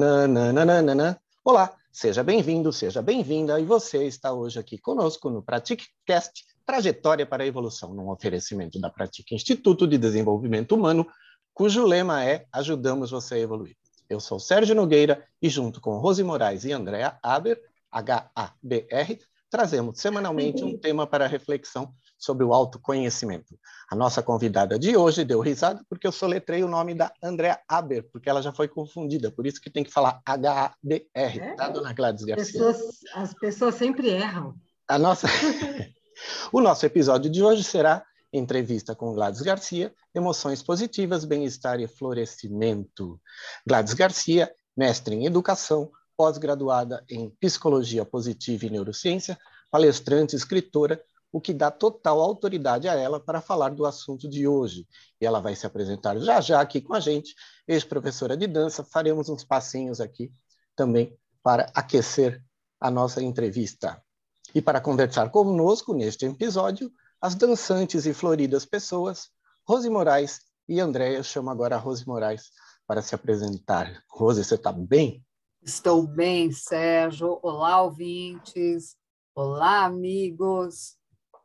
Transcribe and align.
Nananana. 0.00 1.20
Olá, 1.44 1.74
seja 1.92 2.24
bem-vindo, 2.24 2.72
seja 2.72 3.02
bem-vinda, 3.02 3.60
e 3.60 3.66
você 3.66 4.06
está 4.06 4.32
hoje 4.32 4.58
aqui 4.58 4.78
conosco 4.78 5.28
no 5.28 5.42
PratiqueCast 5.42 6.46
Trajetória 6.64 7.26
para 7.26 7.42
a 7.42 7.46
Evolução, 7.46 7.92
num 7.92 8.08
oferecimento 8.08 8.80
da 8.80 8.88
Pratique 8.88 9.34
Instituto 9.34 9.86
de 9.86 9.98
Desenvolvimento 9.98 10.74
Humano, 10.74 11.06
cujo 11.52 11.84
lema 11.84 12.24
é 12.24 12.46
Ajudamos 12.50 13.10
você 13.10 13.34
a 13.34 13.38
evoluir. 13.40 13.76
Eu 14.08 14.20
sou 14.20 14.40
Sérgio 14.40 14.74
Nogueira 14.74 15.22
e, 15.42 15.50
junto 15.50 15.82
com 15.82 15.98
Rose 15.98 16.24
Moraes 16.24 16.64
e 16.64 16.72
Andréa 16.72 17.18
Aber, 17.22 17.60
H-A-B-R, 17.92 19.20
trazemos 19.50 20.00
semanalmente 20.00 20.62
um 20.62 20.78
tema 20.78 21.06
para 21.06 21.26
reflexão 21.26 21.92
sobre 22.16 22.44
o 22.44 22.54
autoconhecimento. 22.54 23.58
A 23.90 23.96
nossa 23.96 24.22
convidada 24.22 24.78
de 24.78 24.96
hoje 24.96 25.24
deu 25.24 25.40
risada 25.40 25.84
porque 25.88 26.06
eu 26.06 26.12
soletrei 26.12 26.62
o 26.62 26.68
nome 26.68 26.94
da 26.94 27.12
Andrea 27.22 27.60
Aber, 27.68 28.02
porque 28.02 28.28
ela 28.28 28.42
já 28.42 28.52
foi 28.52 28.68
confundida, 28.68 29.30
por 29.30 29.46
isso 29.46 29.60
que 29.60 29.70
tem 29.70 29.82
que 29.82 29.90
falar 29.90 30.20
H-A-B-R, 30.24 31.40
é? 31.40 31.54
tá, 31.54 31.68
dona 31.68 31.92
Gladys 31.92 32.24
Garcia? 32.24 32.52
Pessoas, 32.52 33.00
as 33.14 33.34
pessoas 33.34 33.74
sempre 33.74 34.08
erram. 34.10 34.54
A 34.86 34.98
nossa... 34.98 35.26
o 36.52 36.60
nosso 36.60 36.86
episódio 36.86 37.30
de 37.30 37.42
hoje 37.42 37.64
será 37.64 38.04
entrevista 38.32 38.94
com 38.94 39.12
Gladys 39.12 39.40
Garcia, 39.40 39.92
emoções 40.14 40.62
positivas, 40.62 41.24
bem-estar 41.24 41.80
e 41.80 41.88
florescimento. 41.88 43.20
Gladys 43.66 43.94
Garcia, 43.94 44.52
mestre 44.76 45.14
em 45.14 45.26
educação, 45.26 45.90
pós-graduada 46.20 47.02
em 47.08 47.30
psicologia 47.40 48.04
positiva 48.04 48.66
e 48.66 48.70
neurociência, 48.70 49.38
palestrante, 49.70 50.36
escritora, 50.36 51.02
o 51.32 51.40
que 51.40 51.54
dá 51.54 51.70
total 51.70 52.20
autoridade 52.20 52.86
a 52.90 52.94
ela 52.94 53.18
para 53.18 53.40
falar 53.40 53.70
do 53.70 53.86
assunto 53.86 54.28
de 54.28 54.46
hoje. 54.46 54.86
E 55.18 55.24
ela 55.24 55.40
vai 55.40 55.56
se 55.56 55.64
apresentar 55.64 56.18
já 56.18 56.38
já 56.42 56.60
aqui 56.60 56.82
com 56.82 56.92
a 56.92 57.00
gente, 57.00 57.34
ex-professora 57.66 58.36
de 58.36 58.46
dança. 58.46 58.84
Faremos 58.84 59.30
uns 59.30 59.44
passinhos 59.44 59.98
aqui 59.98 60.30
também 60.76 61.18
para 61.42 61.72
aquecer 61.74 62.44
a 62.78 62.90
nossa 62.90 63.22
entrevista. 63.22 63.98
E 64.54 64.60
para 64.60 64.78
conversar 64.78 65.30
conosco 65.30 65.94
neste 65.94 66.26
episódio, 66.26 66.92
as 67.18 67.34
dançantes 67.34 68.04
e 68.04 68.12
floridas 68.12 68.66
pessoas, 68.66 69.30
Rose 69.66 69.88
Moraes 69.88 70.42
e 70.68 70.80
Andréia. 70.80 71.16
Eu 71.16 71.24
chamo 71.24 71.48
agora 71.48 71.76
a 71.76 71.78
Rose 71.78 72.06
Moraes 72.06 72.50
para 72.86 73.00
se 73.00 73.14
apresentar. 73.14 74.04
Rose, 74.06 74.44
você 74.44 74.56
está 74.56 74.70
bem? 74.70 75.24
Estou 75.62 76.06
bem, 76.06 76.50
Sérgio. 76.50 77.38
Olá, 77.42 77.82
ouvintes. 77.82 78.96
Olá, 79.34 79.84
amigos. 79.84 80.96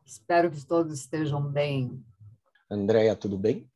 Espero 0.06 0.50
que 0.50 0.64
todos 0.64 1.00
estejam 1.00 1.42
bem. 1.42 2.02
Andréia, 2.70 3.14
tudo 3.14 3.36
bem? 3.36 3.70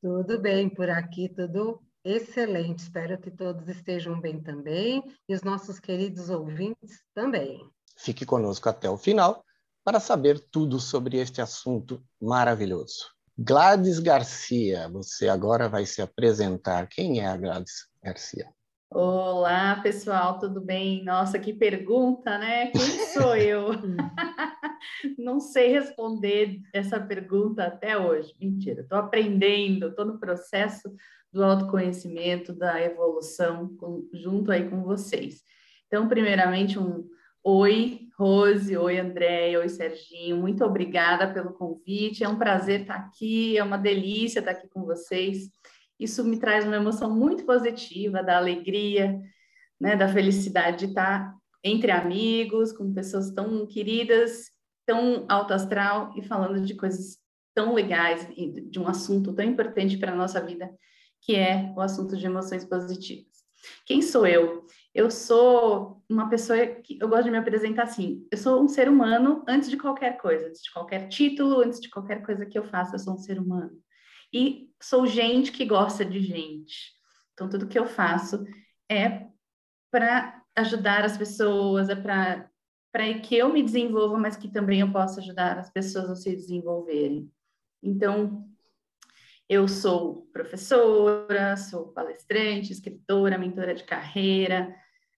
Tudo 0.00 0.40
bem 0.40 0.68
por 0.68 0.88
aqui, 0.88 1.28
tudo 1.28 1.82
excelente. 2.04 2.84
Espero 2.84 3.20
que 3.20 3.32
todos 3.32 3.68
estejam 3.68 4.20
bem 4.20 4.40
também 4.40 5.02
e 5.28 5.34
os 5.34 5.42
nossos 5.42 5.80
queridos 5.80 6.30
ouvintes 6.30 7.02
também. 7.12 7.68
Fique 7.96 8.24
conosco 8.24 8.68
até 8.68 8.88
o 8.88 8.96
final 8.96 9.44
para 9.82 9.98
saber 9.98 10.38
tudo 10.38 10.78
sobre 10.78 11.18
este 11.18 11.40
assunto 11.40 12.00
maravilhoso. 12.20 13.10
Gladys 13.36 13.98
Garcia, 13.98 14.88
você 14.88 15.28
agora 15.28 15.68
vai 15.68 15.84
se 15.84 16.00
apresentar. 16.00 16.86
Quem 16.86 17.20
é 17.20 17.26
a 17.26 17.36
Gladys 17.36 17.88
Garcia? 18.00 18.48
Olá, 18.94 19.80
pessoal, 19.82 20.38
tudo 20.38 20.60
bem? 20.60 21.02
Nossa, 21.02 21.38
que 21.38 21.54
pergunta, 21.54 22.36
né? 22.36 22.66
Quem 22.66 23.06
sou 23.06 23.34
eu? 23.36 23.70
Não 25.16 25.40
sei 25.40 25.68
responder 25.68 26.60
essa 26.74 27.00
pergunta 27.00 27.64
até 27.64 27.96
hoje. 27.96 28.34
Mentira, 28.38 28.82
estou 28.82 28.98
aprendendo, 28.98 29.88
estou 29.88 30.04
no 30.04 30.20
processo 30.20 30.94
do 31.32 31.42
autoconhecimento, 31.42 32.52
da 32.52 32.82
evolução, 32.82 33.74
com, 33.78 34.06
junto 34.12 34.52
aí 34.52 34.68
com 34.68 34.82
vocês. 34.82 35.42
Então, 35.86 36.06
primeiramente, 36.06 36.78
um 36.78 37.08
oi, 37.42 38.08
Rose, 38.18 38.76
oi, 38.76 38.98
André, 38.98 39.58
oi, 39.58 39.70
Serginho, 39.70 40.36
muito 40.36 40.62
obrigada 40.64 41.32
pelo 41.32 41.54
convite. 41.54 42.24
É 42.24 42.28
um 42.28 42.38
prazer 42.38 42.82
estar 42.82 42.96
aqui, 42.96 43.56
é 43.56 43.64
uma 43.64 43.78
delícia 43.78 44.40
estar 44.40 44.50
aqui 44.50 44.68
com 44.68 44.84
vocês. 44.84 45.50
Isso 46.02 46.24
me 46.24 46.36
traz 46.36 46.64
uma 46.64 46.76
emoção 46.76 47.14
muito 47.14 47.44
positiva, 47.44 48.22
da 48.22 48.36
alegria, 48.36 49.20
né, 49.80 49.96
da 49.96 50.08
felicidade 50.08 50.78
de 50.78 50.86
estar 50.86 51.32
entre 51.62 51.92
amigos, 51.92 52.72
com 52.72 52.92
pessoas 52.92 53.30
tão 53.30 53.64
queridas, 53.66 54.50
tão 54.84 55.24
alto 55.28 55.54
astral 55.54 56.12
e 56.16 56.22
falando 56.22 56.60
de 56.64 56.74
coisas 56.74 57.18
tão 57.54 57.72
legais, 57.72 58.26
de 58.68 58.80
um 58.80 58.88
assunto 58.88 59.32
tão 59.32 59.44
importante 59.44 59.96
para 59.96 60.12
a 60.12 60.16
nossa 60.16 60.40
vida, 60.40 60.68
que 61.20 61.36
é 61.36 61.72
o 61.76 61.80
assunto 61.80 62.16
de 62.16 62.26
emoções 62.26 62.64
positivas. 62.64 63.30
Quem 63.86 64.02
sou 64.02 64.26
eu? 64.26 64.66
Eu 64.92 65.08
sou 65.08 66.02
uma 66.10 66.28
pessoa 66.28 66.66
que 66.66 66.98
eu 67.00 67.08
gosto 67.08 67.24
de 67.24 67.30
me 67.30 67.38
apresentar 67.38 67.84
assim. 67.84 68.26
Eu 68.30 68.36
sou 68.36 68.60
um 68.60 68.68
ser 68.68 68.88
humano 68.88 69.44
antes 69.46 69.70
de 69.70 69.76
qualquer 69.76 70.18
coisa, 70.18 70.48
antes 70.48 70.62
de 70.62 70.72
qualquer 70.72 71.08
título, 71.08 71.60
antes 71.60 71.80
de 71.80 71.88
qualquer 71.88 72.24
coisa 72.24 72.44
que 72.44 72.58
eu 72.58 72.64
faça, 72.64 72.96
eu 72.96 72.98
sou 72.98 73.14
um 73.14 73.18
ser 73.18 73.38
humano. 73.38 73.70
E 74.32 74.70
sou 74.80 75.06
gente 75.06 75.52
que 75.52 75.64
gosta 75.64 76.04
de 76.04 76.20
gente. 76.20 76.92
Então, 77.32 77.48
tudo 77.48 77.66
que 77.66 77.78
eu 77.78 77.86
faço 77.86 78.44
é 78.90 79.26
para 79.90 80.42
ajudar 80.56 81.04
as 81.04 81.16
pessoas, 81.16 81.88
é 81.88 81.94
para 81.94 82.50
que 83.22 83.36
eu 83.36 83.52
me 83.52 83.62
desenvolva, 83.62 84.18
mas 84.18 84.36
que 84.36 84.48
também 84.48 84.80
eu 84.80 84.92
possa 84.92 85.20
ajudar 85.20 85.58
as 85.58 85.70
pessoas 85.70 86.10
a 86.10 86.16
se 86.16 86.34
desenvolverem. 86.34 87.30
Então, 87.82 88.48
eu 89.48 89.68
sou 89.68 90.28
professora, 90.32 91.56
sou 91.56 91.88
palestrante, 91.88 92.72
escritora, 92.72 93.36
mentora 93.36 93.74
de 93.74 93.84
carreira, 93.84 94.74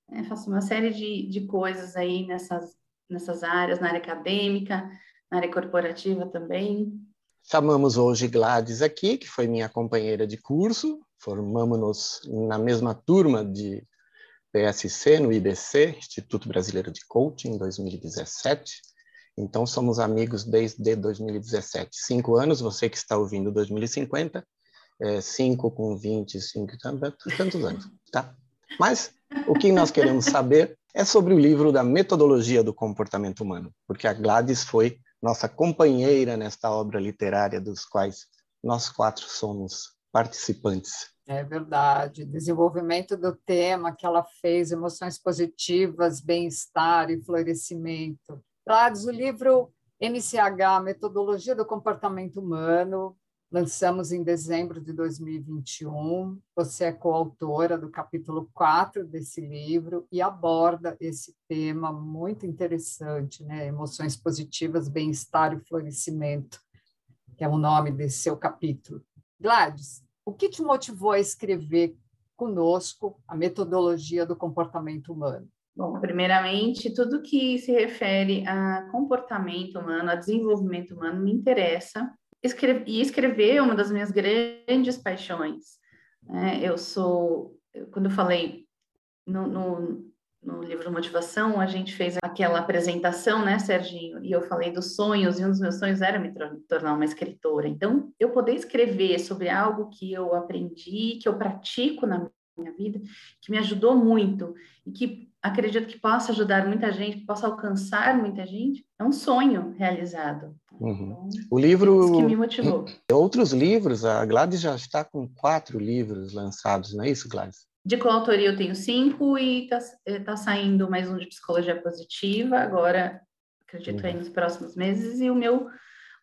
né? 0.08 0.24
faço 0.24 0.50
uma 0.50 0.60
série 0.60 0.90
de, 0.90 1.28
de 1.28 1.46
coisas 1.46 1.96
aí 1.96 2.26
nessas, 2.26 2.76
nessas 3.08 3.42
áreas, 3.42 3.80
na 3.80 3.88
área 3.88 4.00
acadêmica, 4.00 4.90
na 5.30 5.38
área 5.38 5.52
corporativa 5.52 6.26
também. 6.26 7.03
Chamamos 7.46 7.98
hoje 7.98 8.26
Gladys 8.26 8.80
aqui, 8.80 9.18
que 9.18 9.28
foi 9.28 9.46
minha 9.46 9.68
companheira 9.68 10.26
de 10.26 10.38
curso, 10.38 11.00
formamos-nos 11.18 12.22
na 12.26 12.58
mesma 12.58 12.94
turma 12.94 13.44
de 13.44 13.86
PSC 14.50 15.20
no 15.20 15.30
IBC, 15.30 15.96
Instituto 15.98 16.48
Brasileiro 16.48 16.90
de 16.90 17.04
Coaching, 17.06 17.50
em 17.50 17.58
2017. 17.58 18.80
Então, 19.36 19.66
somos 19.66 19.98
amigos 19.98 20.42
desde 20.42 20.96
2017. 20.96 21.90
Cinco 21.92 22.36
anos, 22.36 22.62
você 22.62 22.88
que 22.88 22.96
está 22.96 23.18
ouvindo 23.18 23.52
2050, 23.52 24.46
é, 25.02 25.20
cinco 25.20 25.70
com 25.70 25.98
25, 25.98 26.78
tantos 27.36 27.64
anos, 27.64 27.90
tá? 28.10 28.34
Mas 28.80 29.12
o 29.46 29.52
que 29.54 29.70
nós 29.70 29.90
queremos 29.90 30.24
saber 30.24 30.78
é 30.94 31.04
sobre 31.04 31.34
o 31.34 31.38
livro 31.38 31.70
da 31.70 31.84
metodologia 31.84 32.62
do 32.62 32.72
comportamento 32.72 33.40
humano, 33.40 33.70
porque 33.86 34.06
a 34.06 34.14
Gladys 34.14 34.64
foi 34.64 34.98
nossa 35.24 35.48
companheira 35.48 36.36
nesta 36.36 36.70
obra 36.70 37.00
literária, 37.00 37.58
dos 37.58 37.86
quais 37.86 38.26
nós 38.62 38.90
quatro 38.90 39.24
somos 39.26 39.94
participantes. 40.12 41.14
É 41.26 41.42
verdade. 41.42 42.26
Desenvolvimento 42.26 43.16
do 43.16 43.34
tema 43.34 43.96
que 43.96 44.04
ela 44.04 44.22
fez, 44.42 44.70
emoções 44.70 45.18
positivas, 45.18 46.20
bem-estar 46.20 47.10
e 47.10 47.22
florescimento. 47.24 48.44
Gladys, 48.66 49.06
o 49.06 49.10
livro 49.10 49.72
MCH, 49.98 50.82
Metodologia 50.82 51.54
do 51.54 51.64
Comportamento 51.64 52.38
Humano, 52.38 53.16
Lançamos 53.54 54.10
em 54.10 54.24
dezembro 54.24 54.80
de 54.80 54.92
2021. 54.92 56.40
Você 56.56 56.86
é 56.86 56.92
coautora 56.92 57.78
do 57.78 57.88
capítulo 57.88 58.50
4 58.52 59.06
desse 59.06 59.40
livro 59.40 60.08
e 60.10 60.20
aborda 60.20 60.96
esse 60.98 61.36
tema 61.46 61.92
muito 61.92 62.44
interessante, 62.44 63.44
né? 63.44 63.68
Emoções 63.68 64.16
positivas, 64.16 64.88
bem-estar 64.88 65.52
e 65.52 65.60
florescimento, 65.60 66.58
que 67.36 67.44
é 67.44 67.48
o 67.48 67.56
nome 67.56 67.92
desse 67.92 68.18
seu 68.18 68.36
capítulo. 68.36 69.00
Gladys, 69.40 70.02
o 70.26 70.32
que 70.32 70.48
te 70.48 70.60
motivou 70.60 71.12
a 71.12 71.20
escrever 71.20 71.96
conosco 72.34 73.22
a 73.24 73.36
metodologia 73.36 74.26
do 74.26 74.34
comportamento 74.34 75.12
humano? 75.12 75.48
Bom, 75.76 76.00
primeiramente, 76.00 76.92
tudo 76.92 77.22
que 77.22 77.56
se 77.58 77.70
refere 77.70 78.44
a 78.48 78.88
comportamento 78.90 79.78
humano, 79.78 80.10
a 80.10 80.16
desenvolvimento 80.16 80.94
humano, 80.94 81.22
me 81.22 81.32
interessa 81.32 82.12
escrever, 82.44 82.84
e 82.86 83.00
escrever 83.00 83.56
é 83.56 83.62
uma 83.62 83.74
das 83.74 83.90
minhas 83.90 84.10
grandes 84.10 84.96
paixões. 84.96 85.78
Né? 86.22 86.60
Eu 86.62 86.76
sou, 86.76 87.58
quando 87.90 88.06
eu 88.06 88.10
falei 88.10 88.66
no, 89.26 89.46
no, 89.46 90.12
no, 90.42 90.62
livro 90.62 90.92
Motivação, 90.92 91.60
a 91.60 91.66
gente 91.66 91.94
fez 91.94 92.16
aquela 92.22 92.58
apresentação, 92.58 93.44
né, 93.44 93.58
Serginho? 93.58 94.22
E 94.22 94.30
eu 94.30 94.42
falei 94.42 94.70
dos 94.70 94.94
sonhos, 94.94 95.38
e 95.38 95.44
um 95.44 95.50
dos 95.50 95.60
meus 95.60 95.78
sonhos 95.78 96.02
era 96.02 96.18
me 96.18 96.32
tornar 96.68 96.94
uma 96.94 97.04
escritora. 97.04 97.66
Então, 97.66 98.12
eu 98.20 98.30
poder 98.30 98.54
escrever 98.54 99.18
sobre 99.18 99.48
algo 99.48 99.88
que 99.88 100.12
eu 100.12 100.34
aprendi, 100.34 101.18
que 101.20 101.28
eu 101.28 101.38
pratico 101.38 102.06
na 102.06 102.30
minha 102.56 102.72
vida, 102.72 103.00
que 103.40 103.50
me 103.50 103.58
ajudou 103.58 103.96
muito 103.96 104.54
e 104.86 104.92
que 104.92 105.33
acredito 105.44 105.86
que 105.86 106.00
possa 106.00 106.32
ajudar 106.32 106.66
muita 106.66 106.90
gente, 106.90 107.18
que 107.18 107.26
possa 107.26 107.46
alcançar 107.46 108.16
muita 108.16 108.46
gente, 108.46 108.82
é 108.98 109.04
um 109.04 109.12
sonho 109.12 109.74
realizado. 109.76 110.56
Uhum. 110.72 111.28
Então, 111.28 111.46
o 111.50 111.58
livro. 111.58 112.12
que 112.12 112.22
me 112.22 112.34
motivou. 112.34 112.86
Outros 113.12 113.52
livros, 113.52 114.06
a 114.06 114.24
Gladys 114.24 114.62
já 114.62 114.74
está 114.74 115.04
com 115.04 115.28
quatro 115.28 115.78
livros 115.78 116.32
lançados, 116.32 116.94
não 116.94 117.04
é 117.04 117.10
isso, 117.10 117.28
Gladys? 117.28 117.66
De 117.84 117.98
coautoria 117.98 118.48
eu 118.48 118.56
tenho 118.56 118.74
cinco 118.74 119.36
e 119.36 119.64
está 119.64 119.78
tá 120.24 120.34
saindo 120.34 120.88
mais 120.90 121.10
um 121.10 121.18
de 121.18 121.26
psicologia 121.26 121.78
positiva, 121.80 122.56
agora 122.56 123.20
acredito 123.68 124.04
aí 124.06 124.14
uhum. 124.14 124.20
nos 124.20 124.30
próximos 124.30 124.74
meses, 124.74 125.20
e 125.20 125.30
o 125.30 125.34
meu, 125.34 125.66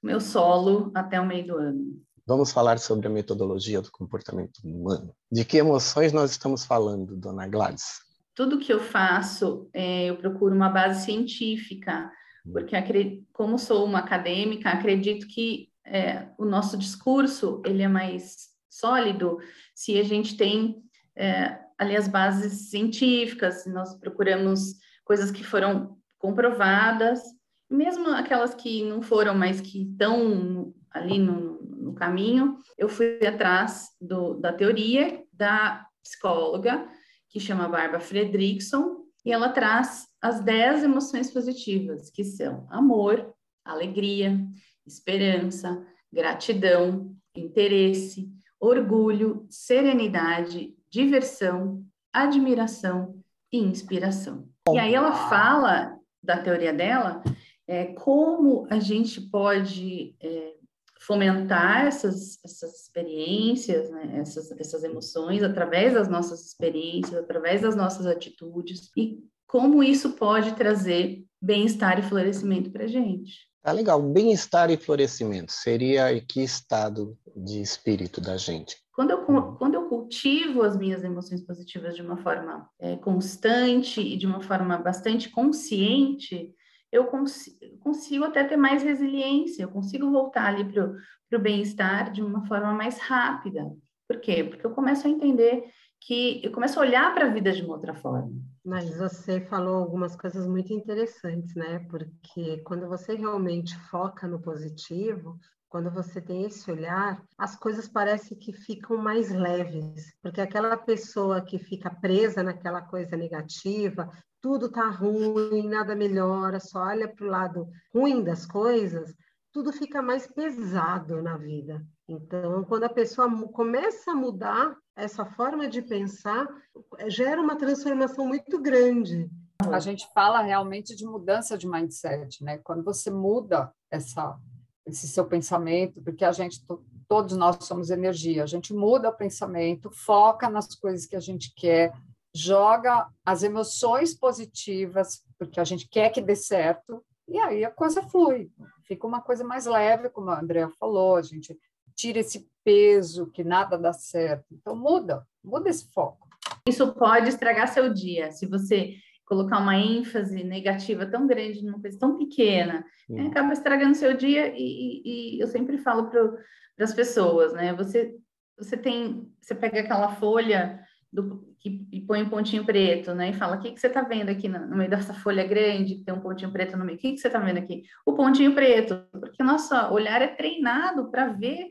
o 0.02 0.06
meu 0.06 0.20
solo 0.20 0.92
até 0.96 1.22
o 1.22 1.28
meio 1.28 1.46
do 1.46 1.58
ano. 1.58 2.02
Vamos 2.26 2.52
falar 2.52 2.80
sobre 2.80 3.06
a 3.06 3.12
metodologia 3.12 3.82
do 3.82 3.92
comportamento 3.92 4.58
humano. 4.64 5.14
De 5.32 5.46
que 5.46 5.58
emoções 5.58 6.12
nós 6.12 6.32
estamos 6.32 6.66
falando, 6.66 7.16
dona 7.16 7.48
Gladys? 7.48 8.11
Tudo 8.36 8.60
que 8.60 8.72
eu 8.72 8.80
faço, 8.80 9.70
é, 9.74 10.06
eu 10.06 10.18
procuro 10.18 10.56
uma 10.56 10.70
base 10.70 11.06
científica, 11.06 12.12
porque 12.52 13.24
como 13.32 13.60
sou 13.60 13.86
uma 13.86 14.00
acadêmica, 14.00 14.70
acredito 14.70 15.28
que 15.28 15.70
é, 15.86 16.28
o 16.38 16.46
nosso 16.46 16.78
discurso 16.78 17.62
ele 17.66 17.84
é 17.84 17.88
mais 17.88 18.50
sólido 18.70 19.40
se 19.76 20.00
a 20.00 20.04
gente 20.04 20.38
tem 20.38 20.82
é, 21.16 21.60
ali 21.78 21.96
as 21.96 22.08
bases 22.08 22.70
científicas, 22.70 23.66
nós 23.66 23.96
procuramos 23.96 24.76
coisas 25.04 25.32
que 25.32 25.44
foram 25.44 25.98
comprovadas, 26.18 27.22
mesmo 27.70 28.10
aquelas 28.10 28.54
que 28.54 28.84
não 28.84 29.02
foram, 29.02 29.34
mas 29.34 29.60
que 29.60 29.84
estão 29.84 30.74
ali 30.92 31.18
no, 31.18 31.62
no 31.64 31.94
caminho, 31.94 32.58
eu 32.78 32.88
fui 32.88 33.20
atrás 33.26 33.90
do, 34.00 34.36
da 34.36 34.54
teoria 34.54 35.24
da 35.34 35.86
psicóloga, 36.04 36.88
que 37.32 37.40
chama 37.40 37.68
Barbara 37.68 38.00
Fredrickson, 38.00 39.06
e 39.26 39.32
ela 39.32 39.50
traz 39.50 40.08
as 40.22 40.42
10 40.42 40.84
emoções 40.84 41.32
positivas, 41.32 42.10
que 42.10 42.24
são 42.24 42.68
amor, 42.70 43.34
alegria, 43.64 44.38
esperança, 44.86 45.86
gratidão, 46.12 47.16
interesse, 47.36 48.30
orgulho, 48.60 49.46
serenidade, 49.50 50.76
diversão, 50.90 51.84
admiração 52.12 53.16
e 53.52 53.60
inspiração. 53.60 54.48
E 54.70 54.78
aí 54.78 54.94
ela 54.94 55.30
fala 55.30 55.98
da 56.22 56.38
teoria 56.38 56.74
dela, 56.74 57.24
é, 57.68 57.86
como 57.86 58.68
a 58.70 58.80
gente 58.80 59.22
pode 59.22 60.16
é, 60.20 60.51
fomentar 61.02 61.88
essas, 61.88 62.38
essas 62.46 62.84
experiências, 62.84 63.90
né, 63.90 64.20
essas, 64.20 64.52
essas 64.52 64.84
emoções 64.84 65.42
através 65.42 65.96
das 65.96 66.08
nossas 66.08 66.46
experiências, 66.46 67.16
através 67.16 67.62
das 67.62 67.76
nossas 67.76 68.06
atitudes 68.06 68.92
e 68.96 69.20
como 69.48 69.84
isso 69.84 70.12
pode 70.12 70.54
trazer 70.54 71.26
bem-estar 71.42 72.00
e 72.00 72.04
florescimento 72.04 72.70
para 72.72 72.84
a 72.84 72.88
gente. 72.88 73.50
Tá 73.64 73.72
legal. 73.72 74.02
Bem-estar 74.02 74.72
e 74.72 74.78
florescimento 74.78 75.52
seria 75.52 76.20
que 76.22 76.42
estado 76.42 77.18
de 77.36 77.62
espírito 77.62 78.22
da 78.22 78.38
gente? 78.38 78.78
Quando 78.94 79.12
eu, 79.12 79.26
quando 79.58 79.74
eu 79.74 79.90
cultivo 79.90 80.62
as 80.62 80.78
minhas 80.78 81.04
emoções 81.04 81.42
positivas 81.42 81.96
de 81.96 82.02
uma 82.02 82.18
forma 82.18 82.70
é, 82.80 82.96
constante 82.98 84.00
e 84.02 84.18
de 84.18 84.26
uma 84.26 84.42
forma 84.42 84.78
bastante 84.78 85.30
consciente, 85.30 86.54
eu 86.92 87.06
cons 87.06 87.46
consigo 87.80 88.26
até 88.26 88.44
ter 88.44 88.58
mais 88.58 88.84
resiliência, 88.84 89.64
eu 89.64 89.70
consigo 89.70 90.12
voltar 90.12 90.46
ali 90.46 90.64
para 90.64 90.94
o 91.38 91.40
bem-estar 91.42 92.12
de 92.12 92.22
uma 92.22 92.46
forma 92.46 92.74
mais 92.74 93.00
rápida. 93.00 93.72
Por 94.08 94.20
quê? 94.20 94.44
Porque 94.44 94.66
eu 94.66 94.72
começo 94.72 95.08
a 95.08 95.10
entender 95.10 95.72
que 96.02 96.42
eu 96.44 96.52
começo 96.52 96.80
a 96.80 96.82
olhar 96.82 97.14
para 97.14 97.28
a 97.28 97.34
vida 97.34 97.52
de 97.52 97.62
uma 97.62 97.76
outra 97.76 97.94
forma. 97.94 98.34
Mas 98.66 98.98
você 98.98 99.40
falou 99.42 99.76
algumas 99.76 100.16
coisas 100.16 100.48
muito 100.48 100.74
interessantes, 100.74 101.56
né? 101.56 101.80
Porque 101.90 102.58
quando 102.60 102.88
você 102.88 103.16
realmente 103.16 103.78
foca 103.90 104.28
no 104.28 104.42
positivo, 104.42 105.40
quando 105.70 105.90
você 105.90 106.20
tem 106.20 106.44
esse 106.44 106.70
olhar, 106.70 107.24
as 107.38 107.56
coisas 107.56 107.88
parecem 107.88 108.38
que 108.38 108.52
ficam 108.52 108.98
mais 108.98 109.32
leves, 109.32 110.14
porque 110.22 110.42
aquela 110.42 110.76
pessoa 110.76 111.42
que 111.42 111.58
fica 111.58 111.90
presa 111.90 112.44
naquela 112.44 112.82
coisa 112.82 113.16
negativa, 113.16 114.12
tudo 114.42 114.70
tá 114.70 114.90
ruim, 114.90 115.68
nada 115.68 115.96
melhora, 115.96 116.60
só 116.60 116.80
olha 116.80 117.08
para 117.08 117.26
o 117.26 117.30
lado 117.30 117.70
ruim 117.94 118.24
das 118.24 118.46
coisas, 118.46 119.14
tudo 119.52 119.72
fica 119.72 120.02
mais 120.02 120.28
pesado 120.28 121.22
na 121.22 121.38
vida. 121.38 121.86
Então, 122.08 122.64
quando 122.64 122.86
a 122.86 122.90
pessoa 122.90 123.30
começa 123.50 124.12
a 124.12 124.16
mudar 124.16 124.76
essa 124.96 125.26
forma 125.26 125.68
de 125.68 125.82
pensar, 125.82 126.48
gera 127.08 127.42
uma 127.42 127.56
transformação 127.56 128.26
muito 128.26 128.60
grande. 128.62 129.30
A 129.72 129.80
gente 129.80 130.08
fala 130.14 130.42
realmente 130.42 130.96
de 130.96 131.06
mudança 131.06 131.58
de 131.58 131.68
mindset, 131.68 132.44
né? 132.44 132.58
Quando 132.58 132.84
você 132.84 133.12
muda 133.12 133.72
essa, 133.92 134.38
esse 134.86 135.08
seu 135.08 135.26
pensamento, 135.26 136.02
porque 136.02 136.26
a 136.26 136.32
gente, 136.32 136.66
todos 137.08 137.38
nós 137.38 137.58
somos 137.62 137.92
energia, 137.92 138.44
a 138.44 138.48
gente 138.48 138.74
muda 138.74 139.10
o 139.10 139.16
pensamento, 139.16 139.92
foca 139.92 140.50
nas 140.50 140.74
coisas 140.76 141.06
que 141.06 141.16
a 141.16 141.20
gente 141.20 141.54
quer, 141.56 141.94
joga 142.34 143.08
as 143.26 143.44
emoções 143.44 144.14
positivas, 144.14 145.24
porque 145.38 145.60
a 145.60 145.64
gente 145.64 145.88
quer 145.88 146.10
que 146.10 146.22
dê 146.22 146.36
certo, 146.36 147.04
e 147.28 147.38
aí 147.38 147.64
a 147.64 147.72
coisa 147.72 148.02
flui, 148.04 148.50
fica 148.84 149.08
uma 149.08 149.22
coisa 149.22 149.44
mais 149.44 149.66
leve, 149.66 150.10
como 150.10 150.30
a 150.30 150.40
Andrea 150.40 150.70
falou, 150.80 151.16
a 151.16 151.22
gente 151.22 151.58
tira 151.96 152.20
esse 152.20 152.50
peso 152.64 153.28
que 153.28 153.44
nada 153.44 153.78
dá 153.78 153.94
certo. 153.94 154.46
Então 154.52 154.76
muda, 154.76 155.26
muda 155.44 155.70
esse 155.70 155.92
foco. 155.92 156.28
Isso 156.68 156.94
pode 156.94 157.30
estragar 157.30 157.68
seu 157.68 157.94
dia, 157.94 158.32
se 158.32 158.46
você 158.46 158.96
colocar 159.26 159.60
uma 159.60 159.78
ênfase 159.78 160.44
negativa 160.44 161.06
tão 161.06 161.26
grande 161.26 161.64
numa 161.64 161.80
coisa 161.80 161.98
tão 161.98 162.18
pequena, 162.18 162.86
né, 163.10 163.28
acaba 163.28 163.54
estragando 163.54 163.96
seu 163.96 164.16
dia 164.16 164.54
e, 164.54 164.60
e, 164.60 165.38
e 165.38 165.40
eu 165.40 165.48
sempre 165.48 165.78
falo 165.78 166.10
para 166.10 166.38
as 166.82 166.94
pessoas, 166.94 167.54
né? 167.54 167.74
Você 167.74 168.14
você 168.62 168.78
tem, 168.78 169.28
você 169.42 169.56
pega 169.56 169.80
aquela 169.80 170.16
folha 170.16 170.80
do, 171.12 171.56
que, 171.60 171.88
e 171.92 172.02
põe 172.02 172.24
um 172.24 172.30
pontinho 172.30 172.66
preto, 172.66 173.14
né? 173.14 173.30
E 173.30 173.34
fala, 173.34 173.58
o 173.58 173.60
que, 173.60 173.72
que 173.72 173.80
você 173.80 173.88
está 173.88 174.02
vendo 174.02 174.30
aqui 174.30 174.48
no, 174.48 174.66
no, 174.66 174.78
meio 174.78 174.90
dessa 174.90 175.14
folha 175.14 175.46
grande, 175.46 175.96
que 175.96 176.04
tem 176.04 176.14
um 176.14 176.22
pontinho 176.22 176.52
preto 176.52 176.78
no 176.78 176.86
meio? 176.86 176.98
O 176.98 177.02
que, 177.02 177.12
que 177.12 177.18
você 177.18 177.28
está 177.28 177.40
vendo 177.40 177.58
aqui? 177.58 177.84
O 178.06 178.14
pontinho 178.14 178.56
preto, 178.56 179.04
porque 179.12 179.44
o 179.44 179.46
nosso 179.46 179.76
olhar 179.92 180.22
é 180.22 180.28
treinado 180.28 181.12
para 181.12 181.28
ver 181.28 181.68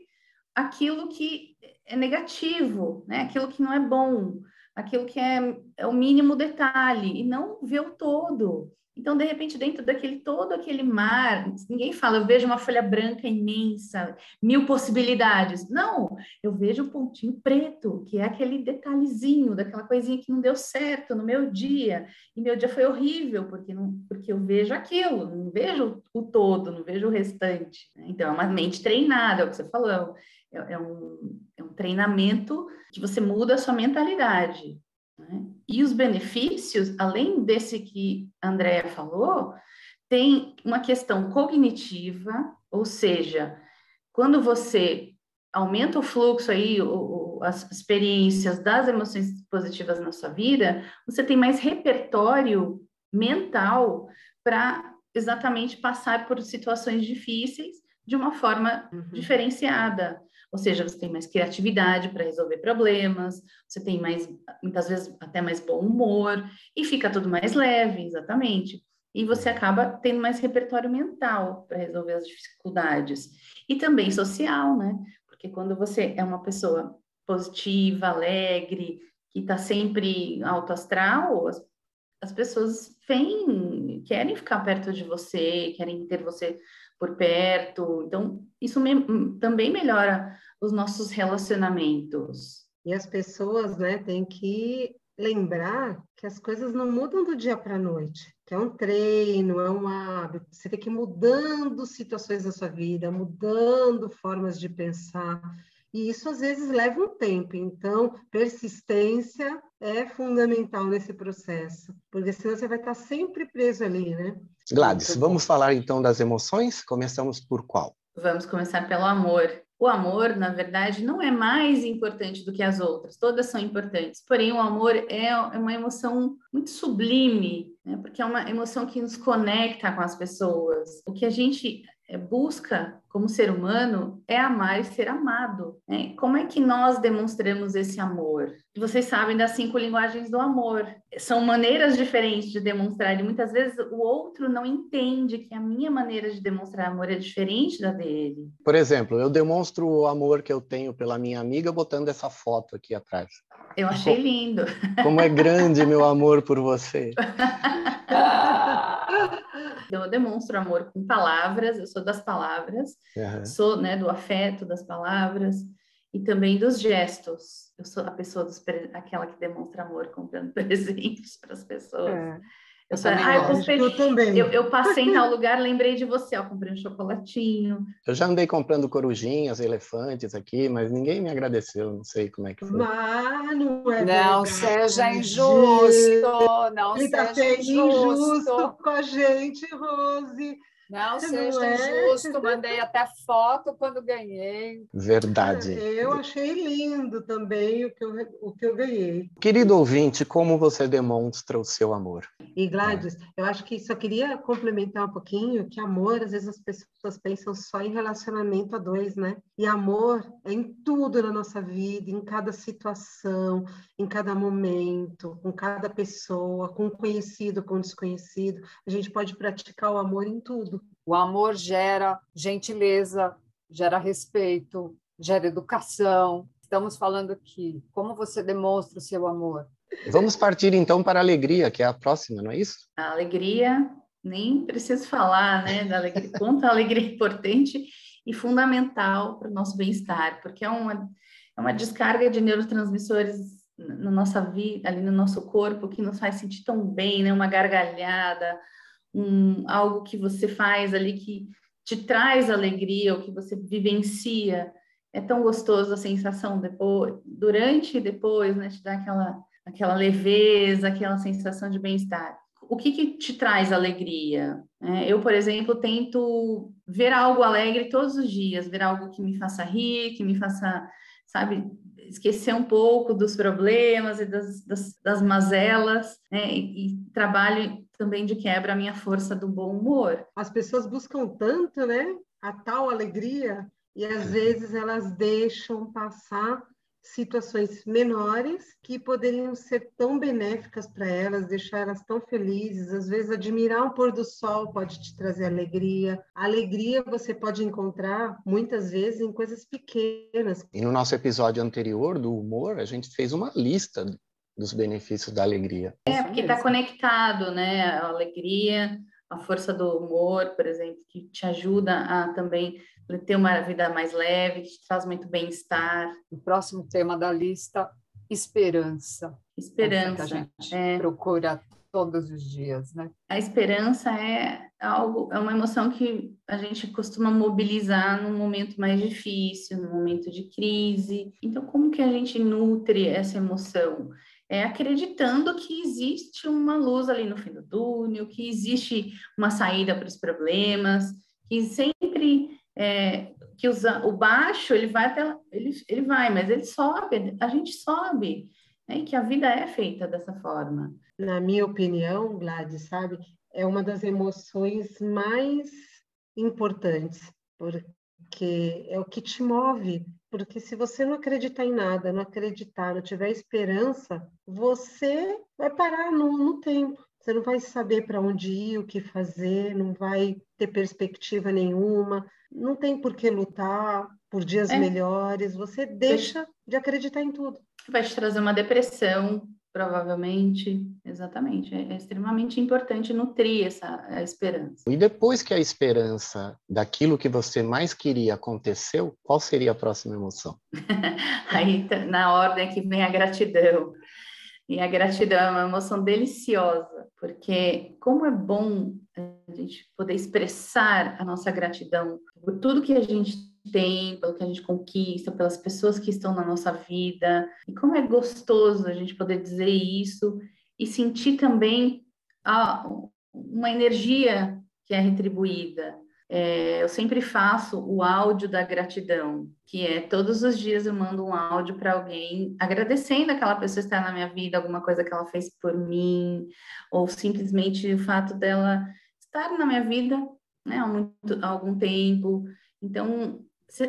aquilo 0.53 1.09
que 1.09 1.55
é 1.85 1.95
negativo, 1.95 3.03
né? 3.07 3.21
Aquilo 3.21 3.47
que 3.47 3.61
não 3.61 3.73
é 3.73 3.79
bom, 3.79 4.41
aquilo 4.75 5.05
que 5.05 5.19
é, 5.19 5.57
é 5.77 5.87
o 5.87 5.93
mínimo 5.93 6.35
detalhe, 6.35 7.19
e 7.19 7.23
não 7.23 7.59
ver 7.61 7.81
o 7.81 7.91
todo. 7.91 8.71
Então, 8.95 9.15
de 9.15 9.23
repente, 9.23 9.57
dentro 9.57 9.85
daquele 9.85 10.19
todo 10.19 10.51
aquele 10.53 10.83
mar, 10.83 11.49
ninguém 11.69 11.93
fala, 11.93 12.17
eu 12.17 12.27
vejo 12.27 12.45
uma 12.45 12.57
folha 12.57 12.81
branca 12.81 13.27
imensa, 13.27 14.15
mil 14.41 14.65
possibilidades. 14.65 15.69
Não, 15.69 16.17
eu 16.43 16.53
vejo 16.53 16.83
um 16.83 16.89
pontinho 16.89 17.39
preto, 17.41 18.03
que 18.07 18.17
é 18.17 18.23
aquele 18.23 18.59
detalhezinho, 18.59 19.55
daquela 19.55 19.83
coisinha 19.83 20.21
que 20.21 20.31
não 20.31 20.41
deu 20.41 20.55
certo 20.55 21.15
no 21.15 21.23
meu 21.23 21.49
dia. 21.49 22.05
E 22.35 22.41
meu 22.41 22.55
dia 22.55 22.67
foi 22.67 22.85
horrível, 22.85 23.45
porque, 23.45 23.73
não, 23.73 23.93
porque 24.09 24.31
eu 24.31 24.39
vejo 24.39 24.73
aquilo, 24.73 25.25
não 25.25 25.49
vejo 25.49 26.03
o 26.13 26.23
todo, 26.23 26.71
não 26.71 26.83
vejo 26.83 27.07
o 27.07 27.11
restante. 27.11 27.89
Então, 27.95 28.29
é 28.29 28.33
uma 28.33 28.47
mente 28.47 28.83
treinada, 28.83 29.41
é 29.41 29.45
o 29.45 29.49
que 29.49 29.55
você 29.55 29.69
falou, 29.69 30.15
é, 30.51 30.73
é 30.73 30.77
um, 30.77 31.39
é 31.55 31.63
um 31.63 31.69
treinamento 31.69 32.67
que 32.91 32.99
você 32.99 33.21
muda 33.21 33.53
a 33.53 33.57
sua 33.57 33.73
mentalidade. 33.73 34.77
Né? 35.17 35.45
E 35.67 35.83
os 35.83 35.93
benefícios, 35.93 36.97
além 36.99 37.43
desse 37.43 37.79
que 37.79 38.29
a 38.41 38.49
Andrea 38.49 38.87
falou, 38.87 39.53
tem 40.09 40.55
uma 40.65 40.79
questão 40.79 41.31
cognitiva, 41.31 42.31
ou 42.69 42.85
seja, 42.85 43.57
quando 44.11 44.41
você 44.41 45.13
aumenta 45.53 45.99
o 45.99 46.03
fluxo 46.03 46.51
aí, 46.51 46.81
o, 46.81 47.37
o, 47.37 47.43
as 47.43 47.69
experiências 47.71 48.59
das 48.59 48.87
emoções 48.87 49.45
positivas 49.49 49.99
na 49.99 50.11
sua 50.11 50.29
vida, 50.29 50.83
você 51.05 51.23
tem 51.23 51.35
mais 51.35 51.59
repertório 51.59 52.81
mental 53.11 54.07
para 54.43 54.95
exatamente 55.13 55.77
passar 55.77 56.27
por 56.27 56.41
situações 56.41 57.05
difíceis 57.05 57.77
de 58.05 58.15
uma 58.15 58.33
forma 58.33 58.89
uhum. 58.91 59.09
diferenciada. 59.11 60.21
Ou 60.51 60.59
seja, 60.59 60.83
você 60.83 60.99
tem 60.99 61.09
mais 61.09 61.25
criatividade 61.25 62.09
para 62.09 62.25
resolver 62.25 62.57
problemas, 62.57 63.41
você 63.67 63.79
tem 63.81 64.01
mais, 64.01 64.29
muitas 64.61 64.89
vezes, 64.89 65.15
até 65.19 65.41
mais 65.41 65.59
bom 65.59 65.79
humor, 65.79 66.43
e 66.75 66.83
fica 66.83 67.09
tudo 67.09 67.29
mais 67.29 67.53
leve, 67.53 68.05
exatamente. 68.05 68.83
E 69.15 69.25
você 69.25 69.49
acaba 69.49 69.85
tendo 69.85 70.21
mais 70.21 70.39
repertório 70.39 70.89
mental 70.89 71.65
para 71.67 71.77
resolver 71.77 72.13
as 72.13 72.27
dificuldades. 72.27 73.29
E 73.67 73.75
também 73.75 74.11
social, 74.11 74.77
né? 74.77 74.97
Porque 75.27 75.49
quando 75.49 75.75
você 75.75 76.13
é 76.17 76.23
uma 76.23 76.43
pessoa 76.43 76.97
positiva, 77.25 78.07
alegre, 78.07 78.99
que 79.29 79.39
está 79.39 79.57
sempre 79.57 80.43
alto 80.43 80.73
astral, 80.73 81.47
as, 81.47 81.65
as 82.21 82.31
pessoas 82.31 82.97
vêm, 83.07 84.03
querem 84.05 84.35
ficar 84.35 84.59
perto 84.59 84.91
de 84.91 85.03
você, 85.03 85.73
querem 85.75 86.05
ter 86.07 86.23
você 86.23 86.59
por 87.01 87.15
perto. 87.15 88.03
Então, 88.05 88.45
isso 88.61 88.79
me, 88.79 88.93
também 89.39 89.71
melhora 89.71 90.37
os 90.61 90.71
nossos 90.71 91.09
relacionamentos. 91.09 92.67
E 92.85 92.93
as 92.93 93.07
pessoas, 93.07 93.75
né, 93.75 93.97
têm 93.97 94.23
que 94.23 94.95
lembrar 95.17 95.99
que 96.15 96.27
as 96.27 96.37
coisas 96.37 96.71
não 96.73 96.91
mudam 96.91 97.23
do 97.23 97.35
dia 97.35 97.57
para 97.57 97.75
a 97.75 97.79
noite, 97.79 98.35
que 98.45 98.53
é 98.53 98.57
um 98.57 98.69
treino, 98.69 99.59
é 99.59 99.71
um 99.71 99.87
hábito. 99.87 100.45
Você 100.51 100.69
tem 100.69 100.79
que 100.79 100.89
ir 100.89 100.93
mudando 100.93 101.87
situações 101.87 102.43
da 102.43 102.51
sua 102.51 102.67
vida, 102.67 103.11
mudando 103.11 104.07
formas 104.07 104.59
de 104.59 104.69
pensar. 104.69 105.41
E 105.93 106.09
isso 106.09 106.29
às 106.29 106.39
vezes 106.39 106.69
leva 106.69 107.01
um 107.01 107.09
tempo. 107.09 107.55
Então, 107.55 108.15
persistência 108.31 109.61
é 109.79 110.07
fundamental 110.07 110.85
nesse 110.85 111.13
processo, 111.13 111.93
porque 112.09 112.31
senão 112.31 112.55
você 112.55 112.67
vai 112.67 112.77
estar 112.77 112.93
sempre 112.93 113.45
preso 113.45 113.83
ali, 113.83 114.15
né? 114.15 114.37
Gladys, 114.71 115.15
vamos 115.15 115.43
falar 115.43 115.73
então 115.73 116.01
das 116.01 116.19
emoções? 116.19 116.81
Começamos 116.83 117.39
por 117.39 117.65
qual? 117.65 117.95
Vamos 118.15 118.45
começar 118.45 118.87
pelo 118.87 119.03
amor. 119.03 119.49
O 119.79 119.87
amor, 119.87 120.35
na 120.35 120.49
verdade, 120.49 121.03
não 121.03 121.19
é 121.19 121.31
mais 121.31 121.83
importante 121.83 122.45
do 122.45 122.53
que 122.53 122.61
as 122.61 122.79
outras, 122.79 123.17
todas 123.17 123.47
são 123.47 123.59
importantes. 123.59 124.23
Porém, 124.25 124.51
o 124.51 124.59
amor 124.59 124.95
é, 125.09 125.35
uma 125.57 125.73
emoção 125.73 126.37
muito 126.53 126.69
sublime, 126.69 127.73
né? 127.83 127.97
porque 127.97 128.21
é 128.21 128.25
uma 128.25 128.47
emoção 128.47 128.85
que 128.85 129.01
nos 129.01 129.17
conecta 129.17 129.91
com 129.91 130.01
as 130.01 130.15
pessoas. 130.15 131.01
O 131.03 131.11
que 131.11 131.25
a 131.25 131.31
gente 131.31 131.81
busca 132.17 133.01
como 133.11 133.27
ser 133.27 133.51
humano 133.51 134.23
é 134.27 134.37
amar 134.37 134.79
e 134.79 134.85
ser 134.85 135.09
amado. 135.09 135.77
Né? 135.87 136.13
Como 136.17 136.37
é 136.37 136.45
que 136.45 136.59
nós 136.59 136.99
demonstramos 136.99 137.75
esse 137.75 137.99
amor? 137.99 138.53
Vocês 138.77 139.05
sabem 139.05 139.35
das 139.35 139.51
cinco 139.51 139.77
linguagens 139.77 140.31
do 140.31 140.39
amor. 140.39 140.87
São 141.17 141.41
maneiras 141.41 141.97
diferentes 141.97 142.51
de 142.51 142.61
demonstrar, 142.61 143.19
e 143.19 143.23
muitas 143.23 143.51
vezes 143.51 143.77
o 143.91 143.97
outro 143.97 144.47
não 144.47 144.65
entende 144.65 145.39
que 145.39 145.53
a 145.53 145.59
minha 145.59 145.91
maneira 145.91 146.31
de 146.31 146.41
demonstrar 146.41 146.87
amor 146.87 147.11
é 147.11 147.15
diferente 147.15 147.81
da 147.81 147.91
dele. 147.91 148.49
Por 148.63 148.75
exemplo, 148.75 149.19
eu 149.19 149.29
demonstro 149.29 149.87
o 149.87 150.07
amor 150.07 150.41
que 150.41 150.53
eu 150.53 150.61
tenho 150.61 150.93
pela 150.93 151.17
minha 151.17 151.39
amiga 151.39 151.71
botando 151.71 152.07
essa 152.07 152.29
foto 152.29 152.77
aqui 152.77 152.95
atrás. 152.95 153.27
Eu 153.75 153.87
achei 153.87 154.21
lindo. 154.21 154.65
Como 155.03 155.19
é 155.19 155.29
grande 155.29 155.85
meu 155.85 156.03
amor 156.05 156.41
por 156.41 156.59
você. 156.59 157.11
eu 159.91 160.09
demonstro 160.09 160.57
amor 160.57 160.91
com 160.91 161.05
palavras, 161.05 161.77
eu 161.77 161.87
sou 161.87 162.03
das 162.03 162.21
palavras, 162.21 162.91
uhum. 163.15 163.45
sou 163.45 163.81
né, 163.81 163.97
do 163.97 164.09
afeto 164.09 164.65
das 164.65 164.83
palavras 164.83 165.57
e 166.13 166.19
também 166.19 166.57
dos 166.57 166.79
gestos. 166.79 167.73
Eu 167.77 167.85
sou 167.85 168.03
a 168.03 168.11
pessoa 168.11 168.45
dos 168.45 168.63
aquela 168.93 169.27
que 169.27 169.39
demonstra 169.39 169.83
amor 169.83 170.07
comprando 170.07 170.51
presentes 170.53 171.37
para 171.37 171.53
as 171.53 171.63
pessoas. 171.63 172.13
É. 172.13 172.39
Eu, 172.91 172.97
sou, 172.97 173.09
ah, 173.09 173.35
eu, 173.35 173.45
comprei, 173.45 173.79
eu, 173.79 173.95
também. 173.95 174.37
Eu, 174.37 174.47
eu, 174.47 174.69
passei 174.69 175.05
em 175.05 175.13
tal 175.13 175.29
lugar, 175.29 175.57
lembrei 175.61 175.95
de 175.95 176.03
você, 176.03 176.35
ó, 176.35 176.43
comprei 176.43 176.73
um 176.73 176.75
chocolatinho. 176.75 177.85
Eu 178.05 178.13
já 178.13 178.25
andei 178.25 178.45
comprando 178.45 178.89
corujinhas, 178.89 179.61
elefantes 179.61 180.35
aqui, 180.35 180.67
mas 180.67 180.91
ninguém 180.91 181.21
me 181.21 181.29
agradeceu, 181.29 181.93
não 181.93 182.03
sei 182.03 182.29
como 182.29 182.49
é 182.49 182.53
que 182.53 182.65
foi. 182.65 182.77
Mas 182.77 183.57
não 183.57 183.89
é 183.93 184.03
Não 184.03 184.45
seja 184.45 185.09
injusto, 185.09 186.73
não 186.75 186.97
Ele 186.97 187.07
tá 187.09 187.33
seja 187.33 187.55
tá 187.55 187.61
injusto. 187.61 188.35
injusto 188.35 188.77
com 188.83 188.89
a 188.89 189.01
gente, 189.01 189.65
Rose. 189.73 190.59
Não 190.91 191.17
seja 191.21 191.57
não 191.57 191.63
é? 191.63 192.09
injusto, 192.09 192.43
mandei 192.43 192.81
até 192.81 193.07
foto 193.25 193.73
quando 193.73 194.01
ganhei. 194.01 194.85
Verdade. 194.93 195.71
Eu 195.71 196.11
achei 196.11 196.51
lindo 196.51 197.21
também 197.21 197.85
o 197.85 197.95
que 197.95 198.03
eu, 198.03 198.13
o 198.41 198.51
que 198.51 198.65
eu 198.65 198.75
ganhei. 198.75 199.31
Querido 199.39 199.77
ouvinte, 199.77 200.25
como 200.25 200.57
você 200.57 200.89
demonstra 200.89 201.57
o 201.57 201.63
seu 201.63 201.93
amor? 201.93 202.27
E 202.57 202.67
Gladys, 202.67 203.17
eu 203.37 203.45
acho 203.45 203.63
que 203.63 203.79
só 203.79 203.95
queria 203.95 204.37
complementar 204.37 205.05
um 205.05 205.13
pouquinho 205.13 205.69
que 205.69 205.79
amor, 205.79 206.21
às 206.21 206.31
vezes 206.31 206.49
as 206.49 206.59
pessoas 206.59 207.17
pensam 207.17 207.55
só 207.55 207.81
em 207.81 207.93
relacionamento 207.93 208.75
a 208.75 208.79
dois, 208.79 209.15
né? 209.15 209.37
E 209.57 209.65
amor 209.65 210.29
é 210.43 210.51
em 210.51 210.73
tudo 210.83 211.23
na 211.23 211.31
nossa 211.31 211.61
vida, 211.61 212.11
em 212.11 212.19
cada 212.19 212.51
situação, 212.51 213.63
em 213.97 214.05
cada 214.05 214.35
momento, 214.35 215.39
com 215.41 215.53
cada 215.53 215.89
pessoa, 215.89 216.67
com 216.67 216.89
conhecido, 216.89 217.63
com 217.63 217.79
desconhecido. 217.79 218.61
A 218.85 218.91
gente 218.91 219.09
pode 219.09 219.37
praticar 219.37 219.93
o 219.93 219.97
amor 219.97 220.27
em 220.27 220.41
tudo. 220.41 220.80
O 221.05 221.15
amor 221.15 221.55
gera 221.55 222.19
gentileza, 222.35 223.35
gera 223.69 223.97
respeito, 223.97 224.95
gera 225.19 225.47
educação. 225.47 226.47
Estamos 226.61 226.95
falando 226.97 227.31
aqui. 227.31 227.83
Como 227.91 228.15
você 228.15 228.43
demonstra 228.43 228.99
o 228.99 229.01
seu 229.01 229.27
amor? 229.27 229.67
Vamos 230.09 230.35
partir 230.35 230.73
então 230.73 231.03
para 231.03 231.19
a 231.19 231.23
alegria, 231.23 231.69
que 231.71 231.83
é 231.83 231.85
a 231.85 231.93
próxima, 231.93 232.41
não 232.41 232.51
é 232.51 232.57
isso? 232.57 232.87
A 232.95 233.11
alegria, 233.11 233.89
nem 234.23 234.65
preciso 234.65 235.07
falar, 235.07 235.63
né? 235.63 235.85
Da 235.85 235.97
alegria, 235.97 236.31
quanto 236.37 236.65
a 236.65 236.69
alegria 236.69 237.01
é 237.01 237.13
importante 237.13 237.87
e 238.25 238.33
fundamental 238.33 239.39
para 239.39 239.49
o 239.49 239.53
nosso 239.53 239.75
bem-estar, 239.75 240.41
porque 240.41 240.63
é 240.63 240.69
uma, 240.69 241.09
é 241.57 241.61
uma 241.61 241.73
descarga 241.73 242.29
de 242.29 242.39
neurotransmissores 242.39 243.61
na 243.77 244.11
nossa 244.11 244.39
vida, 244.41 244.87
ali 244.87 245.01
no 245.01 245.11
nosso 245.11 245.41
corpo, 245.47 245.89
que 245.89 246.01
nos 246.01 246.19
faz 246.19 246.35
sentir 246.35 246.63
tão 246.63 246.85
bem, 246.85 247.23
né? 247.23 247.33
Uma 247.33 247.47
gargalhada, 247.47 248.59
um, 249.13 249.69
algo 249.69 250.03
que 250.03 250.17
você 250.17 250.47
faz 250.47 250.93
ali 250.93 251.13
que 251.13 251.47
te 251.83 251.97
traz 251.97 252.49
alegria, 252.49 253.13
ou 253.13 253.21
que 253.21 253.31
você 253.31 253.55
vivencia. 253.55 254.71
É 255.13 255.19
tão 255.19 255.41
gostoso 255.41 255.93
a 255.93 255.97
sensação 255.97 256.61
depois, 256.61 257.15
durante 257.25 257.97
e 257.97 258.01
depois, 258.01 258.55
né? 258.55 258.69
Te 258.69 258.81
dá 258.81 258.93
aquela, 258.93 259.37
aquela 259.65 259.95
leveza, 259.95 260.87
aquela 260.87 261.17
sensação 261.17 261.69
de 261.69 261.79
bem-estar. 261.79 262.39
O 262.61 262.77
que, 262.77 262.93
que 262.93 263.17
te 263.17 263.33
traz 263.33 263.73
alegria? 263.73 264.63
É, 264.81 265.11
eu, 265.11 265.19
por 265.19 265.33
exemplo, 265.33 265.75
tento 265.75 266.71
ver 266.87 267.11
algo 267.11 267.43
alegre 267.43 267.89
todos 267.89 268.15
os 268.15 268.31
dias, 268.31 268.69
ver 268.69 268.81
algo 268.81 269.09
que 269.09 269.21
me 269.21 269.37
faça 269.37 269.63
rir, 269.63 270.13
que 270.13 270.23
me 270.23 270.35
faça, 270.35 270.87
sabe, 271.27 271.69
esquecer 272.07 272.55
um 272.55 272.63
pouco 272.63 273.13
dos 273.13 273.35
problemas 273.35 274.21
e 274.21 274.25
das, 274.25 274.65
das, 274.65 274.95
das 275.03 275.21
mazelas, 275.21 276.17
né? 276.31 276.53
e, 276.53 276.87
e 276.87 276.97
trabalho 277.13 277.85
também 278.01 278.25
de 278.25 278.35
quebra 278.35 278.73
a 278.73 278.75
minha 278.75 278.95
força 278.95 279.35
do 279.35 279.47
bom 279.47 279.77
humor. 279.77 280.25
As 280.35 280.49
pessoas 280.49 280.87
buscam 280.87 281.27
tanto, 281.27 281.85
né, 281.85 282.15
a 282.41 282.51
tal 282.51 282.89
alegria 282.89 283.71
e 283.95 284.03
às 284.03 284.25
uhum. 284.25 284.31
vezes 284.31 284.73
elas 284.73 285.11
deixam 285.11 285.91
passar 285.91 286.63
situações 287.03 287.85
menores 287.85 288.75
que 288.81 288.97
poderiam 288.97 289.53
ser 289.53 289.91
tão 289.95 290.17
benéficas 290.17 290.87
para 290.87 291.07
elas, 291.07 291.45
deixar 291.45 291.79
elas 291.79 292.01
tão 292.03 292.19
felizes. 292.19 292.91
Às 292.91 293.07
vezes, 293.07 293.29
admirar 293.29 293.83
um 293.83 293.91
pôr 293.91 294.11
do 294.11 294.25
sol 294.25 294.71
pode 294.71 294.99
te 294.99 295.15
trazer 295.15 295.45
alegria. 295.45 296.23
A 296.33 296.45
alegria 296.45 297.03
você 297.03 297.35
pode 297.35 297.63
encontrar 297.63 298.39
muitas 298.43 298.89
vezes 298.89 299.21
em 299.21 299.31
coisas 299.31 299.63
pequenas. 299.63 300.65
E 300.73 300.81
no 300.81 300.91
nosso 300.91 301.13
episódio 301.13 301.61
anterior 301.61 302.17
do 302.17 302.35
humor, 302.35 302.79
a 302.79 302.85
gente 302.85 303.09
fez 303.09 303.31
uma 303.31 303.51
lista 303.55 304.05
dos 304.61 304.73
benefícios 304.73 305.33
da 305.33 305.41
alegria. 305.41 305.95
É, 306.05 306.21
porque 306.21 306.41
está 306.41 306.61
conectado, 306.61 307.51
né? 307.51 307.81
A 307.81 308.09
alegria, 308.09 308.99
a 309.27 309.39
força 309.39 309.73
do 309.73 309.97
humor, 309.97 310.51
por 310.55 310.67
exemplo, 310.67 310.99
que 311.09 311.21
te 311.29 311.47
ajuda 311.47 312.01
a 312.01 312.31
também 312.33 312.79
ter 313.25 313.35
uma 313.35 313.59
vida 313.61 313.89
mais 313.89 314.13
leve, 314.13 314.61
que 314.61 314.69
te 314.69 314.87
traz 314.87 315.03
muito 315.03 315.27
bem-estar. 315.27 316.13
O 316.29 316.37
próximo 316.37 316.87
tema 316.87 317.17
da 317.17 317.31
lista, 317.31 317.89
esperança. 318.29 319.35
Esperança. 319.57 320.23
Essa 320.23 320.27
que 320.27 320.33
a 320.33 320.37
gente 320.37 320.75
é. 320.75 320.97
procura 320.99 321.59
todos 321.91 322.29
os 322.29 322.43
dias, 322.43 322.93
né? 322.93 323.09
A 323.29 323.37
esperança 323.37 324.11
é 324.11 324.69
algo, 324.79 325.27
é 325.33 325.39
uma 325.39 325.51
emoção 325.51 325.89
que 325.89 326.33
a 326.47 326.55
gente 326.55 326.87
costuma 326.87 327.29
mobilizar 327.29 328.21
num 328.21 328.37
momento 328.37 328.79
mais 328.79 329.01
difícil, 329.01 329.77
num 329.77 329.91
momento 329.91 330.31
de 330.31 330.43
crise. 330.55 331.33
Então, 331.41 331.65
como 331.65 331.91
que 331.91 332.01
a 332.01 332.07
gente 332.07 332.39
nutre 332.39 333.07
essa 333.07 333.37
emoção? 333.37 334.09
É, 334.51 334.63
acreditando 334.63 335.55
que 335.55 335.81
existe 335.81 336.45
uma 336.45 336.75
luz 336.75 337.07
ali 337.07 337.23
no 337.23 337.37
fim 337.37 337.53
do 337.53 337.63
túnel, 337.63 338.27
que 338.27 338.49
existe 338.49 339.13
uma 339.37 339.49
saída 339.49 339.95
para 339.95 340.05
os 340.05 340.17
problemas, 340.17 341.05
que 341.47 341.63
sempre 341.63 342.59
é, 342.77 343.33
que 343.57 343.69
o 343.69 344.11
baixo 344.11 344.73
ele 344.73 344.87
vai 344.87 345.05
até 345.05 345.37
ele, 345.53 345.71
ele 345.87 346.01
vai, 346.01 346.29
mas 346.29 346.49
ele 346.49 346.65
sobe, 346.65 347.37
a 347.39 347.47
gente 347.47 347.71
sobe, 347.71 348.51
né? 348.85 349.05
que 349.05 349.15
a 349.15 349.21
vida 349.21 349.47
é 349.47 349.67
feita 349.67 350.05
dessa 350.05 350.33
forma. 350.33 350.93
Na 351.17 351.39
minha 351.39 351.65
opinião, 351.65 352.37
Gladys, 352.37 352.89
sabe, 352.89 353.17
é 353.53 353.65
uma 353.65 353.81
das 353.81 354.03
emoções 354.03 354.99
mais 354.99 355.71
importantes, 356.35 357.21
porque 357.57 358.85
é 358.89 358.99
o 358.99 359.05
que 359.05 359.21
te 359.21 359.41
move 359.41 360.05
porque 360.31 360.61
se 360.61 360.77
você 360.77 361.03
não 361.03 361.15
acreditar 361.15 361.65
em 361.65 361.73
nada, 361.73 362.13
não 362.13 362.21
acreditar, 362.21 362.95
não 362.95 363.01
tiver 363.01 363.29
esperança, 363.29 364.25
você 364.47 365.37
vai 365.57 365.69
parar 365.69 366.09
no, 366.09 366.37
no 366.37 366.61
tempo. 366.61 367.05
Você 367.19 367.33
não 367.33 367.43
vai 367.43 367.59
saber 367.59 368.07
para 368.07 368.21
onde 368.21 368.49
ir, 368.49 368.79
o 368.79 368.87
que 368.87 369.01
fazer, 369.01 369.75
não 369.75 369.93
vai 369.93 370.37
ter 370.57 370.67
perspectiva 370.67 371.51
nenhuma, 371.51 372.25
não 372.51 372.75
tem 372.75 372.99
por 372.99 373.13
que 373.13 373.29
lutar 373.29 374.07
por 374.29 374.43
dias 374.43 374.69
é. 374.69 374.79
melhores, 374.79 375.53
você 375.53 375.85
deixa 375.85 376.47
de 376.65 376.77
acreditar 376.77 377.21
em 377.21 377.31
tudo. 377.31 377.59
Vai 377.89 378.01
te 378.01 378.15
trazer 378.15 378.39
uma 378.39 378.53
depressão, 378.53 379.45
Provavelmente, 379.73 380.85
exatamente. 381.05 381.73
É, 381.73 381.93
é 381.93 381.95
extremamente 381.95 382.59
importante 382.59 383.13
nutrir 383.13 383.65
essa 383.65 384.21
esperança. 384.21 384.83
E 384.87 384.97
depois 384.97 385.41
que 385.41 385.53
a 385.53 385.59
esperança 385.59 386.57
daquilo 386.69 387.17
que 387.17 387.29
você 387.29 387.63
mais 387.63 387.93
queria 387.93 388.33
aconteceu, 388.33 389.15
qual 389.23 389.39
seria 389.39 389.71
a 389.71 389.75
próxima 389.75 390.15
emoção? 390.15 390.57
Aí, 391.49 391.87
tá, 391.87 391.99
na 392.05 392.33
ordem 392.33 392.69
que 392.69 392.81
vem 392.81 393.03
a 393.03 393.09
gratidão. 393.09 393.93
E 394.67 394.79
a 394.79 394.87
gratidão 394.87 395.37
é 395.37 395.51
uma 395.51 395.67
emoção 395.67 396.03
deliciosa, 396.03 397.07
porque 397.19 397.95
como 397.99 398.25
é 398.25 398.31
bom 398.31 398.93
a 399.17 399.53
gente 399.53 399.85
poder 399.97 400.13
expressar 400.13 401.17
a 401.19 401.25
nossa 401.25 401.51
gratidão 401.51 402.19
por 402.41 402.57
tudo 402.59 402.81
que 402.81 402.93
a 402.93 403.01
gente 403.01 403.50
tem, 403.69 404.19
pelo 404.19 404.33
que 404.33 404.43
a 404.43 404.47
gente 404.47 404.61
conquista, 404.61 405.31
pelas 405.31 405.57
pessoas 405.57 405.99
que 405.99 406.09
estão 406.09 406.33
na 406.33 406.45
nossa 406.45 406.71
vida. 406.71 407.47
E 407.67 407.73
como 407.73 407.95
é 407.95 408.01
gostoso 408.01 408.87
a 408.87 408.93
gente 408.93 409.15
poder 409.15 409.41
dizer 409.41 409.69
isso 409.69 410.39
e 410.79 410.87
sentir 410.87 411.37
também 411.37 412.05
a, 412.43 412.87
uma 413.33 413.69
energia 413.69 414.59
que 414.85 414.93
é 414.93 414.99
retribuída. 414.99 415.95
É, 416.33 416.81
eu 416.81 416.87
sempre 416.87 417.19
faço 417.21 417.77
o 417.77 418.01
áudio 418.01 418.47
da 418.47 418.63
gratidão, 418.63 419.49
que 419.67 419.85
é 419.85 419.99
todos 419.99 420.43
os 420.43 420.57
dias 420.57 420.85
eu 420.85 420.93
mando 420.93 421.25
um 421.25 421.33
áudio 421.33 421.75
para 421.75 421.91
alguém 421.91 422.55
agradecendo 422.57 423.33
aquela 423.33 423.55
pessoa 423.55 423.83
estar 423.83 424.01
na 424.01 424.13
minha 424.13 424.29
vida, 424.29 424.57
alguma 424.57 424.81
coisa 424.81 425.03
que 425.03 425.13
ela 425.13 425.25
fez 425.25 425.53
por 425.61 425.77
mim, 425.77 426.47
ou 426.89 427.05
simplesmente 427.05 427.93
o 427.93 427.99
fato 427.99 428.33
dela 428.33 428.81
estar 429.19 429.57
na 429.57 429.65
minha 429.65 429.83
vida 429.83 430.17
né, 430.65 430.77
há, 430.77 430.87
muito, 430.87 431.17
há 431.41 431.47
algum 431.47 431.77
tempo. 431.77 432.45
Então, 432.81 433.43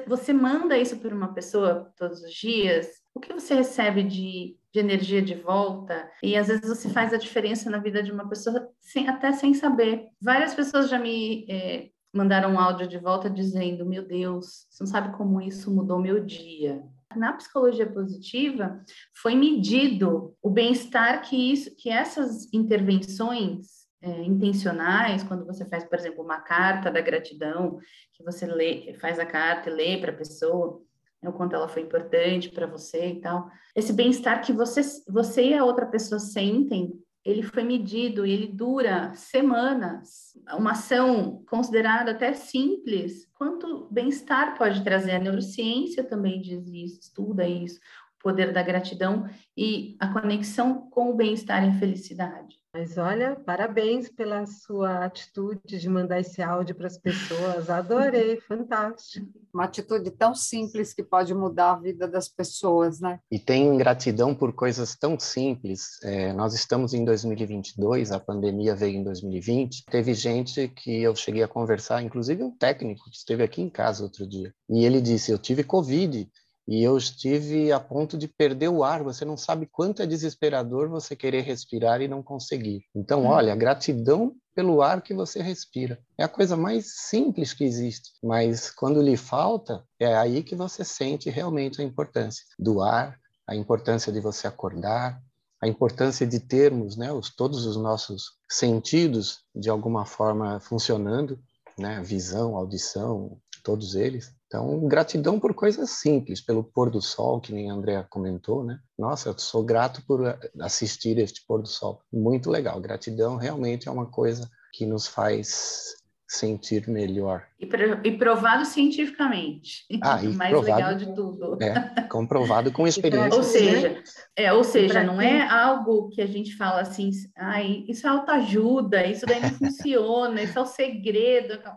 você 0.07 0.33
manda 0.33 0.79
isso 0.79 0.99
para 0.99 1.15
uma 1.15 1.33
pessoa 1.35 1.93
todos 1.97 2.23
os 2.23 2.33
dias, 2.33 2.89
o 3.15 3.21
que 3.21 3.33
você 3.33 3.55
recebe 3.55 4.03
de, 4.03 4.57
de, 4.73 4.81
energia 4.81 5.21
de 5.21 5.35
volta? 5.35 6.09
E 6.23 6.37
às 6.37 6.49
vezes 6.49 6.69
você 6.69 6.89
faz 6.89 7.13
a 7.13 7.19
diferença 7.19 7.69
na 7.69 7.79
vida 7.79 8.03
de 8.03 8.13
uma 8.13 8.29
pessoa 8.29 8.69
sem, 8.81 9.09
até 9.09 9.33
sem 9.33 9.55
saber. 9.55 10.07
Várias 10.21 10.55
pessoas 10.55 10.89
já 10.89 10.99
me 10.99 11.45
é, 11.49 11.91
mandaram 12.13 12.53
um 12.53 12.61
áudio 12.61 12.87
de 12.87 12.99
volta 12.99 13.29
dizendo: 13.29 13.85
Meu 13.85 14.07
Deus, 14.07 14.67
você 14.71 14.85
não 14.85 14.91
sabe 14.91 15.17
como 15.17 15.41
isso 15.41 15.75
mudou 15.75 15.99
meu 15.99 16.25
dia. 16.25 16.83
Na 17.17 17.35
psicologia 17.35 17.87
positiva, 17.87 18.83
foi 19.21 19.35
medido 19.35 20.35
o 20.41 20.49
bem-estar 20.49 21.21
que, 21.23 21.37
isso, 21.37 21.75
que 21.77 21.91
essas 21.91 22.51
intervenções 22.55 23.82
é, 24.03 24.25
intencionais, 24.25 25.23
quando 25.23 25.47
você 25.47 25.65
faz, 25.65 25.85
por 25.85 25.97
exemplo, 25.97 26.25
uma 26.25 26.41
carta 26.41 26.91
da 26.91 27.01
gratidão, 27.01 27.79
que 28.13 28.25
você 28.25 28.47
lê, 28.47 28.95
faz 29.01 29.19
a 29.19 29.25
carta 29.25 29.71
e 29.71 29.73
lê 29.73 29.97
para 29.97 30.11
a 30.11 30.17
pessoa, 30.17 30.83
né, 31.23 31.31
o 31.31 31.33
quanto 31.33 31.55
ela 31.55 31.69
foi 31.69 31.83
importante 31.83 32.51
para 32.51 32.67
você 32.67 33.11
e 33.11 33.21
tal. 33.21 33.49
Esse 33.77 33.93
bem-estar 33.93 34.45
que 34.45 34.53
você, 34.53 34.81
você 35.09 35.51
e 35.51 35.55
a 35.55 35.65
outra 35.65 35.87
pessoa 35.87 36.19
sentem, 36.19 36.93
ele 37.25 37.43
foi 37.43 37.63
medido 37.63 38.27
e 38.27 38.33
ele 38.33 38.49
dura 38.49 39.15
semanas. 39.15 40.37
Uma 40.59 40.73
ação 40.73 41.45
considerada 41.49 42.11
até 42.11 42.33
simples, 42.33 43.29
quanto 43.35 43.89
bem-estar 43.93 44.59
pode 44.59 44.83
trazer? 44.83 45.13
A 45.13 45.21
neurociência 45.21 46.03
também 46.03 46.43
diz 46.43 46.67
isso, 46.67 46.99
estuda 47.01 47.47
isso, 47.47 47.79
o 48.19 48.23
poder 48.25 48.53
da 48.53 48.63
gratidão 48.63 49.29
e 49.57 49.97
a 50.01 50.13
conexão 50.13 50.91
com 50.91 51.11
o 51.11 51.15
bem-estar 51.15 51.65
e 51.65 51.69
a 51.69 51.79
felicidade. 51.79 52.62
Mas 52.75 52.97
olha, 52.97 53.37
parabéns 53.37 54.09
pela 54.09 54.47
sua 54.47 55.05
atitude 55.05 55.79
de 55.79 55.89
mandar 55.91 56.21
esse 56.21 56.41
áudio 56.41 56.75
para 56.75 56.87
as 56.87 56.97
pessoas. 56.97 57.69
Adorei, 57.69 58.41
fantástico. 58.49 59.27
Uma 59.53 59.65
atitude 59.65 60.11
tão 60.11 60.35
simples 60.35 60.95
que 60.95 61.03
pode 61.03 61.35
mudar 61.35 61.73
a 61.73 61.79
vida 61.79 62.09
das 62.09 62.31
pessoas, 62.31 62.99
né? 62.99 63.21
E 63.31 63.39
tem 63.39 63.77
gratidão 63.77 64.35
por 64.35 64.55
coisas 64.55 64.97
tão 64.97 65.21
simples. 65.21 66.03
É, 66.03 66.33
nós 66.33 66.55
estamos 66.55 66.95
em 66.95 67.05
2022, 67.05 68.11
a 68.11 68.19
pandemia 68.19 68.75
veio 68.75 68.97
em 68.97 69.05
2020. 69.05 69.85
Teve 69.91 70.15
gente 70.15 70.67
que 70.69 71.03
eu 71.03 71.15
cheguei 71.15 71.43
a 71.43 71.49
conversar, 71.49 72.03
inclusive 72.03 72.43
um 72.43 72.57
técnico 72.57 73.05
que 73.11 73.17
esteve 73.17 73.43
aqui 73.43 73.61
em 73.61 73.69
casa 73.69 74.03
outro 74.03 74.27
dia. 74.27 74.51
E 74.71 74.87
ele 74.87 75.03
disse: 75.03 75.31
Eu 75.31 75.39
tive 75.39 75.63
Covid 75.63 76.27
e 76.67 76.83
eu 76.83 76.97
estive 76.97 77.73
a 77.73 77.81
ponto 77.81 78.17
de 78.17 78.29
perder 78.29 78.69
o 78.69 78.85
ar. 78.85 79.03
Você 79.03 79.25
não 79.25 79.37
sabe 79.37 79.67
quanto 79.67 80.03
é 80.03 80.07
desesperador 80.07 80.89
você 80.89 81.17
querer 81.17 81.43
respirar 81.43 82.01
e 82.01 82.09
não 82.09 82.23
conseguir. 82.23 82.85
Então, 82.95 83.25
hum. 83.25 83.27
olha, 83.27 83.55
gratidão 83.55 84.35
pelo 84.55 84.83
ar 84.83 85.03
que 85.03 85.15
você 85.15 85.43
respira. 85.43 85.99
É 86.17 86.25
a 86.25 86.29
coisa 86.29 86.57
mais 86.57 86.93
simples 87.09 87.53
que 87.53 87.65
existe, 87.65 88.11
mas 88.23 88.71
quando 88.71 89.03
lhe 89.03 89.17
falta, 89.17 89.83
é 89.99 90.15
aí 90.15 90.43
que 90.43 90.55
você 90.55 90.85
sente 90.85 91.31
realmente 91.31 91.81
a 91.81 91.85
importância 91.85 92.45
do 92.59 92.83
ar, 92.83 93.19
a 93.47 93.57
importância 93.57 94.13
de 94.13 94.21
você 94.21 94.47
acordar, 94.47 95.21
a 95.63 95.69
importância 95.69 96.27
de 96.27 96.41
termos 96.41 96.97
né, 96.97 97.13
os, 97.13 97.35
todos 97.35 97.67
os 97.67 97.77
nossos 97.77 98.33
sentidos 98.51 99.41
de 99.55 99.71
alguma 99.71 100.05
forma 100.05 100.59
funcionando, 100.61 101.39
né, 101.79 102.03
visão, 102.03 102.57
audição, 102.57 103.39
todos 103.63 103.95
eles. 103.95 104.35
Então, 104.53 104.87
gratidão 104.87 105.41
por 105.41 105.55
coisas 105.55 105.89
simples, 105.89 106.39
pelo 106.39 106.63
pôr 106.63 106.91
do 106.91 107.01
sol, 107.01 107.41
que 107.41 107.55
nem 107.55 107.71
a 107.71 107.73
Andrea 107.73 108.03
comentou, 108.03 108.63
né? 108.63 108.79
Nossa, 108.99 109.31
eu 109.31 109.39
sou 109.39 109.65
grato 109.65 110.03
por 110.07 110.27
eh, 110.27 110.39
assistir 110.61 111.17
este 111.17 111.43
pôr 111.47 111.63
do 111.63 111.69
sol. 111.69 112.03
Muito 112.13 112.51
legal. 112.51 112.79
Gratidão 112.79 113.37
realmente 113.37 113.89
é 113.89 113.91
uma 113.91 114.05
coisa 114.05 114.51
que 114.75 114.85
nos 114.85 115.07
faz 115.07 115.95
sentir 116.29 116.87
melhor. 116.87 117.47
E, 117.59 117.67
e 118.05 118.19
provado 118.19 118.67
cientificamente. 118.67 119.87
Ah, 120.03 120.23
e 120.23 120.29
mais 120.37 120.51
provado, 120.51 120.77
legal 120.77 120.95
de 120.97 121.15
tudo. 121.15 121.63
É, 121.63 122.03
comprovado 122.03 122.71
com 122.71 122.87
experiência. 122.87 123.35
ou 123.35 123.43
seja, 123.43 124.03
é, 124.37 124.53
ou 124.53 124.65
seja, 124.65 125.03
não 125.03 125.19
é 125.19 125.49
algo 125.49 126.11
que 126.11 126.21
a 126.21 126.27
gente 126.27 126.55
fala 126.57 126.83
assim, 126.83 127.11
ai, 127.35 127.87
isso 127.89 128.07
é 128.07 128.11
autoajuda, 128.11 129.07
isso 129.07 129.25
daí 129.25 129.41
não 129.41 129.49
funciona, 129.57 130.43
isso 130.43 130.59
é 130.59 130.63
o 130.63 130.67
segredo. 130.67 131.59
Não, 131.65 131.75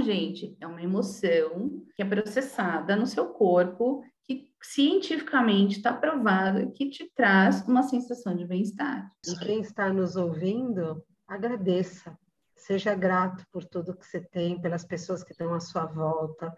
gente, 0.00 0.56
é 0.60 0.66
uma 0.66 0.82
emoção 0.82 1.84
que 1.94 2.02
é 2.02 2.04
processada 2.04 2.96
no 2.96 3.06
seu 3.06 3.28
corpo, 3.28 4.02
que 4.26 4.52
cientificamente 4.62 5.76
está 5.76 5.92
provado 5.92 6.72
que 6.72 6.90
te 6.90 7.10
traz 7.14 7.66
uma 7.66 7.82
sensação 7.82 8.34
de 8.34 8.44
bem-estar. 8.44 9.10
E 9.26 9.38
quem 9.38 9.60
está 9.60 9.92
nos 9.92 10.16
ouvindo, 10.16 11.02
agradeça. 11.26 12.18
Seja 12.56 12.94
grato 12.94 13.44
por 13.52 13.64
tudo 13.64 13.96
que 13.96 14.04
você 14.04 14.20
tem, 14.20 14.60
pelas 14.60 14.84
pessoas 14.84 15.22
que 15.22 15.32
estão 15.32 15.54
à 15.54 15.60
sua 15.60 15.86
volta, 15.86 16.52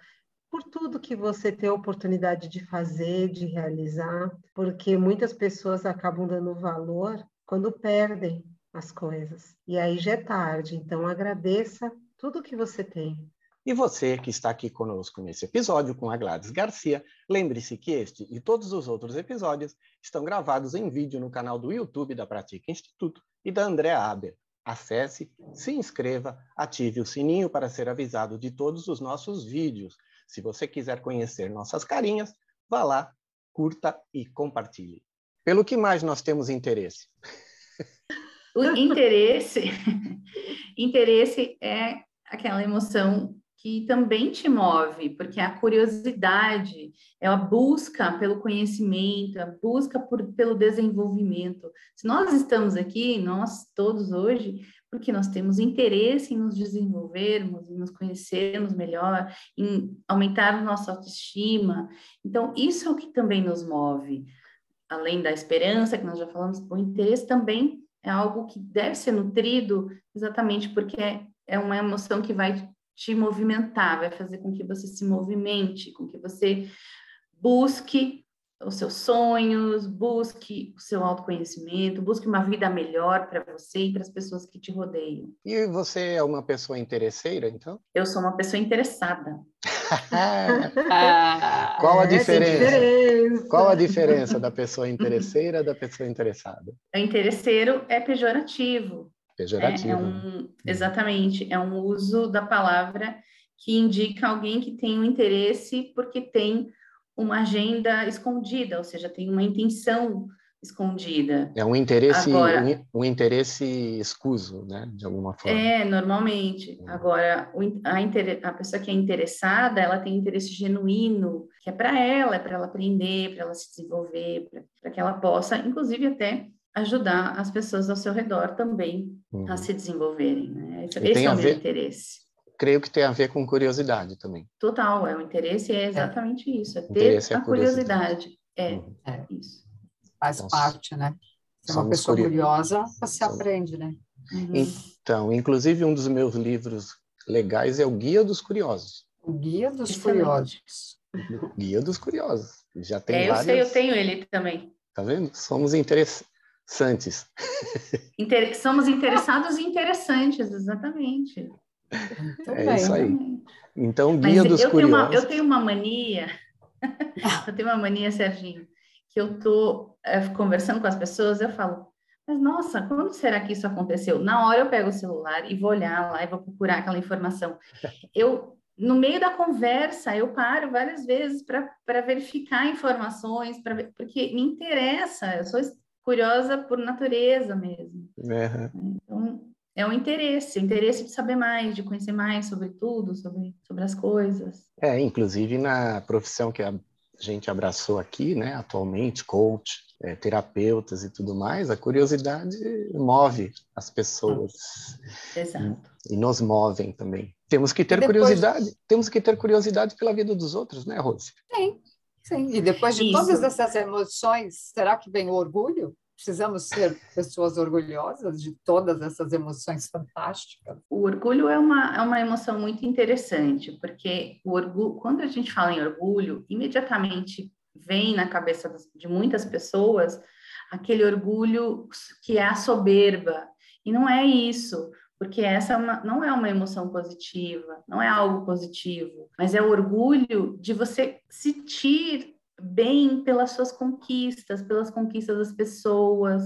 por 0.50 0.64
tudo 0.64 0.98
que 0.98 1.14
você 1.14 1.52
tem 1.52 1.68
a 1.68 1.74
oportunidade 1.74 2.48
de 2.48 2.66
fazer, 2.66 3.28
de 3.28 3.46
realizar, 3.46 4.30
porque 4.54 4.96
muitas 4.96 5.33
pessoas 5.33 5.87
acabam 5.87 6.26
dando 6.26 6.54
valor 6.54 7.24
quando 7.46 7.70
perdem 7.70 8.44
as 8.72 8.90
coisas. 8.90 9.56
E 9.66 9.78
aí 9.78 9.98
já 9.98 10.12
é 10.12 10.16
tarde, 10.16 10.74
então 10.74 11.06
agradeça 11.06 11.92
tudo 12.20 12.42
que 12.42 12.54
você 12.54 12.85
tem. 12.85 13.18
E 13.64 13.72
você 13.72 14.18
que 14.18 14.28
está 14.28 14.50
aqui 14.50 14.68
conosco 14.68 15.22
nesse 15.22 15.46
episódio 15.46 15.94
com 15.94 16.11
a 16.11 16.16
Gladys 16.18 16.50
Garcia, 16.50 17.02
lembre-se 17.28 17.78
que 17.78 17.92
este 17.92 18.26
e 18.30 18.38
todos 18.38 18.74
os 18.74 18.88
outros 18.88 19.16
episódios 19.16 19.74
estão 20.02 20.22
gravados 20.22 20.74
em 20.74 20.90
vídeo 20.90 21.18
no 21.18 21.30
canal 21.30 21.59
do 21.59 21.72
YouTube 21.72 22.14
da 22.14 22.26
Pratica 22.26 22.70
Instituto 22.70 23.22
e 23.42 23.50
da 23.50 23.64
Andrea 23.64 23.98
Aber. 23.98 24.35
Acesse, 24.62 25.33
se 25.54 25.72
inscreva, 25.72 26.38
ative 26.54 27.00
o 27.00 27.06
sininho 27.06 27.48
para 27.48 27.70
ser 27.70 27.88
avisado 27.88 28.38
de 28.38 28.50
todos 28.50 28.87
os 28.87 29.00
nossos 29.00 29.44
vídeos. 29.44 29.96
Se 30.28 30.42
você 30.42 30.68
quiser 30.68 31.00
conhecer 31.00 31.48
nossas 31.48 31.85
carinhas, 31.85 32.35
vá 32.68 32.85
lá, 32.85 33.14
curta 33.50 33.98
e 34.12 34.26
compartilhe. 34.26 35.02
Pelo 35.42 35.64
que 35.64 35.76
mais 35.76 36.02
nós 36.02 36.20
temos 36.20 36.50
interesse? 36.50 37.09
O 38.54 38.64
interesse, 38.64 39.70
interesse 40.76 41.56
é 41.62 42.10
aquela 42.30 42.62
emoção 42.62 43.34
que 43.60 43.82
também 43.82 44.30
te 44.30 44.48
move, 44.48 45.10
porque 45.10 45.38
é 45.38 45.44
a 45.44 45.58
curiosidade, 45.58 46.92
é 47.20 47.26
a 47.26 47.36
busca 47.36 48.10
pelo 48.12 48.40
conhecimento, 48.40 49.38
a 49.38 49.44
busca 49.44 50.00
por, 50.00 50.32
pelo 50.32 50.54
desenvolvimento. 50.54 51.70
Se 51.94 52.06
nós 52.06 52.32
estamos 52.32 52.74
aqui, 52.74 53.18
nós 53.18 53.66
todos 53.74 54.12
hoje, 54.12 54.66
porque 54.90 55.12
nós 55.12 55.28
temos 55.28 55.58
interesse 55.58 56.32
em 56.32 56.38
nos 56.38 56.56
desenvolvermos, 56.56 57.70
em 57.70 57.76
nos 57.76 57.90
conhecermos 57.90 58.72
melhor, 58.72 59.30
em 59.58 59.94
aumentar 60.08 60.64
nossa 60.64 60.92
autoestima. 60.92 61.90
Então, 62.24 62.54
isso 62.56 62.88
é 62.88 62.90
o 62.90 62.96
que 62.96 63.12
também 63.12 63.42
nos 63.42 63.62
move. 63.62 64.24
Além 64.88 65.20
da 65.20 65.30
esperança, 65.30 65.98
que 65.98 66.04
nós 66.04 66.18
já 66.18 66.26
falamos, 66.26 66.58
o 66.68 66.76
interesse 66.78 67.26
também 67.26 67.84
é 68.02 68.10
algo 68.10 68.46
que 68.46 68.58
deve 68.58 68.94
ser 68.94 69.12
nutrido 69.12 69.90
exatamente 70.14 70.70
porque 70.70 70.98
é 70.98 71.26
é 71.50 71.58
uma 71.58 71.76
emoção 71.76 72.22
que 72.22 72.32
vai 72.32 72.70
te 72.94 73.12
movimentar, 73.14 73.98
vai 73.98 74.10
fazer 74.10 74.38
com 74.38 74.52
que 74.52 74.62
você 74.62 74.86
se 74.86 75.04
movimente, 75.04 75.92
com 75.92 76.06
que 76.06 76.16
você 76.16 76.70
busque 77.32 78.24
os 78.62 78.74
seus 78.74 78.92
sonhos, 78.92 79.86
busque 79.86 80.74
o 80.76 80.80
seu 80.80 81.02
autoconhecimento, 81.02 82.02
busque 82.02 82.28
uma 82.28 82.44
vida 82.44 82.68
melhor 82.68 83.28
para 83.28 83.42
você 83.42 83.86
e 83.86 83.92
para 83.92 84.02
as 84.02 84.10
pessoas 84.10 84.44
que 84.44 84.60
te 84.60 84.70
rodeiam. 84.70 85.30
E 85.44 85.66
você 85.66 86.12
é 86.12 86.22
uma 86.22 86.42
pessoa 86.42 86.78
interesseira, 86.78 87.48
então? 87.48 87.80
Eu 87.94 88.04
sou 88.04 88.20
uma 88.20 88.36
pessoa 88.36 88.60
interessada. 88.60 89.40
Qual 91.80 92.00
a 92.00 92.04
diferença? 92.04 93.48
Qual 93.48 93.68
a 93.68 93.74
diferença 93.74 94.38
da 94.38 94.50
pessoa 94.50 94.88
interesseira 94.88 95.64
da 95.64 95.74
pessoa 95.74 96.08
interessada? 96.08 96.72
O 96.94 96.98
interesseiro 96.98 97.84
é 97.88 97.98
pejorativo, 97.98 99.10
Pejorativo. 99.40 99.88
É, 99.88 99.92
é 99.92 99.96
um, 99.96 100.48
exatamente, 100.66 101.50
é 101.50 101.59
um 101.59 101.79
uso 101.79 102.26
da 102.26 102.42
palavra 102.42 103.16
que 103.57 103.79
indica 103.79 104.29
alguém 104.29 104.61
que 104.61 104.72
tem 104.72 104.98
um 104.98 105.05
interesse 105.05 105.92
porque 105.94 106.20
tem 106.20 106.70
uma 107.16 107.40
agenda 107.40 108.07
escondida, 108.07 108.76
ou 108.76 108.85
seja, 108.85 109.09
tem 109.09 109.31
uma 109.31 109.42
intenção 109.42 110.26
escondida. 110.62 111.50
É 111.57 111.64
um 111.64 111.74
interesse, 111.74 112.29
Agora, 112.29 112.62
um, 112.92 113.00
um, 113.00 113.05
interesse 113.05 113.64
escuso, 113.98 114.66
né, 114.66 114.87
de 114.92 115.07
alguma 115.07 115.33
forma. 115.33 115.59
É, 115.59 115.87
normalmente. 115.87 116.79
Hum. 116.83 116.85
Agora, 116.87 117.50
a, 117.85 118.48
a 118.48 118.53
pessoa 118.53 118.83
que 118.83 118.90
é 118.90 118.94
interessada, 118.94 119.81
ela 119.81 119.98
tem 119.98 120.16
interesse 120.16 120.53
genuíno, 120.53 121.48
que 121.62 121.70
é 121.70 121.72
para 121.72 121.98
ela, 121.98 122.37
é 122.37 122.38
para 122.38 122.57
ela 122.57 122.66
aprender, 122.66 123.35
para 123.35 123.44
ela 123.44 123.55
se 123.55 123.70
desenvolver, 123.70 124.50
para 124.83 124.90
que 124.90 125.00
ela 125.00 125.14
possa, 125.14 125.57
inclusive, 125.57 126.09
até 126.09 126.46
ajudar 126.74 127.38
as 127.38 127.50
pessoas 127.50 127.90
ao 127.90 127.96
seu 127.96 128.12
redor 128.12 128.54
também 128.54 129.18
uhum. 129.33 129.50
a 129.50 129.56
se 129.56 129.72
desenvolverem. 129.72 130.50
Né? 130.50 130.85
Esse, 130.87 130.98
esse 130.98 131.24
é 131.24 131.30
o 131.30 131.37
meu 131.37 131.52
interesse. 131.52 132.20
Creio 132.59 132.80
que 132.80 132.90
tem 132.90 133.04
a 133.04 133.12
ver 133.12 133.28
com 133.28 133.46
curiosidade 133.46 134.18
também. 134.18 134.46
Total, 134.59 135.06
é 135.06 135.16
o 135.16 135.20
interesse 135.20 135.72
é 135.72 135.87
exatamente 135.87 136.50
é. 136.50 136.61
isso, 136.61 136.78
é 136.78 136.83
ter 136.83 137.33
é 137.33 137.35
a 137.35 137.40
curiosidade. 137.40 138.38
É, 138.56 138.72
uhum. 138.74 138.94
é 139.06 139.24
isso 139.30 139.70
faz 140.20 140.37
então, 140.37 140.48
parte, 140.48 140.94
né? 140.94 141.16
Ser 141.62 141.72
uma 141.72 141.88
pessoa 141.88 142.16
curiosa, 142.16 142.85
você 143.00 143.24
somos... 143.24 143.40
aprende, 143.40 143.76
né? 143.76 143.94
Uhum. 144.33 144.66
Então, 145.02 145.33
inclusive 145.33 145.85
um 145.85 145.94
dos 145.94 146.06
meus 146.06 146.35
livros 146.35 146.94
legais 147.26 147.80
é 147.80 147.87
o 147.87 147.90
Guia 147.90 148.22
dos 148.22 148.40
Curiosos. 148.40 149.06
O 149.22 149.33
Guia 149.33 149.70
dos 149.70 149.96
Curiosos. 149.96 150.98
O 151.42 151.59
Guia 151.59 151.80
dos 151.80 151.98
Curiosos. 151.98 152.64
Já 152.76 153.00
tem 153.00 153.16
é, 153.16 153.24
eu 153.24 153.35
várias... 153.35 153.44
sei, 153.44 153.61
eu 153.61 153.70
tenho 153.70 153.94
ele 153.94 154.26
também. 154.26 154.72
Tá 154.94 155.02
vendo? 155.02 155.35
Somos 155.35 155.74
interessantes. 156.70 157.26
Inter... 158.18 158.56
Somos 158.56 158.87
interessados 158.87 159.59
e 159.59 159.62
interessantes, 159.62 160.52
exatamente. 160.52 161.50
Muito 161.92 162.50
é 162.52 162.64
bem. 162.64 162.74
isso 162.76 162.92
aí. 162.92 163.18
Então, 163.76 164.16
Guia 164.16 164.42
Mas 164.42 164.52
dos 164.52 164.61
eu 164.61 164.70
Curiosos. 164.70 164.96
Tenho 164.96 165.09
uma, 165.09 165.14
eu 165.14 165.28
tenho 165.28 165.44
uma 165.44 165.61
mania, 165.61 166.30
eu 167.46 167.54
tenho 167.54 167.68
uma 167.68 167.76
mania, 167.76 168.11
Serginho, 168.12 168.66
que 169.09 169.20
eu 169.20 169.38
tô 169.38 169.96
é, 170.04 170.20
conversando 170.28 170.80
com 170.80 170.87
as 170.87 170.96
pessoas, 170.96 171.40
eu 171.40 171.50
falo, 171.50 171.87
mas 172.26 172.40
nossa, 172.40 172.83
quando 172.83 173.12
será 173.12 173.40
que 173.40 173.52
isso 173.52 173.66
aconteceu? 173.66 174.18
Na 174.18 174.46
hora 174.46 174.61
eu 174.61 174.68
pego 174.68 174.88
o 174.88 174.92
celular 174.92 175.50
e 175.50 175.56
vou 175.56 175.70
olhar 175.70 176.12
lá 176.12 176.22
e 176.22 176.28
vou 176.28 176.40
procurar 176.40 176.78
aquela 176.78 176.98
informação. 176.98 177.59
Eu 178.14 178.56
no 178.78 178.94
meio 178.94 179.20
da 179.20 179.30
conversa, 179.30 180.16
eu 180.16 180.28
paro 180.28 180.70
várias 180.70 181.04
vezes 181.04 181.42
para 181.42 182.00
verificar 182.00 182.66
informações, 182.66 183.62
pra, 183.62 183.76
porque 183.94 184.33
me 184.33 184.40
interessa, 184.40 185.37
eu 185.37 185.44
sou 185.44 185.61
curiosa 186.02 186.58
por 186.58 186.78
natureza 186.78 187.54
mesmo. 187.54 188.08
Uhum. 188.16 188.98
Então, 189.02 189.40
é 189.76 189.86
um 189.86 189.92
interesse, 189.92 190.58
o 190.58 190.62
interesse 190.62 191.04
de 191.04 191.10
saber 191.10 191.36
mais, 191.36 191.74
de 191.74 191.82
conhecer 191.82 192.12
mais 192.12 192.46
sobre 192.46 192.68
tudo, 192.70 193.14
sobre, 193.14 193.54
sobre 193.62 193.84
as 193.84 193.94
coisas. 193.94 194.66
É, 194.80 195.00
inclusive 195.00 195.58
na 195.58 196.00
profissão 196.00 196.50
que 196.52 196.62
a 196.62 196.74
gente 197.18 197.50
abraçou 197.50 197.98
aqui, 197.98 198.34
né, 198.34 198.54
atualmente, 198.54 199.24
coach, 199.24 199.82
é, 200.02 200.16
terapeutas 200.16 201.04
e 201.04 201.10
tudo 201.10 201.34
mais, 201.34 201.70
a 201.70 201.76
curiosidade 201.76 202.56
move 202.92 203.52
as 203.76 203.90
pessoas. 203.90 204.52
Exato. 205.36 205.90
E, 206.08 206.14
e 206.14 206.16
nos 206.16 206.40
movem 206.40 206.92
também. 206.92 207.34
Temos 207.48 207.72
que 207.72 207.84
ter 207.84 208.00
depois... 208.00 208.18
curiosidade, 208.18 208.76
temos 208.88 209.08
que 209.08 209.20
ter 209.20 209.36
curiosidade 209.36 209.94
pela 209.96 210.14
vida 210.14 210.34
dos 210.34 210.54
outros, 210.54 210.86
né, 210.86 210.98
Rose? 210.98 211.32
Sim, 211.54 211.80
sim. 212.30 212.50
E 212.54 212.60
depois 212.60 212.96
de 212.96 213.04
Isso. 213.04 213.12
todas 213.12 213.42
essas 213.42 213.74
emoções, 213.74 214.70
será 214.74 214.96
que 214.96 215.10
vem 215.10 215.28
o 215.28 215.34
orgulho? 215.34 215.94
Precisamos 216.14 216.68
ser 216.68 216.98
pessoas 217.14 217.56
orgulhosas 217.56 218.42
de 218.42 218.54
todas 218.64 219.00
essas 219.00 219.32
emoções 219.32 219.88
fantásticas. 219.92 220.78
O 220.88 221.02
orgulho 221.02 221.48
é 221.48 221.58
uma, 221.58 221.96
é 221.96 222.00
uma 222.02 222.20
emoção 222.20 222.58
muito 222.58 222.84
interessante, 222.84 223.72
porque 223.80 224.38
o 224.44 224.52
orgulho, 224.52 224.94
quando 224.94 225.22
a 225.22 225.26
gente 225.26 225.52
fala 225.52 225.72
em 225.72 225.80
orgulho, 225.80 226.44
imediatamente 226.48 227.50
vem 227.74 228.14
na 228.14 228.28
cabeça 228.28 228.74
de 228.94 229.08
muitas 229.08 229.44
pessoas 229.44 230.20
aquele 230.70 231.04
orgulho 231.04 231.88
que 232.22 232.38
é 232.38 232.46
a 232.46 232.54
soberba. 232.54 233.48
E 233.84 233.92
não 233.92 234.08
é 234.08 234.24
isso, 234.24 234.90
porque 235.20 235.42
essa 235.42 235.74
é 235.74 236.02
não 236.02 236.24
é 236.24 236.33
uma 236.33 236.48
emoção 236.48 236.88
positiva, 236.88 237.85
não 237.87 238.00
é 238.00 238.09
algo 238.09 238.46
positivo, 238.46 239.28
mas 239.38 239.54
é 239.54 239.61
o 239.61 239.68
orgulho 239.68 240.56
de 240.59 240.72
você 240.72 241.20
sentir 241.28 242.37
bem 242.59 243.22
pelas 243.22 243.50
suas 243.50 243.70
conquistas, 243.70 244.62
pelas 244.62 244.90
conquistas 244.90 245.37
das 245.37 245.52
pessoas. 245.52 246.42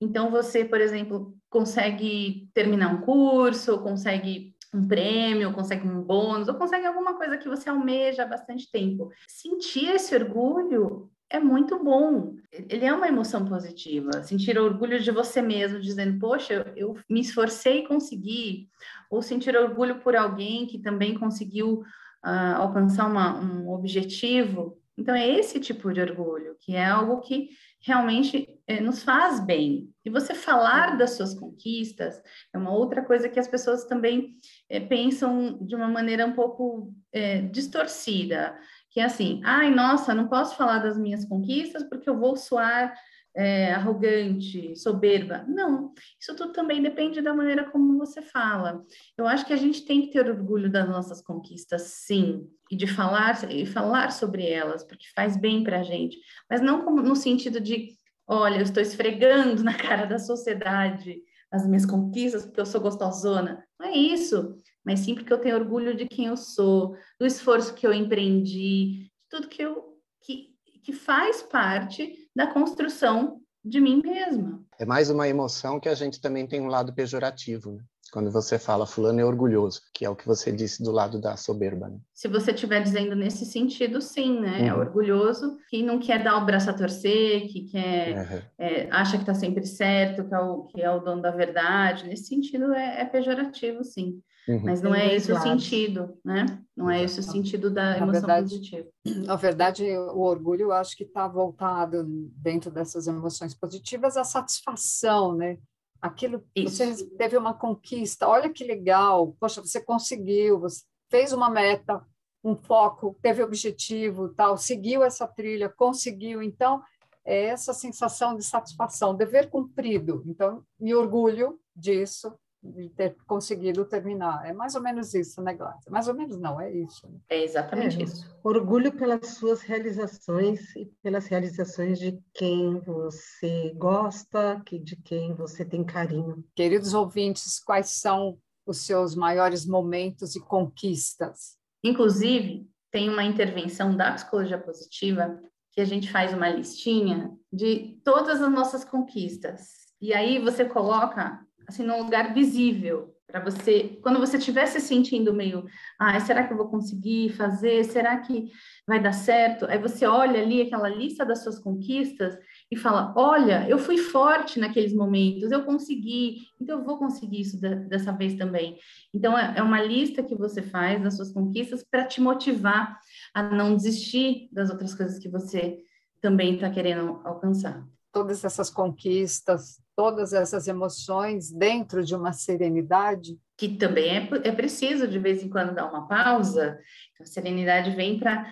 Então, 0.00 0.28
você, 0.28 0.64
por 0.64 0.80
exemplo, 0.80 1.36
consegue 1.48 2.50
terminar 2.52 2.92
um 2.92 3.00
curso, 3.00 3.78
consegue 3.78 4.56
um 4.74 4.88
prêmio, 4.88 5.52
consegue 5.52 5.86
um 5.86 6.02
bônus, 6.02 6.48
ou 6.48 6.54
consegue 6.54 6.86
alguma 6.86 7.16
coisa 7.16 7.38
que 7.38 7.48
você 7.48 7.70
almeja 7.70 8.24
há 8.24 8.26
bastante 8.26 8.68
tempo. 8.72 9.08
Sentir 9.28 9.88
esse 9.88 10.12
orgulho 10.16 11.08
é 11.30 11.38
muito 11.38 11.82
bom. 11.82 12.34
Ele 12.52 12.84
é 12.84 12.92
uma 12.92 13.08
emoção 13.08 13.46
positiva. 13.46 14.22
Sentir 14.24 14.58
orgulho 14.58 14.98
de 15.00 15.10
você 15.10 15.40
mesmo, 15.40 15.80
dizendo, 15.80 16.18
poxa, 16.18 16.72
eu, 16.76 16.96
me 17.08 17.20
esforcei 17.20 17.78
e 17.78 17.86
consegui. 17.86 18.68
Ou 19.08 19.22
sentir 19.22 19.56
orgulho 19.56 20.00
por 20.00 20.16
alguém 20.16 20.66
que 20.66 20.78
também 20.78 21.16
conseguiu 21.16 21.82
uh, 22.24 22.56
alcançar 22.56 23.06
uma, 23.06 23.40
um 23.40 23.70
objetivo 23.70 24.80
então, 25.00 25.14
é 25.14 25.26
esse 25.26 25.58
tipo 25.58 25.90
de 25.94 26.00
orgulho, 26.02 26.56
que 26.60 26.76
é 26.76 26.84
algo 26.84 27.22
que 27.22 27.48
realmente 27.80 28.46
é, 28.66 28.80
nos 28.80 29.02
faz 29.02 29.40
bem. 29.40 29.88
E 30.04 30.10
você 30.10 30.34
falar 30.34 30.98
das 30.98 31.12
suas 31.12 31.32
conquistas 31.32 32.22
é 32.52 32.58
uma 32.58 32.70
outra 32.70 33.02
coisa 33.02 33.26
que 33.26 33.40
as 33.40 33.48
pessoas 33.48 33.86
também 33.86 34.36
é, 34.68 34.78
pensam 34.78 35.58
de 35.64 35.74
uma 35.74 35.88
maneira 35.88 36.26
um 36.26 36.34
pouco 36.34 36.92
é, 37.10 37.40
distorcida, 37.40 38.54
que 38.90 39.00
é 39.00 39.04
assim, 39.04 39.40
ai, 39.44 39.70
nossa, 39.70 40.14
não 40.14 40.28
posso 40.28 40.56
falar 40.56 40.78
das 40.78 40.98
minhas 40.98 41.24
conquistas 41.24 41.84
porque 41.84 42.10
eu 42.10 42.18
vou 42.18 42.36
soar 42.36 42.92
é, 43.34 43.72
arrogante, 43.72 44.74
soberba. 44.76 45.44
Não, 45.46 45.92
isso 46.20 46.34
tudo 46.34 46.52
também 46.52 46.82
depende 46.82 47.22
da 47.22 47.32
maneira 47.32 47.70
como 47.70 47.98
você 47.98 48.20
fala. 48.20 48.84
Eu 49.16 49.26
acho 49.26 49.46
que 49.46 49.52
a 49.52 49.56
gente 49.56 49.84
tem 49.84 50.02
que 50.02 50.12
ter 50.12 50.28
orgulho 50.28 50.70
das 50.70 50.88
nossas 50.88 51.22
conquistas, 51.22 51.82
sim, 51.82 52.46
e 52.70 52.76
de 52.76 52.86
falar 52.86 53.50
e 53.50 53.64
falar 53.64 54.10
sobre 54.10 54.48
elas, 54.48 54.84
porque 54.84 55.06
faz 55.14 55.36
bem 55.36 55.62
para 55.62 55.80
a 55.80 55.82
gente, 55.82 56.18
mas 56.48 56.60
não 56.60 56.84
como, 56.84 57.02
no 57.02 57.14
sentido 57.14 57.60
de, 57.60 57.88
olha, 58.26 58.56
eu 58.56 58.62
estou 58.62 58.82
esfregando 58.82 59.62
na 59.62 59.74
cara 59.74 60.06
da 60.06 60.18
sociedade 60.18 61.22
as 61.52 61.66
minhas 61.66 61.84
conquistas 61.84 62.44
porque 62.44 62.60
eu 62.60 62.66
sou 62.66 62.80
gostosona. 62.80 63.64
Não 63.78 63.88
é 63.88 63.92
isso, 63.92 64.56
mas 64.84 65.00
sim 65.00 65.14
porque 65.14 65.32
eu 65.32 65.40
tenho 65.40 65.56
orgulho 65.56 65.96
de 65.96 66.06
quem 66.06 66.26
eu 66.26 66.36
sou, 66.36 66.96
do 67.18 67.26
esforço 67.26 67.74
que 67.74 67.86
eu 67.86 67.92
empreendi, 67.92 69.04
de 69.04 69.12
tudo 69.28 69.48
que 69.48 69.62
eu 69.62 69.90
que, 70.22 70.54
que 70.82 70.92
faz 70.92 71.42
parte 71.42 72.28
da 72.34 72.46
construção 72.46 73.40
de 73.64 73.80
mim 73.80 74.00
mesma. 74.02 74.62
É 74.78 74.84
mais 74.84 75.10
uma 75.10 75.28
emoção 75.28 75.78
que 75.78 75.88
a 75.88 75.94
gente 75.94 76.20
também 76.20 76.46
tem 76.46 76.60
um 76.60 76.68
lado 76.68 76.94
pejorativo, 76.94 77.72
né? 77.72 77.82
Quando 78.12 78.30
você 78.30 78.58
fala 78.58 78.86
fulano 78.86 79.20
é 79.20 79.24
orgulhoso, 79.24 79.82
que 79.94 80.04
é 80.04 80.10
o 80.10 80.16
que 80.16 80.26
você 80.26 80.50
disse 80.50 80.82
do 80.82 80.90
lado 80.90 81.20
da 81.20 81.36
soberba. 81.36 81.88
Né? 81.88 81.98
Se 82.12 82.26
você 82.26 82.50
estiver 82.50 82.82
dizendo 82.82 83.14
nesse 83.14 83.44
sentido, 83.46 84.00
sim, 84.00 84.40
né? 84.40 84.66
É 84.66 84.72
uhum. 84.74 84.80
É 84.80 84.84
orgulhoso 84.84 85.56
que 85.68 85.82
não 85.82 86.00
quer 86.00 86.22
dar 86.22 86.36
o 86.36 86.44
braço 86.44 86.68
a 86.68 86.72
torcer, 86.72 87.46
que 87.46 87.68
quer 87.70 88.16
uhum. 88.16 88.42
é, 88.58 88.88
acha 88.90 89.16
que 89.16 89.22
está 89.22 89.34
sempre 89.34 89.64
certo, 89.64 90.26
que 90.26 90.34
é, 90.34 90.38
o, 90.38 90.64
que 90.64 90.80
é 90.82 90.90
o 90.90 90.98
dono 90.98 91.22
da 91.22 91.30
verdade. 91.30 92.08
Nesse 92.08 92.24
sentido 92.24 92.72
é, 92.72 93.02
é 93.02 93.04
pejorativo, 93.04 93.84
sim. 93.84 94.20
Uhum. 94.50 94.62
Mas 94.64 94.82
não 94.82 94.92
é 94.92 95.14
esse 95.14 95.30
o 95.30 95.40
sentido, 95.40 96.18
né? 96.24 96.60
Não 96.76 96.90
é 96.90 97.04
esse 97.04 97.20
o 97.20 97.22
sentido 97.22 97.70
da 97.70 97.96
emoção 97.96 98.12
verdade, 98.12 98.48
positiva. 98.48 98.88
Na 99.24 99.36
verdade, 99.36 99.84
o 99.96 100.20
orgulho, 100.22 100.62
eu 100.62 100.72
acho 100.72 100.96
que 100.96 101.04
está 101.04 101.28
voltado 101.28 102.04
dentro 102.34 102.68
dessas 102.68 103.06
emoções 103.06 103.54
positivas 103.54 104.16
à 104.16 104.24
satisfação, 104.24 105.36
né? 105.36 105.58
Aquilo, 106.02 106.42
Isso. 106.56 106.76
você 106.76 107.06
teve 107.10 107.36
uma 107.36 107.54
conquista, 107.54 108.26
olha 108.26 108.50
que 108.50 108.64
legal, 108.64 109.36
poxa, 109.38 109.60
você 109.60 109.80
conseguiu, 109.80 110.58
você 110.58 110.82
fez 111.08 111.32
uma 111.32 111.48
meta, 111.48 112.04
um 112.42 112.56
foco, 112.56 113.16
teve 113.22 113.44
objetivo, 113.44 114.30
tal, 114.30 114.56
seguiu 114.56 115.04
essa 115.04 115.28
trilha, 115.28 115.68
conseguiu. 115.68 116.42
Então, 116.42 116.82
é 117.24 117.44
essa 117.44 117.72
sensação 117.72 118.34
de 118.34 118.42
satisfação, 118.42 119.14
dever 119.14 119.48
cumprido. 119.48 120.24
Então, 120.26 120.64
me 120.80 120.92
orgulho 120.92 121.60
disso, 121.76 122.34
de 122.62 122.90
ter 122.90 123.16
conseguido 123.26 123.84
terminar. 123.84 124.46
É 124.46 124.52
mais 124.52 124.74
ou 124.74 124.82
menos 124.82 125.14
isso, 125.14 125.40
né, 125.40 125.54
Glácia? 125.54 125.90
Mais 125.90 126.08
ou 126.08 126.14
menos 126.14 126.38
não, 126.38 126.60
é 126.60 126.70
isso. 126.70 127.08
Né? 127.08 127.18
É 127.28 127.42
exatamente 127.42 128.00
é, 128.00 128.04
isso. 128.04 128.28
Orgulho 128.44 128.92
pelas 128.92 129.28
suas 129.28 129.62
realizações 129.62 130.74
e 130.76 130.86
pelas 131.02 131.26
realizações 131.26 131.98
de 131.98 132.18
quem 132.34 132.78
você 132.80 133.72
gosta, 133.76 134.60
que 134.66 134.78
de 134.78 134.96
quem 134.96 135.34
você 135.34 135.64
tem 135.64 135.82
carinho. 135.82 136.44
Queridos 136.54 136.92
ouvintes, 136.92 137.58
quais 137.58 137.90
são 137.90 138.38
os 138.66 138.78
seus 138.78 139.14
maiores 139.14 139.64
momentos 139.64 140.36
e 140.36 140.40
conquistas? 140.40 141.58
Inclusive, 141.82 142.68
tem 142.90 143.08
uma 143.08 143.24
intervenção 143.24 143.96
da 143.96 144.12
psicologia 144.12 144.58
positiva 144.58 145.40
que 145.72 145.80
a 145.80 145.84
gente 145.84 146.10
faz 146.10 146.34
uma 146.34 146.48
listinha 146.48 147.32
de 147.52 147.98
todas 148.04 148.42
as 148.42 148.52
nossas 148.52 148.84
conquistas. 148.84 149.90
E 150.00 150.12
aí 150.12 150.38
você 150.38 150.64
coloca 150.64 151.40
assim, 151.66 151.84
num 151.84 152.02
lugar 152.02 152.34
visível, 152.34 153.14
para 153.30 153.40
você, 153.40 153.98
quando 154.02 154.18
você 154.18 154.36
estiver 154.36 154.66
se 154.66 154.80
sentindo 154.80 155.32
meio, 155.32 155.64
ah, 155.98 156.18
será 156.20 156.44
que 156.44 156.52
eu 156.52 156.56
vou 156.56 156.68
conseguir 156.68 157.30
fazer? 157.30 157.84
Será 157.84 158.18
que 158.18 158.50
vai 158.86 159.00
dar 159.00 159.12
certo? 159.12 159.66
Aí 159.66 159.78
você 159.78 160.04
olha 160.04 160.42
ali 160.42 160.62
aquela 160.62 160.88
lista 160.88 161.24
das 161.24 161.42
suas 161.42 161.58
conquistas 161.58 162.36
e 162.70 162.76
fala: 162.76 163.14
Olha, 163.16 163.68
eu 163.68 163.78
fui 163.78 163.98
forte 163.98 164.58
naqueles 164.58 164.92
momentos, 164.92 165.50
eu 165.50 165.64
consegui, 165.64 166.38
então 166.60 166.80
eu 166.80 166.84
vou 166.84 166.98
conseguir 166.98 167.40
isso 167.40 167.60
dessa 167.60 168.12
vez 168.12 168.34
também. 168.34 168.78
Então, 169.14 169.38
é, 169.38 169.54
é 169.58 169.62
uma 169.62 169.80
lista 169.80 170.22
que 170.22 170.34
você 170.34 170.60
faz 170.60 171.02
das 171.02 171.16
suas 171.16 171.32
conquistas 171.32 171.84
para 171.88 172.04
te 172.04 172.20
motivar 172.20 172.98
a 173.32 173.42
não 173.42 173.76
desistir 173.76 174.48
das 174.52 174.70
outras 174.70 174.94
coisas 174.94 175.18
que 175.18 175.28
você 175.28 175.78
também 176.20 176.54
está 176.54 176.68
querendo 176.68 177.20
alcançar. 177.24 177.86
Todas 178.12 178.44
essas 178.44 178.68
conquistas, 178.68 179.80
todas 180.00 180.32
essas 180.32 180.66
emoções 180.66 181.52
dentro 181.52 182.02
de 182.02 182.14
uma 182.14 182.32
serenidade. 182.32 183.38
Que 183.58 183.76
também 183.76 184.16
é, 184.16 184.30
é 184.44 184.50
preciso, 184.50 185.06
de 185.06 185.18
vez 185.18 185.42
em 185.42 185.50
quando, 185.50 185.74
dar 185.74 185.90
uma 185.90 186.08
pausa. 186.08 186.80
A 187.20 187.24
serenidade 187.26 187.90
vem 187.90 188.18
para 188.18 188.50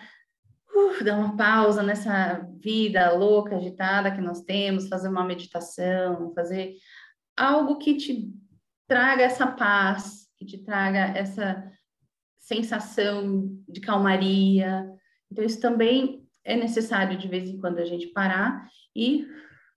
uh, 0.77 1.03
dar 1.03 1.17
uma 1.17 1.39
pausa 1.39 1.83
nessa 1.83 2.47
vida 2.63 3.11
louca, 3.13 3.57
agitada 3.57 4.11
que 4.11 4.21
nós 4.21 4.43
temos, 4.43 4.89
fazer 4.89 5.09
uma 5.09 5.25
meditação, 5.25 6.35
fazer 6.35 6.75
algo 7.35 7.79
que 7.79 7.97
te 7.97 8.31
traga 8.87 9.23
essa 9.23 9.47
paz, 9.47 10.27
que 10.37 10.45
te 10.45 10.59
traga 10.59 11.17
essa 11.17 11.67
sensação 12.39 13.59
de 13.67 13.81
calmaria. 13.81 14.87
Então, 15.33 15.43
isso 15.43 15.63
também 15.63 16.29
é 16.45 16.55
necessário 16.55 17.17
de 17.17 17.27
vez 17.27 17.49
em 17.49 17.59
quando 17.59 17.79
a 17.79 17.87
gente 17.87 18.09
parar 18.09 18.69
e 18.95 19.27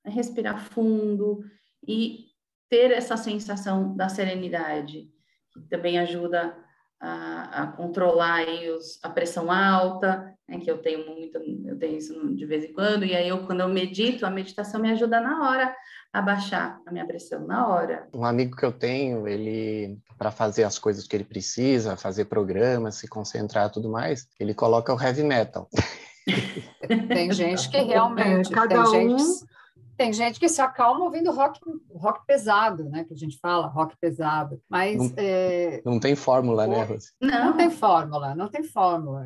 respirar 0.06 0.60
fundo 0.60 1.46
e 1.88 2.26
ter 2.70 2.92
essa 2.92 3.18
sensação 3.18 3.96
da 3.96 4.08
serenidade, 4.08 5.10
que 5.54 5.60
também 5.70 6.00
ajuda 6.00 6.56
a, 7.02 7.64
a 7.64 7.68
controlar 7.68 8.36
aí 8.36 8.70
os, 8.70 9.00
a 9.04 9.10
pressão 9.10 9.52
alta, 9.52 10.34
né, 10.48 10.60
que 10.60 10.70
eu 10.70 10.78
tenho 10.78 11.06
muito, 11.06 11.38
eu 11.38 11.78
tenho 11.78 11.98
isso 11.98 12.36
de 12.36 12.46
vez 12.46 12.64
em 12.64 12.74
quando, 12.74 13.04
e 13.04 13.16
aí 13.16 13.28
eu, 13.28 13.46
quando 13.46 13.62
eu 13.62 13.68
medito, 13.68 14.26
a 14.26 14.30
meditação 14.30 14.80
me 14.80 14.92
ajuda 14.92 15.20
na 15.20 15.50
hora 15.50 15.76
a 16.14 16.22
baixar 16.22 16.80
a 16.86 16.92
minha 16.92 17.06
pressão, 17.06 17.46
na 17.48 17.68
hora. 17.68 18.08
Um 18.14 18.26
amigo 18.26 18.56
que 18.56 18.66
eu 18.66 18.72
tenho, 18.72 19.28
ele, 19.28 19.98
para 20.18 20.30
fazer 20.30 20.64
as 20.64 20.78
coisas 20.78 21.08
que 21.08 21.16
ele 21.16 21.24
precisa, 21.24 21.96
fazer 21.96 22.26
programas, 22.26 22.96
se 22.96 23.08
concentrar 23.08 23.70
tudo 23.72 23.90
mais, 23.90 24.28
ele 24.40 24.54
coloca 24.54 24.94
o 24.94 25.02
heavy 25.02 25.24
metal. 25.24 25.70
Tem 27.08 27.32
gente 27.32 27.70
que 27.70 27.78
realmente, 27.82 28.52
é, 28.52 28.56
cada 28.56 28.84
tem 28.84 29.08
um... 29.08 29.18
gente 29.18 29.52
tem 29.98 30.12
gente 30.12 30.40
que 30.40 30.50
se 30.50 30.62
acalma 30.62 31.04
ouvindo 31.04 31.32
rock, 31.32 31.60
rock 31.94 32.26
pesado, 32.26 32.86
né? 32.86 33.04
Que 33.04 33.14
a 33.14 33.18
gente 33.18 33.38
fala, 33.40 33.68
rock 33.68 33.96
pesado. 34.00 34.62
Mas. 34.70 34.98
Não, 34.98 35.14
é... 35.18 35.82
não 35.86 36.00
tem 36.00 36.16
fórmula, 36.16 36.68
né, 36.68 36.84
Rose? 36.84 37.12
Não. 37.22 37.46
não 37.46 37.58
tem 37.58 37.70
fórmula, 37.70 38.36
não 38.36 38.48
tem 38.48 38.64
fórmula. 38.64 39.26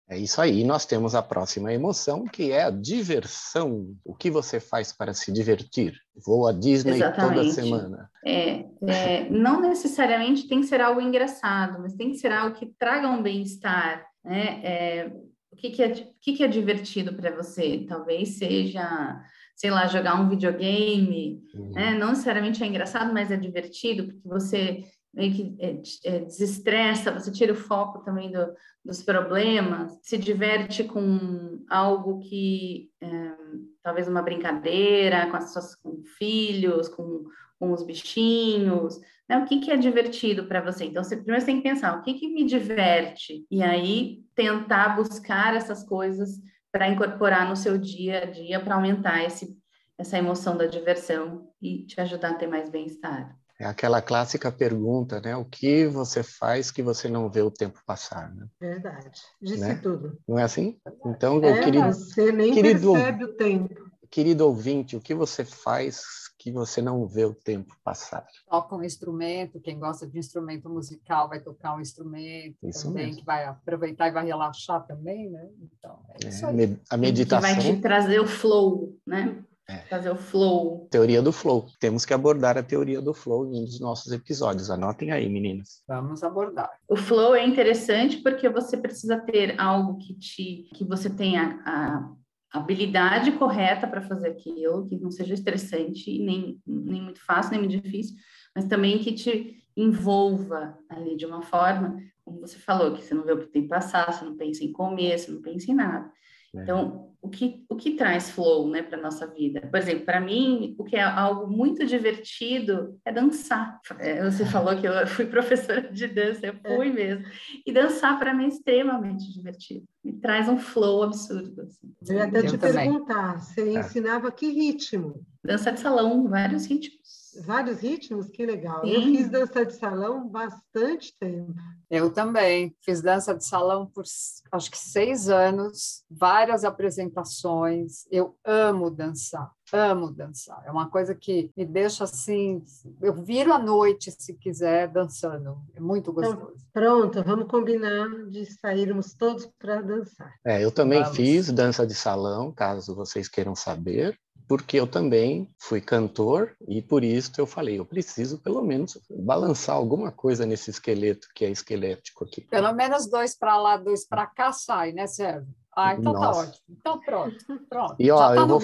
É 0.09 0.17
isso 0.17 0.41
aí. 0.41 0.63
Nós 0.63 0.87
temos 0.87 1.15
a 1.15 1.23
próxima 1.23 1.73
emoção, 1.73 2.25
que 2.25 2.53
é 2.53 2.63
a 2.63 2.71
diversão. 2.71 3.95
O 4.05 4.15
que 4.15 4.31
você 4.31 4.61
faz 4.61 4.93
para 4.93 5.13
se 5.13 5.33
divertir? 5.33 5.99
Vou 6.25 6.47
à 6.47 6.53
Disney 6.53 6.95
Exatamente. 6.95 7.35
toda 7.35 7.51
semana. 7.51 8.11
É, 8.25 8.65
é, 8.87 9.29
não 9.29 9.61
necessariamente 9.61 10.47
tem 10.47 10.61
que 10.61 10.67
ser 10.67 10.81
algo 10.81 11.01
engraçado, 11.01 11.81
mas 11.81 11.95
tem 11.95 12.11
que 12.11 12.19
ser 12.19 12.31
algo 12.31 12.55
que 12.55 12.67
traga 12.79 13.09
um 13.09 13.21
bem-estar. 13.21 14.07
Né? 14.25 14.61
É, 14.63 15.13
o 15.51 15.57
que, 15.57 15.71
que, 15.71 15.83
é, 15.83 15.89
o 15.89 16.15
que, 16.21 16.33
que 16.35 16.45
é 16.45 16.49
divertido 16.49 17.13
para 17.13 17.35
você? 17.35 17.85
Talvez 17.89 18.39
seja, 18.39 19.21
sei 19.57 19.73
lá, 19.73 19.89
jogar 19.89 20.21
um 20.21 20.29
videogame. 20.29 21.43
Uhum. 21.53 21.73
Né? 21.73 21.95
Não 21.95 22.11
necessariamente 22.11 22.63
é 22.63 22.67
engraçado, 22.67 23.13
mas 23.13 23.33
é 23.33 23.37
divertido, 23.37 24.07
porque 24.07 24.29
você 24.29 24.85
meio 25.17 25.35
que 25.35 25.57
é, 25.59 25.81
é, 26.05 26.19
desestressa, 26.21 27.11
você 27.11 27.33
tira 27.33 27.55
o 27.55 27.57
foco 27.57 28.05
também 28.05 28.31
do, 28.31 28.55
dos 28.85 29.03
problemas, 29.03 29.99
se 30.03 30.19
diverte 30.19 30.85
com 30.85 31.65
algo 31.71 32.21
que 32.21 32.91
é, 33.01 33.33
talvez 33.83 34.07
uma 34.07 34.21
brincadeira 34.21 35.27
com 35.31 35.37
as 35.39 35.55
suas 35.55 35.75
com 35.75 36.03
filhos, 36.19 36.89
com, 36.89 37.25
com 37.59 37.73
os 37.73 37.83
bichinhos, 37.83 39.01
né? 39.27 39.39
O 39.39 39.47
que, 39.47 39.59
que 39.59 39.71
é 39.71 39.77
divertido 39.77 40.45
para 40.45 40.61
você? 40.61 40.85
Então, 40.85 41.03
você 41.03 41.17
primeiro 41.17 41.41
você 41.41 41.47
tem 41.47 41.57
que 41.57 41.69
pensar 41.69 41.99
o 41.99 42.03
que, 42.03 42.15
que 42.15 42.29
me 42.29 42.45
diverte 42.45 43.47
e 43.51 43.63
aí 43.63 44.23
tentar 44.35 44.97
buscar 44.97 45.57
essas 45.57 45.83
coisas 45.83 46.39
para 46.71 46.89
incorporar 46.89 47.49
no 47.49 47.57
seu 47.57 47.79
dia 47.79 48.23
a 48.23 48.27
dia 48.27 48.61
para 48.61 48.75
aumentar 48.75 49.25
esse, 49.25 49.57
essa 49.97 50.19
emoção 50.19 50.59
da 50.59 50.67
diversão 50.67 51.49
e 51.61 51.87
te 51.87 51.99
ajudar 52.03 52.33
a 52.33 52.35
ter 52.35 52.47
mais 52.47 52.69
bem-estar. 52.69 53.35
É 53.59 53.65
aquela 53.65 54.03
clássica 54.03 54.53
pergunta, 54.53 55.21
né? 55.21 55.35
O 55.35 55.45
que 55.45 55.87
você 55.87 56.23
faz 56.23 56.71
que 56.71 56.83
você 56.83 57.09
não 57.09 57.31
vê 57.31 57.41
o 57.41 57.51
tempo 57.51 57.81
passar? 57.87 58.35
Né? 58.35 58.47
Verdade. 58.61 59.23
Disse 59.41 59.61
né? 59.61 59.81
tudo. 59.83 60.19
Não 60.29 60.39
é 60.39 60.43
assim? 60.43 60.79
Então, 61.07 61.43
é, 61.43 61.65
querido, 61.65 61.87
você 61.87 62.31
nem 62.33 62.53
querido, 62.53 62.93
percebe 62.93 63.25
o 63.25 63.35
tempo. 63.35 63.91
Querido 64.11 64.47
ouvinte, 64.47 64.95
o 64.95 65.01
que 65.01 65.15
você 65.15 65.45
faz 65.45 66.27
que 66.39 66.53
você 66.53 66.83
não 66.83 67.09
vê 67.09 67.25
o 67.25 67.35
tempo 67.35 67.75
passar? 67.83 68.27
Toca 68.49 68.77
um 68.77 68.85
instrumento, 68.85 69.59
quem 69.59 69.79
gosta 69.79 70.07
de 70.07 70.19
instrumento 70.19 70.69
musical 70.69 71.29
vai 71.29 71.41
tocar 71.41 71.75
um 71.75 71.81
instrumento 71.81 72.57
isso 72.63 72.89
também, 72.89 73.07
mesmo. 73.07 73.21
que 73.21 73.27
vai 73.27 73.47
aproveitar 73.47 74.09
e 74.09 74.13
vai 74.13 74.27
relaxar 74.27 74.87
também, 74.87 75.31
né? 75.31 75.49
Então, 75.61 75.99
é 76.11 76.29
isso 76.29 76.45
é, 76.45 76.51
aí. 76.51 76.79
A 76.91 76.97
meditação... 76.97 77.49
Que 77.49 77.63
vai 77.63 77.75
te 77.75 77.81
trazer 77.81 78.21
o 78.21 78.27
flow, 78.27 78.97
né? 79.07 79.43
É. 79.69 79.79
Fazer 79.89 80.11
o 80.11 80.17
flow. 80.17 80.87
Teoria 80.91 81.21
do 81.21 81.33
flow. 81.33 81.67
Temos 81.81 82.05
que 82.05 82.15
abordar 82.15 82.57
a 82.57 82.63
teoria 82.63 83.03
do 83.03 83.13
flow 83.13 83.47
em 83.47 83.63
um 83.63 83.65
dos 83.65 83.81
nossos 83.81 84.13
episódios. 84.13 84.71
Anotem 84.71 85.11
aí, 85.11 85.29
meninas. 85.29 85.83
Vamos 85.89 86.23
abordar. 86.23 86.71
O 86.89 86.95
flow 86.95 87.35
é 87.35 87.45
interessante 87.45 88.19
porque 88.19 88.49
você 88.49 88.77
precisa 88.77 89.19
ter 89.19 89.61
algo 89.61 89.99
que 89.99 90.15
te 90.15 90.69
que 90.73 90.85
você 90.85 91.11
tenha 91.11 91.61
a 91.67 92.13
habilidade 92.53 93.33
correta 93.33 93.87
para 93.87 94.03
fazer 94.03 94.29
aquilo, 94.29 94.87
que 94.89 94.97
não 94.97 95.11
seja 95.11 95.35
estressante, 95.35 96.19
nem, 96.19 96.61
nem 96.67 97.03
muito 97.03 97.25
fácil, 97.25 97.53
nem 97.53 97.61
muito 97.61 97.83
difícil, 97.83 98.17
mas 98.55 98.67
também 98.67 98.99
que 98.99 99.13
te 99.13 99.57
envolva 99.77 100.79
ali 100.89 101.17
de 101.17 101.27
uma 101.27 101.43
forma, 101.43 101.99
como 102.25 102.41
você 102.41 102.57
falou, 102.59 102.95
que 102.95 103.03
você 103.03 103.15
não 103.15 103.25
vê 103.25 103.33
o 103.33 103.39
que 103.39 103.53
tem 103.53 103.63
que 103.63 103.69
passar, 103.69 104.11
você 104.11 104.25
não 104.25 104.37
pensa 104.37 104.65
em 104.65 104.73
comer, 104.73 105.19
você 105.19 105.31
não 105.31 105.43
pensa 105.43 105.71
em 105.71 105.75
nada. 105.75 106.11
É. 106.57 106.63
Então, 106.63 107.07
o 107.27 107.29
que, 107.29 107.65
o 107.69 107.77
que 107.77 107.93
traz 107.93 108.31
flow 108.31 108.69
né, 108.71 108.83
para 108.83 108.99
a 108.99 109.03
nossa 109.03 109.27
vida. 109.27 109.61
Por 109.61 109.79
exemplo, 109.79 110.05
para 110.05 110.21
mim, 110.21 110.75
o 110.79 110.85
que 110.85 110.97
é 110.97 111.03
algo 111.03 111.51
muito 111.51 111.85
divertido 111.85 112.99
é 113.05 113.13
dançar. 113.13 113.81
É, 113.99 114.23
você 114.31 114.45
falou 114.47 114.77
que 114.77 114.87
eu 114.87 115.07
fui 115.09 115.27
professora 115.27 115.83
de 115.83 116.07
dança, 116.07 116.47
eu 116.47 116.55
fui 116.55 116.89
é. 116.89 116.93
mesmo. 116.93 117.25
E 117.67 117.73
dançar 117.73 118.19
para 118.19 118.33
mim 118.33 118.45
é 118.45 118.49
extremamente 118.49 119.33
divertido. 119.33 119.85
Me 120.05 120.13
traz 120.13 120.49
um 120.49 120.59
flow 120.59 121.03
absurdo. 121.03 121.63
Assim. 121.63 121.93
Eu 122.09 122.17
ia 122.17 122.25
até 122.25 122.39
eu 122.39 122.47
te 122.47 122.59
também. 122.59 122.91
perguntar, 122.91 123.41
você 123.41 123.63
é. 123.63 123.81
ensinava 123.81 124.31
que 124.31 124.49
ritmo? 124.49 125.21
Dança 125.45 125.73
de 125.73 125.81
salão, 125.81 126.29
vários 126.29 126.67
ritmos 126.67 127.26
vários 127.45 127.81
ritmos, 127.81 128.29
que 128.29 128.45
legal. 128.45 128.83
Sim. 128.83 128.91
Eu 128.91 129.03
fiz 129.03 129.29
dança 129.31 129.65
de 129.65 129.75
salão 129.75 130.29
bastante 130.29 131.15
tempo. 131.19 131.55
Eu 131.89 132.11
também 132.11 132.75
fiz 132.81 133.01
dança 133.01 133.35
de 133.35 133.45
salão 133.45 133.87
por 133.87 134.05
acho 134.51 134.71
que 134.71 134.79
seis 134.79 135.29
anos, 135.29 136.05
várias 136.11 136.65
apresentações. 136.65 138.07
Eu 138.11 138.37
amo 138.45 138.91
dançar, 138.91 139.51
amo 139.73 140.11
dançar. 140.11 140.63
É 140.67 140.71
uma 140.71 140.91
coisa 140.91 141.15
que 141.15 141.51
me 141.57 141.65
deixa 141.65 142.05
assim. 142.05 142.63
Eu 143.01 143.13
viro 143.13 143.53
à 143.53 143.59
noite, 143.59 144.11
se 144.11 144.35
quiser, 144.35 144.89
dançando. 144.89 145.59
É 145.75 145.81
muito 145.81 146.11
então, 146.11 146.15
gostoso. 146.15 146.55
Então, 146.57 146.67
pronto, 146.73 147.23
vamos 147.23 147.47
combinar 147.47 148.09
de 148.31 148.47
sairmos 148.47 149.15
todos 149.15 149.49
para 149.59 149.81
dançar. 149.81 150.35
É, 150.45 150.65
eu 150.65 150.73
também 150.73 151.03
vamos. 151.03 151.17
fiz 151.17 151.53
dança 151.53 151.87
de 151.87 151.95
salão, 151.95 152.53
caso 152.53 152.95
vocês 152.97 153.29
queiram 153.29 153.55
saber 153.55 154.19
porque 154.49 154.79
eu 154.79 154.87
também 154.87 155.49
fui 155.59 155.81
cantor 155.81 156.57
e 156.69 156.81
por 156.81 157.03
isso 157.03 157.33
eu 157.39 157.47
falei, 157.47 157.79
eu 157.79 157.85
preciso 157.85 158.39
pelo 158.39 158.63
menos 158.63 158.99
balançar 159.11 159.75
alguma 159.75 160.13
coisa 160.13 160.47
nesse 160.47 160.71
esqueleto 160.71 161.29
que 161.35 161.45
é 161.45 161.51
esquelético 161.51 162.25
aqui. 162.25 162.43
Pelo 162.43 162.73
menos 162.73 163.09
dois 163.09 163.37
para 163.37 163.57
lá, 163.57 163.77
dois 163.77 164.07
para 164.07 164.27
cá 164.27 164.53
sai, 164.53 164.93
né, 164.93 165.07
Sérgio? 165.07 165.53
Ah, 165.77 165.93
então 165.93 166.15
tá 166.15 166.21
Nossa. 166.21 166.33
tá 166.33 166.39
ótimo. 166.49 166.65
Então 166.71 167.01
pronto, 167.01 167.37
pronto. 167.69 167.97
E 167.99 168.11
ó, 168.11 168.29
tá 168.29 168.37
eu, 168.37 168.47
vou, 168.47 168.61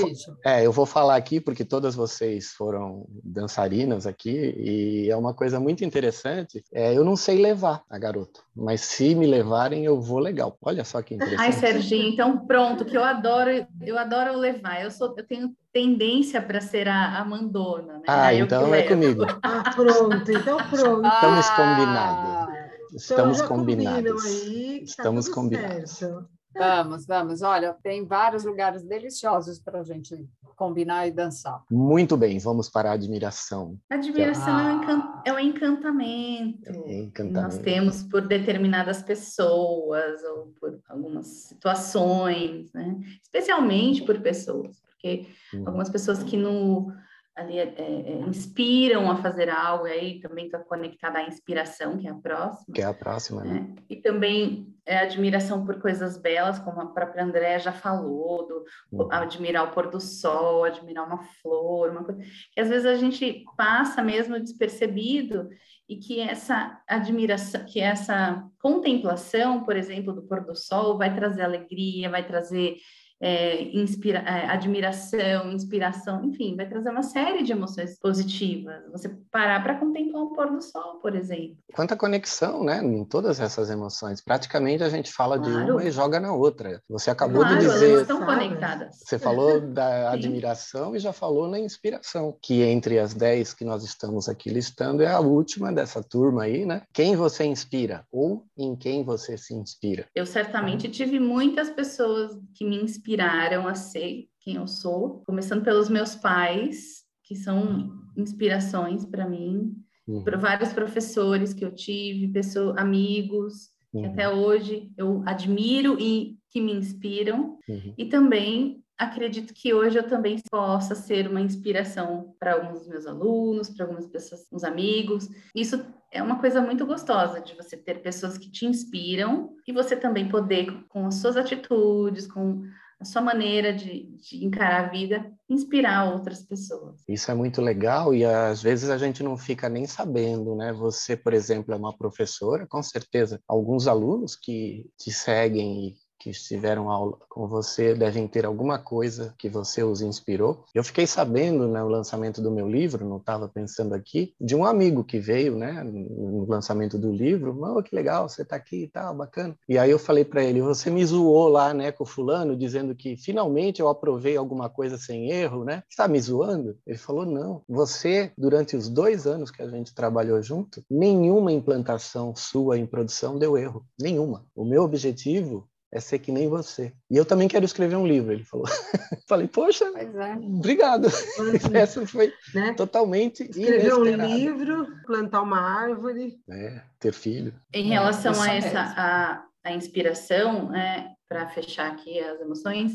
é, 0.46 0.66
eu 0.66 0.72
vou 0.72 0.86
falar 0.86 1.16
aqui 1.16 1.42
porque 1.42 1.62
todas 1.62 1.94
vocês 1.94 2.52
foram 2.52 3.06
dançarinas 3.22 4.06
aqui 4.06 4.54
e 4.56 5.10
é 5.10 5.16
uma 5.16 5.34
coisa 5.34 5.60
muito 5.60 5.84
interessante. 5.84 6.64
É, 6.72 6.96
eu 6.96 7.04
não 7.04 7.14
sei 7.14 7.36
levar 7.36 7.82
a 7.90 7.98
garota, 7.98 8.40
mas 8.56 8.80
se 8.80 9.14
me 9.14 9.26
levarem 9.26 9.84
eu 9.84 10.00
vou 10.00 10.20
legal. 10.20 10.56
Olha 10.62 10.84
só 10.84 11.02
que 11.02 11.14
interessante. 11.14 11.44
Ai, 11.44 11.52
Serginho, 11.52 12.08
então 12.08 12.46
pronto, 12.46 12.82
que 12.82 12.96
eu 12.96 13.04
adoro, 13.04 13.50
eu 13.82 13.98
adoro 13.98 14.34
levar. 14.38 14.82
Eu 14.82 14.90
sou, 14.90 15.14
eu 15.14 15.26
tenho 15.26 15.54
tendência 15.70 16.40
para 16.40 16.62
ser 16.62 16.88
a, 16.88 17.18
a 17.18 17.24
mandona, 17.26 17.98
né? 17.98 18.04
Ah, 18.06 18.34
então 18.34 18.74
é 18.74 18.82
comigo. 18.82 19.26
Ah, 19.42 19.64
pronto, 19.76 20.32
então 20.32 20.56
pronto. 20.70 21.06
Estamos 21.06 21.50
combinados. 21.50 22.62
Estamos 22.94 23.36
então 23.38 23.48
combinados. 23.48 24.24
Aí, 24.24 24.78
tá 24.78 24.84
Estamos 24.84 25.28
combinados. 25.28 25.90
Certo. 25.90 26.41
Vamos, 26.54 27.06
vamos. 27.06 27.42
Olha, 27.42 27.74
tem 27.82 28.06
vários 28.06 28.44
lugares 28.44 28.82
deliciosos 28.82 29.58
para 29.58 29.80
a 29.80 29.84
gente 29.84 30.28
combinar 30.56 31.08
e 31.08 31.10
dançar. 31.10 31.62
Muito 31.70 32.16
bem, 32.16 32.38
vamos 32.38 32.68
para 32.68 32.90
a 32.90 32.92
admiração. 32.92 33.78
Admiração 33.90 34.56
ah. 34.56 34.62
é, 34.62 34.64
um 34.64 34.82
encan... 34.82 35.22
é 35.24 35.32
um 35.32 35.38
encantamento. 35.38 36.70
É 36.70 36.98
encantamento. 36.98 37.32
Nós 37.32 37.58
temos 37.58 38.02
por 38.04 38.22
determinadas 38.26 39.02
pessoas 39.02 40.22
ou 40.22 40.52
por 40.60 40.78
algumas 40.88 41.26
situações, 41.26 42.72
né? 42.72 42.96
Especialmente 43.22 44.02
por 44.02 44.20
pessoas, 44.20 44.80
porque 44.80 45.26
hum. 45.54 45.64
algumas 45.66 45.90
pessoas 45.90 46.22
que 46.22 46.36
no 46.36 46.92
ali 47.34 47.58
é, 47.58 47.62
é, 47.62 47.82
é, 47.82 48.20
inspiram 48.28 49.10
a 49.10 49.16
fazer 49.16 49.48
algo, 49.48 49.86
e 49.86 49.92
aí 49.92 50.20
também 50.20 50.46
está 50.46 50.58
conectada 50.58 51.18
à 51.18 51.26
inspiração, 51.26 51.96
que 51.96 52.06
é 52.06 52.10
a 52.10 52.14
próxima. 52.14 52.74
Que 52.74 52.82
é 52.82 52.84
a 52.84 52.92
próxima, 52.92 53.42
né? 53.42 53.54
né? 53.54 53.74
E 53.88 53.96
também 53.96 54.74
é 54.84 54.98
admiração 54.98 55.64
por 55.64 55.80
coisas 55.80 56.18
belas, 56.18 56.58
como 56.58 56.80
a 56.80 56.86
própria 56.86 57.24
André 57.24 57.58
já 57.58 57.72
falou, 57.72 58.46
do 58.46 58.64
uhum. 58.92 59.08
admirar 59.10 59.64
o 59.64 59.70
pôr 59.70 59.88
do 59.88 60.00
sol, 60.00 60.64
admirar 60.64 61.06
uma 61.06 61.22
flor, 61.40 61.90
uma 61.90 62.04
coisa 62.04 62.20
que 62.52 62.60
às 62.60 62.68
vezes 62.68 62.84
a 62.84 62.96
gente 62.96 63.44
passa 63.56 64.02
mesmo 64.02 64.38
despercebido 64.38 65.48
e 65.88 65.96
que 65.96 66.20
essa 66.20 66.80
admiração, 66.86 67.64
que 67.64 67.80
essa 67.80 68.44
contemplação, 68.60 69.64
por 69.64 69.76
exemplo, 69.76 70.12
do 70.12 70.22
pôr 70.22 70.44
do 70.44 70.54
sol 70.54 70.98
vai 70.98 71.14
trazer 71.14 71.42
alegria, 71.42 72.10
vai 72.10 72.26
trazer 72.26 72.76
é, 73.22 73.62
inspira, 73.76 74.18
é, 74.18 74.46
admiração, 74.46 75.52
inspiração, 75.52 76.24
enfim, 76.24 76.56
vai 76.56 76.68
trazer 76.68 76.90
uma 76.90 77.04
série 77.04 77.44
de 77.44 77.52
emoções 77.52 77.96
positivas. 78.00 78.82
Você 78.90 79.08
parar 79.30 79.62
para 79.62 79.76
contemplar 79.76 80.24
o 80.24 80.32
pôr 80.32 80.50
do 80.50 80.60
sol, 80.60 80.98
por 81.00 81.14
exemplo. 81.14 81.56
Quanta 81.72 81.96
conexão, 81.96 82.64
né, 82.64 82.82
em 82.82 83.04
todas 83.04 83.38
essas 83.38 83.70
emoções. 83.70 84.20
Praticamente 84.20 84.82
a 84.82 84.88
gente 84.88 85.12
fala 85.12 85.38
claro. 85.38 85.64
de 85.64 85.70
uma 85.70 85.84
e 85.84 85.90
joga 85.92 86.18
na 86.18 86.32
outra. 86.32 86.82
Você 86.88 87.10
acabou 87.10 87.42
claro, 87.42 87.60
de 87.60 87.64
dizer. 87.64 87.90
Elas 87.90 88.02
estão 88.02 88.26
conectadas. 88.26 88.98
Você 89.04 89.18
falou 89.20 89.60
da 89.60 90.10
admiração 90.12 90.96
e 90.96 90.98
já 90.98 91.12
falou 91.12 91.46
na 91.46 91.60
inspiração, 91.60 92.36
que 92.42 92.62
entre 92.62 92.98
as 92.98 93.14
dez 93.14 93.54
que 93.54 93.64
nós 93.64 93.84
estamos 93.84 94.28
aqui 94.28 94.50
listando 94.50 95.00
é 95.00 95.12
a 95.12 95.20
última 95.20 95.72
dessa 95.72 96.02
turma 96.02 96.42
aí, 96.42 96.66
né? 96.66 96.82
Quem 96.92 97.14
você 97.14 97.44
inspira 97.44 98.04
ou 98.10 98.44
em 98.58 98.74
quem 98.74 99.04
você 99.04 99.38
se 99.38 99.54
inspira? 99.54 100.06
Eu 100.12 100.26
certamente 100.26 100.88
tive 100.88 101.20
muitas 101.20 101.70
pessoas 101.70 102.36
que 102.54 102.64
me 102.64 102.82
inspiram 102.82 103.11
inspiraram 103.12 103.68
a 103.68 103.74
ser 103.74 104.26
quem 104.40 104.56
eu 104.56 104.66
sou, 104.66 105.22
começando 105.26 105.62
pelos 105.62 105.88
meus 105.88 106.14
pais, 106.14 107.02
que 107.24 107.36
são 107.36 107.92
inspirações 108.16 109.04
para 109.04 109.28
mim, 109.28 109.74
uhum. 110.08 110.24
por 110.24 110.36
vários 110.38 110.72
professores 110.72 111.52
que 111.52 111.64
eu 111.64 111.74
tive, 111.74 112.32
pessoas, 112.32 112.76
amigos, 112.78 113.68
uhum. 113.92 114.02
que 114.02 114.08
até 114.08 114.28
hoje 114.28 114.90
eu 114.96 115.22
admiro 115.26 115.98
e 116.00 116.38
que 116.50 116.60
me 116.60 116.72
inspiram, 116.72 117.58
uhum. 117.68 117.94
e 117.96 118.06
também 118.06 118.82
acredito 118.98 119.52
que 119.52 119.74
hoje 119.74 119.98
eu 119.98 120.06
também 120.06 120.40
possa 120.50 120.94
ser 120.94 121.28
uma 121.28 121.40
inspiração 121.40 122.34
para 122.38 122.54
alguns 122.54 122.80
dos 122.80 122.88
meus 122.88 123.06
alunos, 123.06 123.68
para 123.68 123.84
algumas 123.84 124.06
pessoas, 124.06 124.46
uns 124.52 124.62
amigos. 124.62 125.28
Isso 125.54 125.84
é 126.12 126.22
uma 126.22 126.38
coisa 126.38 126.60
muito 126.60 126.86
gostosa 126.86 127.40
de 127.40 127.54
você 127.56 127.76
ter 127.76 128.00
pessoas 128.00 128.38
que 128.38 128.50
te 128.50 128.64
inspiram 128.64 129.54
e 129.66 129.72
você 129.72 129.96
também 129.96 130.28
poder, 130.28 130.84
com 130.88 131.06
as 131.06 131.16
suas 131.16 131.36
atitudes, 131.36 132.26
com 132.26 132.62
a 133.02 133.04
sua 133.04 133.20
maneira 133.20 133.72
de, 133.72 134.04
de, 134.16 134.44
encarar 134.44 134.84
a 134.84 134.88
vida, 134.88 135.30
inspirar 135.50 136.12
outras 136.12 136.42
pessoas. 136.42 137.02
Isso 137.08 137.30
é 137.30 137.34
muito 137.34 137.60
legal 137.60 138.14
e 138.14 138.24
às 138.24 138.62
vezes 138.62 138.88
a 138.88 138.96
gente 138.96 139.22
não 139.22 139.36
fica 139.36 139.68
nem 139.68 139.86
sabendo, 139.86 140.54
né? 140.54 140.72
Você, 140.72 141.16
por 141.16 141.34
exemplo, 141.34 141.74
é 141.74 141.76
uma 141.76 141.96
professora, 141.96 142.66
com 142.66 142.82
certeza, 142.82 143.40
alguns 143.46 143.88
alunos 143.88 144.36
que 144.36 144.88
te 144.96 145.10
seguem 145.10 145.88
e 145.88 145.94
que 146.22 146.30
estiveram 146.30 146.88
aula 146.88 147.18
com 147.28 147.48
você 147.48 147.94
devem 147.94 148.28
ter 148.28 148.46
alguma 148.46 148.78
coisa 148.78 149.34
que 149.36 149.48
você 149.48 149.82
os 149.82 150.00
inspirou. 150.00 150.64
Eu 150.72 150.84
fiquei 150.84 151.04
sabendo 151.04 151.66
no 151.66 151.72
né, 151.72 151.82
lançamento 151.82 152.40
do 152.40 152.50
meu 152.50 152.68
livro, 152.68 153.04
não 153.04 153.16
estava 153.16 153.48
pensando 153.48 153.92
aqui, 153.92 154.32
de 154.40 154.54
um 154.54 154.64
amigo 154.64 155.02
que 155.02 155.18
veio, 155.18 155.56
né, 155.56 155.82
no 155.82 156.46
lançamento 156.48 156.96
do 156.96 157.10
livro, 157.10 157.58
oh, 157.60 157.82
que 157.82 157.94
legal, 157.94 158.28
você 158.28 158.42
está 158.42 158.54
aqui 158.54 158.84
e 158.84 158.88
tá, 158.88 159.02
tal, 159.02 159.16
bacana. 159.16 159.56
E 159.68 159.76
aí 159.76 159.90
eu 159.90 159.98
falei 159.98 160.24
para 160.24 160.44
ele, 160.44 160.60
você 160.60 160.90
me 160.90 161.04
zoou 161.04 161.48
lá, 161.48 161.74
né, 161.74 161.90
com 161.90 162.04
o 162.04 162.06
fulano, 162.06 162.56
dizendo 162.56 162.94
que 162.94 163.16
finalmente 163.16 163.80
eu 163.80 163.88
aprovei 163.88 164.36
alguma 164.36 164.68
coisa 164.68 164.96
sem 164.96 165.30
erro, 165.32 165.64
né? 165.64 165.82
Está 165.90 166.06
me 166.06 166.20
zoando? 166.20 166.78
Ele 166.86 166.98
falou, 166.98 167.26
não, 167.26 167.62
você, 167.68 168.30
durante 168.38 168.76
os 168.76 168.88
dois 168.88 169.26
anos 169.26 169.50
que 169.50 169.60
a 169.60 169.68
gente 169.68 169.92
trabalhou 169.92 170.40
junto, 170.40 170.84
nenhuma 170.88 171.50
implantação 171.50 172.36
sua 172.36 172.78
em 172.78 172.86
produção 172.86 173.38
deu 173.38 173.58
erro, 173.58 173.84
nenhuma. 174.00 174.44
O 174.54 174.64
meu 174.64 174.84
objetivo 174.84 175.68
é 175.92 176.00
ser 176.00 176.18
que 176.18 176.32
nem 176.32 176.48
você. 176.48 176.90
E 177.10 177.16
eu 177.16 177.24
também 177.24 177.46
quero 177.46 177.66
escrever 177.66 177.96
um 177.96 178.06
livro, 178.06 178.32
ele 178.32 178.44
falou. 178.44 178.66
Falei, 179.28 179.46
poxa, 179.46 179.84
é. 179.94 180.34
obrigado. 180.36 181.06
Essa 181.74 182.06
foi 182.06 182.32
né? 182.54 182.72
totalmente 182.72 183.42
Escrever 183.42 183.94
um 183.94 184.04
livro, 184.04 184.86
plantar 185.04 185.42
uma 185.42 185.60
árvore. 185.60 186.38
É, 186.50 186.80
ter 186.98 187.12
filho. 187.12 187.54
Em 187.74 187.88
relação 187.88 188.32
é, 188.42 188.50
a 188.50 188.54
essa 188.54 188.80
a, 188.96 189.44
a 189.64 189.72
inspiração, 189.74 190.70
né, 190.70 191.12
para 191.28 191.48
fechar 191.50 191.92
aqui 191.92 192.18
as 192.18 192.40
emoções, 192.40 192.92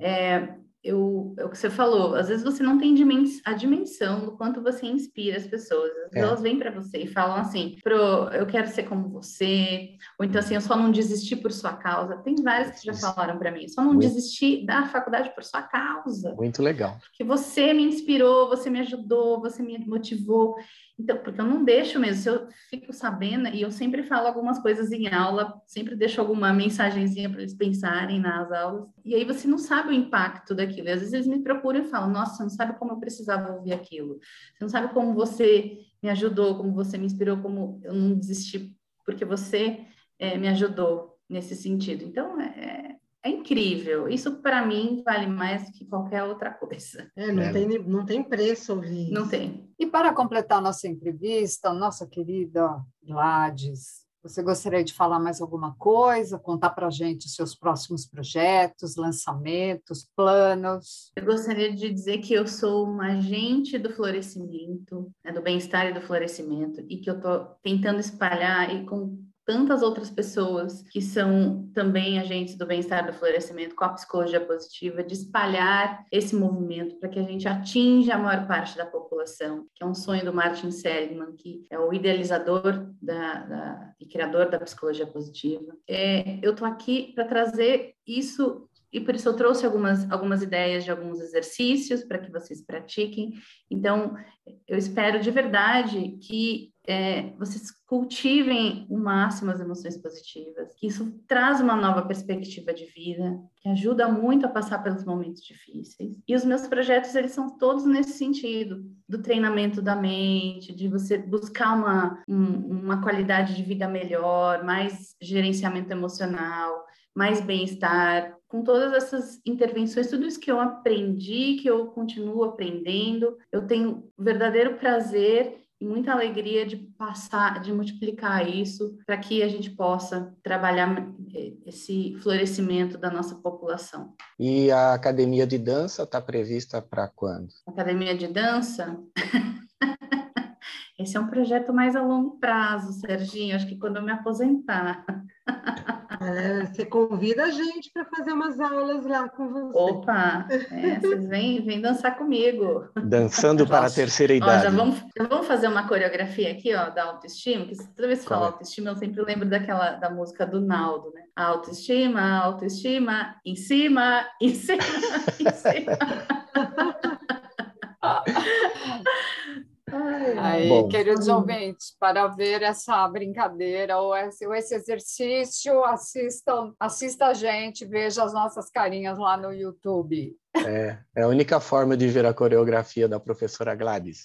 é, 0.00 0.54
eu, 0.84 1.34
é 1.38 1.44
o 1.44 1.48
que 1.48 1.56
você 1.56 1.70
falou, 1.70 2.14
às 2.14 2.28
vezes 2.28 2.44
você 2.44 2.62
não 2.62 2.76
tem 2.76 2.94
dimens 2.94 3.40
a 3.44 3.52
dimensão 3.52 4.24
do 4.24 4.32
quanto 4.32 4.62
você 4.62 4.86
inspira 4.86 5.36
as 5.36 5.46
pessoas. 5.46 5.90
Às 5.90 5.96
vezes 5.96 6.16
é. 6.16 6.20
elas 6.20 6.42
vêm 6.42 6.58
para 6.58 6.70
você 6.70 6.98
e 6.98 7.06
falam 7.06 7.36
assim, 7.36 7.76
Pro, 7.82 8.28
eu 8.32 8.44
quero 8.46 8.68
ser 8.68 8.84
como 8.84 9.08
você, 9.08 9.96
ou 10.18 10.26
então 10.26 10.40
assim, 10.40 10.54
eu 10.54 10.60
só 10.60 10.76
não 10.76 10.90
desisti 10.90 11.36
por 11.36 11.52
sua 11.52 11.74
causa. 11.74 12.16
Tem 12.18 12.34
vários 12.42 12.80
que 12.80 12.86
já 12.86 12.94
falaram 12.94 13.38
para 13.38 13.52
mim, 13.52 13.68
só 13.68 13.82
não 13.82 13.94
Muito. 13.94 14.08
desisti 14.08 14.66
da 14.66 14.86
faculdade 14.86 15.32
por 15.34 15.44
sua 15.44 15.62
causa. 15.62 16.34
Muito 16.34 16.62
legal. 16.62 16.98
Porque 17.00 17.22
você 17.22 17.72
me 17.72 17.84
inspirou, 17.84 18.48
você 18.48 18.68
me 18.68 18.80
ajudou, 18.80 19.40
você 19.40 19.62
me 19.62 19.78
motivou. 19.86 20.56
Então, 20.98 21.16
porque 21.18 21.40
eu 21.40 21.44
não 21.44 21.64
deixo 21.64 21.98
mesmo, 21.98 22.22
se 22.22 22.28
eu 22.28 22.48
fico 22.68 22.92
sabendo, 22.92 23.48
e 23.48 23.62
eu 23.62 23.70
sempre 23.70 24.02
falo 24.02 24.26
algumas 24.26 24.58
coisas 24.60 24.92
em 24.92 25.08
aula, 25.08 25.60
sempre 25.66 25.96
deixo 25.96 26.20
alguma 26.20 26.52
mensagenzinha 26.52 27.30
para 27.30 27.40
eles 27.40 27.54
pensarem 27.54 28.20
nas 28.20 28.52
aulas, 28.52 28.88
e 29.04 29.14
aí 29.14 29.24
você 29.24 29.48
não 29.48 29.58
sabe 29.58 29.88
o 29.88 29.92
impacto 29.92 30.54
daquilo. 30.54 30.88
E 30.88 30.92
às 30.92 31.00
vezes 31.00 31.14
eles 31.14 31.26
me 31.26 31.42
procuram 31.42 31.80
e 31.80 31.88
falam: 31.88 32.10
Nossa, 32.10 32.36
você 32.36 32.42
não 32.42 32.50
sabe 32.50 32.78
como 32.78 32.92
eu 32.92 33.00
precisava 33.00 33.52
ouvir 33.54 33.72
aquilo, 33.72 34.18
você 34.54 34.64
não 34.64 34.68
sabe 34.68 34.92
como 34.92 35.14
você 35.14 35.78
me 36.02 36.10
ajudou, 36.10 36.56
como 36.56 36.72
você 36.72 36.98
me 36.98 37.06
inspirou, 37.06 37.38
como 37.38 37.80
eu 37.82 37.94
não 37.94 38.14
desisti, 38.14 38.74
porque 39.04 39.24
você 39.24 39.86
é, 40.18 40.36
me 40.36 40.48
ajudou 40.48 41.18
nesse 41.28 41.56
sentido. 41.56 42.04
Então, 42.04 42.40
é, 42.40 42.91
é 43.24 43.30
incrível. 43.30 44.08
Isso, 44.08 44.36
para 44.42 44.66
mim, 44.66 45.02
vale 45.04 45.26
mais 45.26 45.66
do 45.66 45.72
que 45.72 45.84
qualquer 45.86 46.24
outra 46.24 46.50
coisa. 46.50 47.10
É, 47.16 47.30
não, 47.30 47.42
é. 47.42 47.52
Tem, 47.52 47.68
não 47.78 48.04
tem 48.04 48.22
preço 48.22 48.74
ouvir 48.74 49.10
Não 49.10 49.28
tem. 49.28 49.70
E 49.78 49.86
para 49.86 50.12
completar 50.12 50.60
nossa 50.60 50.88
entrevista, 50.88 51.72
nossa 51.72 52.06
querida 52.06 52.80
Gladys, 53.02 54.02
você 54.22 54.40
gostaria 54.42 54.84
de 54.84 54.94
falar 54.94 55.18
mais 55.18 55.40
alguma 55.40 55.74
coisa? 55.74 56.38
Contar 56.38 56.70
para 56.70 56.86
a 56.86 56.90
gente 56.90 57.26
os 57.26 57.34
seus 57.34 57.56
próximos 57.56 58.06
projetos, 58.06 58.96
lançamentos, 58.96 60.08
planos? 60.14 61.10
Eu 61.16 61.24
gostaria 61.24 61.74
de 61.74 61.90
dizer 61.90 62.18
que 62.18 62.32
eu 62.32 62.46
sou 62.46 62.84
uma 62.84 63.14
agente 63.14 63.78
do 63.78 63.90
florescimento, 63.90 65.10
né, 65.24 65.32
do 65.32 65.42
bem-estar 65.42 65.86
e 65.86 65.92
do 65.92 66.00
florescimento, 66.00 66.80
e 66.88 66.98
que 66.98 67.10
eu 67.10 67.16
estou 67.16 67.56
tentando 67.62 67.98
espalhar 67.98 68.74
e 68.74 68.86
com 68.86 69.18
tantas 69.52 69.82
outras 69.82 70.08
pessoas 70.08 70.82
que 70.90 71.02
são 71.02 71.68
também 71.74 72.18
agentes 72.18 72.56
do 72.56 72.64
bem-estar 72.64 73.06
do 73.06 73.12
florescimento 73.12 73.74
com 73.74 73.84
a 73.84 73.90
psicologia 73.90 74.40
positiva, 74.40 75.04
de 75.04 75.12
espalhar 75.12 76.06
esse 76.10 76.34
movimento 76.34 76.96
para 76.98 77.10
que 77.10 77.18
a 77.18 77.22
gente 77.22 77.46
atinja 77.46 78.14
a 78.14 78.18
maior 78.18 78.46
parte 78.46 78.78
da 78.78 78.86
população, 78.86 79.66
que 79.74 79.84
é 79.84 79.86
um 79.86 79.94
sonho 79.94 80.24
do 80.24 80.32
Martin 80.32 80.70
Seligman, 80.70 81.36
que 81.36 81.66
é 81.70 81.78
o 81.78 81.92
idealizador 81.92 82.88
da, 83.00 83.34
da 83.44 83.92
e 84.00 84.06
criador 84.06 84.48
da 84.48 84.58
psicologia 84.58 85.06
positiva. 85.06 85.76
É, 85.86 86.38
eu 86.42 86.52
estou 86.52 86.66
aqui 86.66 87.12
para 87.14 87.26
trazer 87.26 87.94
isso 88.06 88.66
e 88.90 89.00
por 89.00 89.14
isso 89.14 89.28
eu 89.28 89.36
trouxe 89.36 89.66
algumas, 89.66 90.10
algumas 90.10 90.42
ideias 90.42 90.82
de 90.82 90.90
alguns 90.90 91.20
exercícios 91.20 92.04
para 92.04 92.18
que 92.18 92.32
vocês 92.32 92.64
pratiquem. 92.64 93.32
Então, 93.70 94.16
eu 94.66 94.78
espero 94.78 95.20
de 95.20 95.30
verdade 95.30 96.18
que 96.22 96.71
é, 96.86 97.30
vocês 97.38 97.70
cultivem 97.86 98.86
o 98.88 98.98
máximo 98.98 99.50
as 99.50 99.60
emoções 99.60 99.96
positivas, 99.96 100.74
que 100.74 100.86
isso 100.86 101.12
traz 101.28 101.60
uma 101.60 101.76
nova 101.76 102.02
perspectiva 102.02 102.72
de 102.72 102.86
vida, 102.86 103.38
que 103.56 103.68
ajuda 103.68 104.08
muito 104.08 104.46
a 104.46 104.48
passar 104.48 104.82
pelos 104.82 105.04
momentos 105.04 105.42
difíceis. 105.42 106.16
E 106.26 106.34
os 106.34 106.44
meus 106.44 106.66
projetos, 106.66 107.14
eles 107.14 107.32
são 107.32 107.56
todos 107.56 107.84
nesse 107.84 108.12
sentido, 108.12 108.84
do 109.08 109.22
treinamento 109.22 109.80
da 109.80 109.94
mente, 109.94 110.74
de 110.74 110.88
você 110.88 111.18
buscar 111.18 111.76
uma, 111.76 112.22
um, 112.26 112.80
uma 112.80 113.02
qualidade 113.02 113.54
de 113.54 113.62
vida 113.62 113.86
melhor, 113.86 114.64
mais 114.64 115.14
gerenciamento 115.20 115.92
emocional, 115.92 116.84
mais 117.14 117.40
bem-estar, 117.40 118.36
com 118.48 118.62
todas 118.62 118.92
essas 118.92 119.40
intervenções, 119.46 120.08
tudo 120.08 120.26
isso 120.26 120.40
que 120.40 120.50
eu 120.50 120.58
aprendi, 120.58 121.56
que 121.60 121.68
eu 121.68 121.86
continuo 121.88 122.44
aprendendo, 122.44 123.36
eu 123.50 123.66
tenho 123.66 124.10
verdadeiro 124.18 124.78
prazer 124.78 125.61
e 125.82 125.84
muita 125.84 126.12
alegria 126.12 126.64
de 126.64 126.76
passar, 126.76 127.60
de 127.60 127.72
multiplicar 127.72 128.48
isso 128.48 128.96
para 129.04 129.16
que 129.16 129.42
a 129.42 129.48
gente 129.48 129.68
possa 129.70 130.32
trabalhar 130.40 131.12
eh, 131.34 131.54
esse 131.66 132.14
florescimento 132.22 132.96
da 132.96 133.10
nossa 133.10 133.34
população. 133.34 134.14
E 134.38 134.70
a 134.70 134.94
academia 134.94 135.44
de 135.44 135.58
dança 135.58 136.04
está 136.04 136.20
prevista 136.20 136.80
para 136.80 137.08
quando? 137.08 137.48
Academia 137.66 138.16
de 138.16 138.28
dança? 138.28 138.96
Esse 140.96 141.16
é 141.16 141.20
um 141.20 141.26
projeto 141.26 141.74
mais 141.74 141.96
a 141.96 142.02
longo 142.02 142.38
prazo, 142.38 142.92
Serginho. 143.00 143.56
Acho 143.56 143.66
que 143.66 143.76
quando 143.76 143.96
eu 143.96 144.04
me 144.04 144.12
aposentar. 144.12 145.04
É, 146.22 146.66
você 146.66 146.84
convida 146.84 147.44
a 147.44 147.50
gente 147.50 147.90
para 147.92 148.04
fazer 148.04 148.32
umas 148.32 148.60
aulas 148.60 149.04
lá 149.04 149.28
com 149.28 149.48
você. 149.48 149.78
Opa, 149.78 150.46
é, 150.50 151.00
vocês 151.00 151.26
vêm, 151.26 151.64
vêm 151.64 151.80
dançar 151.80 152.16
comigo. 152.16 152.88
Dançando 152.94 153.66
para 153.66 153.86
a 153.86 153.90
terceira 153.90 154.34
idade. 154.34 154.66
Ó, 154.66 154.70
já, 154.70 154.76
vamos, 154.76 155.02
já 155.16 155.24
vamos 155.24 155.46
fazer 155.46 155.66
uma 155.66 155.88
coreografia 155.88 156.52
aqui, 156.52 156.74
ó, 156.74 156.90
da 156.90 157.04
autoestima, 157.04 157.66
que 157.66 157.76
toda 157.76 158.08
vez 158.08 158.20
que 158.20 158.28
falo 158.28 158.44
autoestima, 158.44 158.90
eu 158.90 158.96
sempre 158.96 159.20
lembro 159.22 159.48
daquela 159.48 159.92
da 159.92 160.08
música 160.08 160.46
do 160.46 160.60
Naldo, 160.60 161.12
né? 161.12 161.22
Autoestima, 161.34 162.38
autoestima, 162.38 163.34
em 163.44 163.56
cima, 163.56 164.24
em 164.40 164.54
cima, 164.54 164.82
em 165.40 165.50
cima. 165.50 165.92
Aí, 170.38 170.68
Bom. 170.68 170.88
queridos 170.88 171.28
ouvintes, 171.28 171.94
para 172.00 172.26
ver 172.28 172.62
essa 172.62 173.06
brincadeira 173.08 173.98
ou 173.98 174.16
esse, 174.16 174.46
ou 174.46 174.54
esse 174.54 174.74
exercício, 174.74 175.84
assistam, 175.84 176.72
assista 176.80 177.26
a 177.26 177.34
gente, 177.34 177.84
veja 177.84 178.24
as 178.24 178.32
nossas 178.32 178.70
carinhas 178.70 179.18
lá 179.18 179.36
no 179.36 179.52
YouTube. 179.52 180.34
É, 180.54 180.98
é 181.16 181.22
a 181.22 181.28
única 181.28 181.60
forma 181.60 181.96
de 181.96 182.08
ver 182.08 182.26
a 182.26 182.34
coreografia 182.34 183.08
da 183.08 183.18
professora 183.18 183.74
Gladys. 183.74 184.24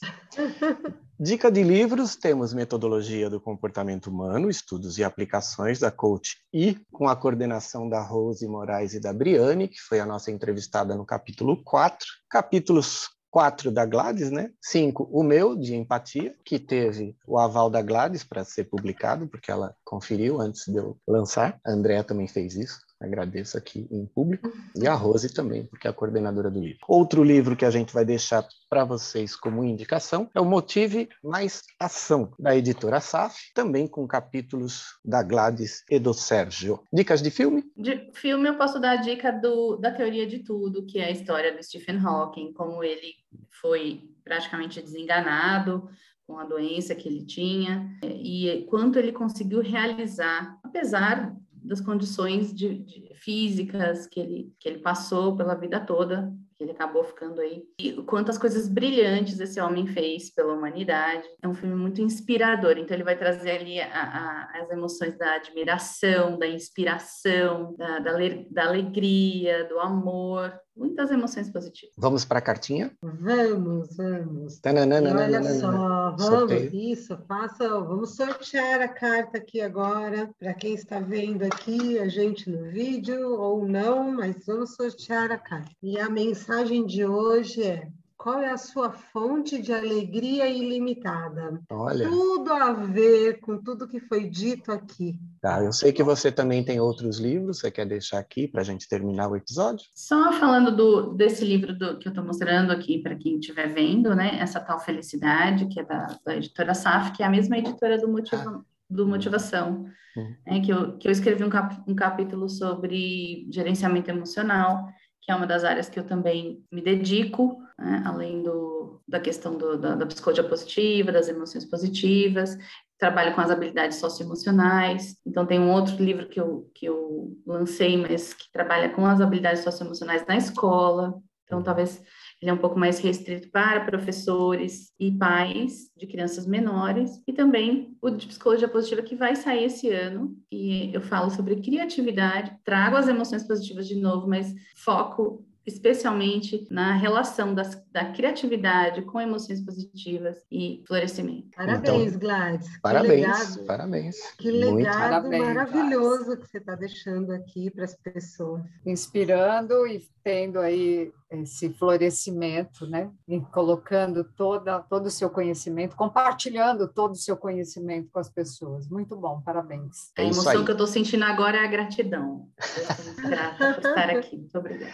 Dica 1.19 1.51
de 1.51 1.63
livros, 1.63 2.15
temos 2.15 2.53
Metodologia 2.53 3.29
do 3.29 3.41
Comportamento 3.41 4.07
Humano, 4.07 4.49
Estudos 4.49 4.97
e 4.97 5.03
Aplicações, 5.03 5.79
da 5.79 5.89
Coach 5.89 6.37
I, 6.53 6.79
com 6.91 7.07
a 7.07 7.15
coordenação 7.15 7.89
da 7.89 8.01
Rose 8.01 8.47
Moraes 8.47 8.93
e 8.93 8.99
da 8.99 9.11
Briane, 9.11 9.67
que 9.67 9.79
foi 9.81 9.99
a 9.99 10.05
nossa 10.05 10.29
entrevistada 10.29 10.95
no 10.95 11.05
capítulo 11.05 11.63
4. 11.63 12.05
Capítulos 12.29 13.09
quatro 13.29 13.71
da 13.71 13.85
Gladys, 13.85 14.31
né? 14.31 14.51
Cinco, 14.61 15.07
o 15.11 15.23
meu, 15.23 15.55
de 15.55 15.75
empatia, 15.75 16.35
que 16.43 16.57
teve 16.57 17.15
o 17.27 17.37
aval 17.37 17.69
da 17.69 17.81
Gladys 17.81 18.23
para 18.23 18.43
ser 18.43 18.65
publicado, 18.65 19.27
porque 19.27 19.51
ela 19.51 19.75
conferiu 19.83 20.39
antes 20.41 20.65
de 20.65 20.77
eu 20.77 20.97
lançar. 21.07 21.59
A 21.65 21.71
Andrea 21.71 22.03
também 22.03 22.27
fez 22.27 22.55
isso 22.55 22.86
agradeço 22.99 23.57
aqui 23.57 23.87
em 23.91 24.05
público, 24.05 24.51
e 24.75 24.87
a 24.87 24.93
Rose 24.93 25.33
também, 25.33 25.65
porque 25.65 25.87
é 25.87 25.89
a 25.89 25.93
coordenadora 25.93 26.49
do 26.49 26.59
livro. 26.59 26.79
Outro 26.87 27.23
livro 27.23 27.55
que 27.55 27.65
a 27.65 27.69
gente 27.69 27.93
vai 27.93 28.03
deixar 28.03 28.47
para 28.69 28.83
vocês 28.83 29.35
como 29.35 29.63
indicação 29.63 30.29
é 30.33 30.41
o 30.41 30.45
Motive 30.45 31.07
Mais 31.23 31.61
Ação, 31.79 32.33
da 32.39 32.55
editora 32.55 32.99
SAF, 32.99 33.51
também 33.53 33.87
com 33.87 34.07
capítulos 34.07 34.97
da 35.05 35.23
Gladys 35.23 35.83
e 35.89 35.99
do 35.99 36.13
Sérgio. 36.13 36.81
Dicas 36.91 37.21
de 37.21 37.31
filme? 37.31 37.63
De 37.75 38.11
filme 38.13 38.49
eu 38.49 38.57
posso 38.57 38.79
dar 38.79 38.91
a 38.91 39.01
dica 39.01 39.31
do, 39.31 39.77
da 39.77 39.91
teoria 39.91 40.27
de 40.27 40.39
tudo, 40.39 40.85
que 40.85 40.99
é 40.99 41.05
a 41.05 41.11
história 41.11 41.55
do 41.55 41.63
Stephen 41.63 41.99
Hawking, 41.99 42.53
como 42.53 42.83
ele 42.83 43.13
foi 43.61 44.01
praticamente 44.23 44.81
desenganado, 44.81 45.89
com 46.27 46.37
a 46.37 46.43
doença 46.43 46.93
que 46.93 47.07
ele 47.07 47.25
tinha 47.25 47.89
e 48.03 48.65
quanto 48.69 48.99
ele 48.99 49.13
conseguiu 49.13 49.61
realizar, 49.61 50.59
apesar 50.61 51.33
das 51.67 51.81
condições 51.81 52.53
de, 52.53 52.79
de, 52.79 53.13
físicas 53.15 54.07
que 54.07 54.19
ele, 54.19 54.53
que 54.59 54.69
ele 54.69 54.79
passou 54.79 55.35
pela 55.35 55.55
vida 55.55 55.79
toda, 55.79 56.33
que 56.55 56.63
ele 56.63 56.71
acabou 56.71 57.03
ficando 57.03 57.39
aí. 57.41 57.63
E 57.79 57.93
quantas 58.03 58.37
coisas 58.37 58.67
brilhantes 58.67 59.39
esse 59.39 59.59
homem 59.59 59.85
fez 59.85 60.33
pela 60.33 60.53
humanidade. 60.53 61.27
É 61.41 61.47
um 61.47 61.53
filme 61.53 61.75
muito 61.75 62.01
inspirador, 62.01 62.77
então 62.77 62.95
ele 62.95 63.03
vai 63.03 63.17
trazer 63.17 63.51
ali 63.51 63.79
a, 63.79 63.87
a, 63.87 64.61
as 64.61 64.71
emoções 64.71 65.17
da 65.17 65.35
admiração, 65.35 66.37
da 66.39 66.47
inspiração, 66.47 67.75
da, 67.77 67.99
da, 67.99 68.11
da 68.49 68.65
alegria, 68.65 69.65
do 69.65 69.79
amor, 69.79 70.51
muitas 70.77 71.11
emoções 71.11 71.49
positivas. 71.49 71.95
Vamos 71.97 72.23
para 72.23 72.39
a 72.39 72.41
cartinha? 72.41 72.91
Vamos, 73.01 73.95
vamos. 73.95 74.59
Tananana, 74.59 75.13
olha 75.13 75.43
só, 75.59 76.15
vamos, 76.17 76.51
isso, 76.73 77.17
faça, 77.27 77.67
vamos 77.67 78.15
sortear 78.15 78.81
a 78.81 78.87
carta 78.87 79.37
aqui 79.37 79.59
agora, 79.61 80.29
para 80.39 80.53
quem 80.53 80.73
está 80.73 80.99
vendo 80.99 81.43
aqui 81.43 81.97
a 81.99 82.07
gente 82.07 82.49
no 82.49 82.69
vídeo 82.71 83.31
ou 83.39 83.67
não, 83.67 84.11
mas 84.11 84.45
vamos 84.45 84.75
sortear 84.75 85.31
a 85.31 85.37
carta. 85.37 85.71
E 85.81 85.99
a 85.99 86.09
mensagem 86.09 86.85
de 86.85 87.05
hoje 87.05 87.63
é 87.63 87.89
qual 88.27 88.41
é 88.41 88.51
a 88.51 88.57
sua 88.57 88.91
fonte 88.91 89.61
de 89.61 89.71
alegria 89.71 90.49
ilimitada? 90.49 91.61
Olha. 91.69 92.09
Tudo 92.09 92.51
a 92.51 92.73
ver 92.73 93.39
com 93.39 93.57
tudo 93.57 93.87
que 93.87 94.01
foi 94.01 94.29
dito 94.29 94.69
aqui. 94.69 95.17
Tá, 95.39 95.63
eu 95.63 95.71
sei 95.71 95.93
que 95.93 96.03
você 96.03 96.29
também 96.29 96.61
tem 96.61 96.77
outros 96.77 97.19
livros, 97.19 97.59
você 97.59 97.71
quer 97.71 97.85
deixar 97.85 98.19
aqui 98.19 98.45
para 98.45 98.59
a 98.59 98.63
gente 98.65 98.85
terminar 98.89 99.29
o 99.29 99.35
episódio? 99.37 99.85
Só 99.95 100.33
falando 100.33 100.75
do, 100.75 101.13
desse 101.13 101.45
livro 101.45 101.73
do, 101.73 101.97
que 101.99 102.09
eu 102.09 102.09
estou 102.09 102.25
mostrando 102.25 102.73
aqui 102.73 103.01
para 103.01 103.15
quem 103.15 103.39
estiver 103.39 103.73
vendo, 103.73 104.13
né? 104.13 104.37
Essa 104.41 104.59
tal 104.59 104.77
felicidade, 104.77 105.65
que 105.67 105.79
é 105.79 105.85
da, 105.85 106.07
da 106.25 106.35
editora 106.35 106.73
SAF, 106.73 107.13
que 107.13 107.23
é 107.23 107.25
a 107.25 107.31
mesma 107.31 107.57
editora 107.57 107.97
do, 107.97 108.09
Motiva, 108.09 108.43
ah. 108.57 108.61
do 108.89 109.07
Motivação. 109.07 109.85
Hum. 110.17 110.35
É, 110.45 110.59
que, 110.59 110.69
eu, 110.73 110.97
que 110.97 111.07
eu 111.07 111.13
escrevi 111.13 111.45
um, 111.45 111.49
cap, 111.49 111.81
um 111.87 111.95
capítulo 111.95 112.49
sobre 112.49 113.47
gerenciamento 113.49 114.11
emocional, 114.11 114.85
que 115.27 115.31
é 115.33 115.35
uma 115.35 115.45
das 115.45 115.65
áreas 115.65 115.89
que 115.89 115.99
eu 115.99 116.05
também 116.05 116.63
me 116.71 116.81
dedico, 116.81 117.61
né? 117.77 118.01
além 118.05 118.41
do, 118.41 119.01
da 119.05 119.19
questão 119.19 119.57
do, 119.57 119.77
da, 119.77 119.93
da 119.93 120.05
psicologia 120.05 120.41
positiva, 120.41 121.11
das 121.11 121.27
emoções 121.27 121.65
positivas, 121.65 122.57
trabalho 122.97 123.35
com 123.35 123.41
as 123.41 123.51
habilidades 123.51 123.97
socioemocionais. 123.97 125.17
Então, 125.25 125.45
tem 125.45 125.59
um 125.59 125.69
outro 125.69 126.01
livro 126.01 126.29
que 126.29 126.39
eu, 126.39 126.71
que 126.73 126.85
eu 126.85 127.37
lancei, 127.45 127.97
mas 127.97 128.33
que 128.33 128.49
trabalha 128.53 128.89
com 128.89 129.05
as 129.05 129.19
habilidades 129.19 129.65
socioemocionais 129.65 130.25
na 130.25 130.37
escola. 130.37 131.13
Então, 131.43 131.61
talvez 131.61 132.01
ele 132.41 132.51
é 132.51 132.53
um 132.53 132.57
pouco 132.57 132.77
mais 132.77 132.99
restrito 132.99 133.49
para 133.49 133.85
professores 133.85 134.91
e 134.99 135.11
pais 135.11 135.89
de 135.97 136.05
crianças 136.05 136.45
menores, 136.45 137.21
e 137.27 137.33
também 137.33 137.97
o 138.01 138.09
de 138.09 138.27
psicologia 138.27 138.67
positiva 138.67 139.01
que 139.01 139.15
vai 139.15 139.35
sair 139.35 139.63
esse 139.63 139.89
ano, 139.89 140.37
e 140.51 140.93
eu 140.93 141.01
falo 141.01 141.29
sobre 141.29 141.55
criatividade, 141.61 142.55
trago 142.63 142.95
as 142.95 143.07
emoções 143.07 143.43
positivas 143.43 143.87
de 143.87 143.95
novo, 143.95 144.27
mas 144.27 144.53
foco 144.75 145.46
especialmente 145.67 146.65
na 146.71 146.93
relação 146.93 147.53
das, 147.53 147.75
da 147.91 148.05
criatividade 148.05 149.01
com 149.01 149.19
emoções 149.19 149.59
positivas 149.59 150.37
e 150.49 150.81
florescimento. 150.87 151.49
Parabéns, 151.53 152.13
então, 152.13 152.19
Gladys. 152.19 152.79
Parabéns, 152.81 153.55
que 153.57 153.63
parabéns. 153.65 154.15
Que 154.37 154.49
legado 154.49 154.97
parabéns, 154.97 155.45
maravilhoso 155.45 156.25
Gladys. 156.25 156.39
que 156.45 156.47
você 156.51 156.57
está 156.59 156.75
deixando 156.75 157.31
aqui 157.31 157.69
para 157.69 157.83
as 157.83 157.95
pessoas. 157.95 158.63
Inspirando 158.85 159.85
e 159.85 160.01
tendo 160.23 160.59
aí 160.59 161.11
esse 161.29 161.69
florescimento, 161.73 162.87
né? 162.87 163.11
E 163.27 163.41
colocando 163.41 164.23
toda, 164.23 164.79
todo 164.79 165.07
o 165.07 165.11
seu 165.11 165.29
conhecimento, 165.29 165.95
compartilhando 165.97 166.87
todo 166.87 167.11
o 167.11 167.15
seu 167.15 167.35
conhecimento 167.35 168.09
com 168.09 168.19
as 168.19 168.29
pessoas. 168.29 168.87
Muito 168.87 169.17
bom, 169.17 169.41
parabéns. 169.41 170.11
É 170.17 170.21
a 170.21 170.25
emoção 170.25 170.63
que 170.63 170.71
eu 170.71 170.75
estou 170.75 170.87
sentindo 170.87 171.25
agora 171.25 171.57
é 171.57 171.65
a 171.65 171.67
gratidão. 171.67 172.47
Eu 172.57 172.83
estou 172.83 173.05
muito 173.05 173.21
grata 173.29 173.73
por 173.73 173.89
estar 173.89 174.09
aqui. 174.09 174.37
Muito 174.37 174.57
obrigada. 174.57 174.93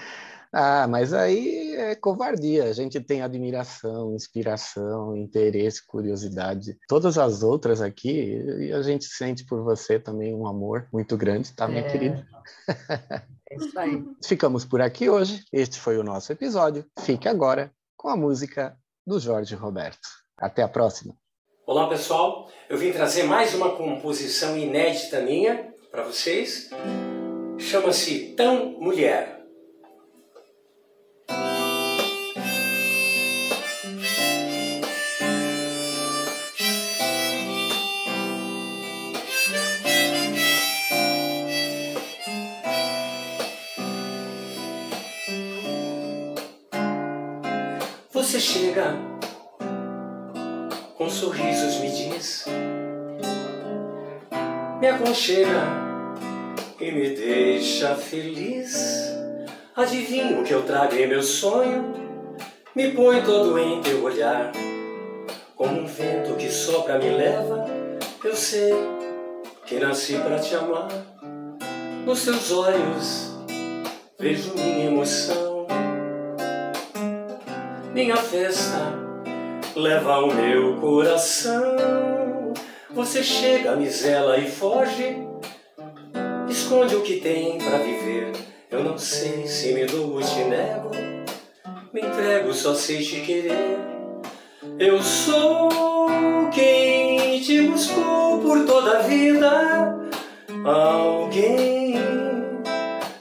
Ah, 0.54 0.88
mas 0.88 1.14
aí 1.14 1.74
é 1.76 1.95
covardia. 1.95 2.66
A 2.66 2.74
gente 2.74 3.01
tem 3.01 3.24
admiração, 3.24 4.14
inspiração, 4.14 5.18
interesse, 5.18 5.86
curiosidade. 5.86 6.78
Todas 6.88 7.18
as 7.18 7.41
outras 7.41 7.82
aqui, 7.82 8.38
e 8.60 8.72
a 8.72 8.84
gente 8.84 9.06
sente 9.06 9.43
por 9.45 9.64
você 9.64 9.99
também 9.99 10.34
um 10.34 10.45
amor 10.45 10.88
muito 10.93 11.18
grande, 11.18 11.51
tá, 11.54 11.68
minha 11.68 11.82
é. 11.82 11.89
querida? 11.89 12.28
É 13.51 13.56
isso 13.56 13.78
aí. 13.78 14.04
Ficamos 14.26 14.66
por 14.66 14.82
aqui 14.82 15.08
hoje. 15.08 15.43
Este 15.54 15.80
foi 15.80 15.99
o 15.99 16.04
nosso 16.04 16.32
episódio. 16.32 16.84
Fique 17.01 17.28
agora 17.28 17.72
com 17.95 18.10
a 18.10 18.16
música 18.16 18.76
do 19.06 19.20
Jorge 19.20 19.54
Roberto. 19.54 20.08
Até 20.36 20.64
a 20.64 20.68
próxima. 20.68 21.14
Olá, 21.68 21.88
pessoal. 21.88 22.49
Eu 22.68 22.80
vim 22.80 22.91
trazer 22.91 23.24
mais 23.24 23.54
uma 23.54 23.76
composição 23.76 24.58
inédita 24.58 25.22
minha 25.22 25.72
para 25.91 26.04
vocês. 26.04 26.72
Chama-se 27.60 28.34
Tão 28.36 28.72
Mulher. 28.80 29.43
Chega 48.74 48.96
com 50.98 51.08
sorrisos 51.08 51.80
me 51.80 51.90
diz, 51.90 52.46
me 54.80 54.88
aconchega 54.88 55.62
e 56.80 56.92
me 56.92 57.10
deixa 57.10 57.96
feliz. 57.96 59.12
Adivinha 59.76 60.40
o 60.40 60.44
que 60.44 60.54
eu 60.54 60.64
trago 60.64 60.96
em 60.96 61.08
meu 61.08 61.22
sonho, 61.22 61.94
me 62.76 62.92
põe 62.92 63.22
todo 63.22 63.58
em 63.60 63.82
teu 63.82 64.04
olhar, 64.04 64.52
como 65.56 65.82
um 65.82 65.86
vento 65.86 66.36
que 66.36 66.50
sopra 66.50 66.98
me 66.98 67.10
leva. 67.10 67.66
Eu 68.24 68.36
sei 68.36 68.74
que 69.66 69.80
nasci 69.80 70.18
para 70.18 70.40
te 70.40 70.56
amar. 70.56 70.88
Nos 72.06 72.26
teus 72.26 72.52
olhos 72.52 73.32
vejo 74.20 74.54
minha 74.54 74.88
emoção 74.88 75.53
minha 77.94 78.18
festa 78.18 78.91
leva 79.76 80.20
o 80.20 80.34
meu 80.34 80.78
coração. 80.78 82.54
Você 82.89 83.24
chega, 83.24 83.76
me 83.76 83.88
zela 83.88 84.38
e 84.38 84.50
foge, 84.50 85.18
esconde 86.50 86.96
o 86.96 87.02
que 87.02 87.20
tem 87.20 87.60
para 87.60 87.78
viver. 87.78 88.32
Eu 88.72 88.84
não 88.84 88.98
sei 88.98 89.46
se 89.46 89.74
me 89.74 89.86
dou 89.86 90.16
ou 90.16 90.22
te 90.22 90.44
nego, 90.44 90.89
me 91.94 92.02
entrego, 92.02 92.52
só 92.54 92.74
sei 92.74 93.04
te 93.04 93.22
querer. 93.22 93.78
Eu 94.80 95.02
sou 95.02 95.70
quem 96.52 97.39
te 97.41 97.62
buscou 97.62 98.39
por 98.39 98.66
toda 98.66 98.98
a 98.98 99.02
vida, 99.04 100.00
alguém 100.66 101.94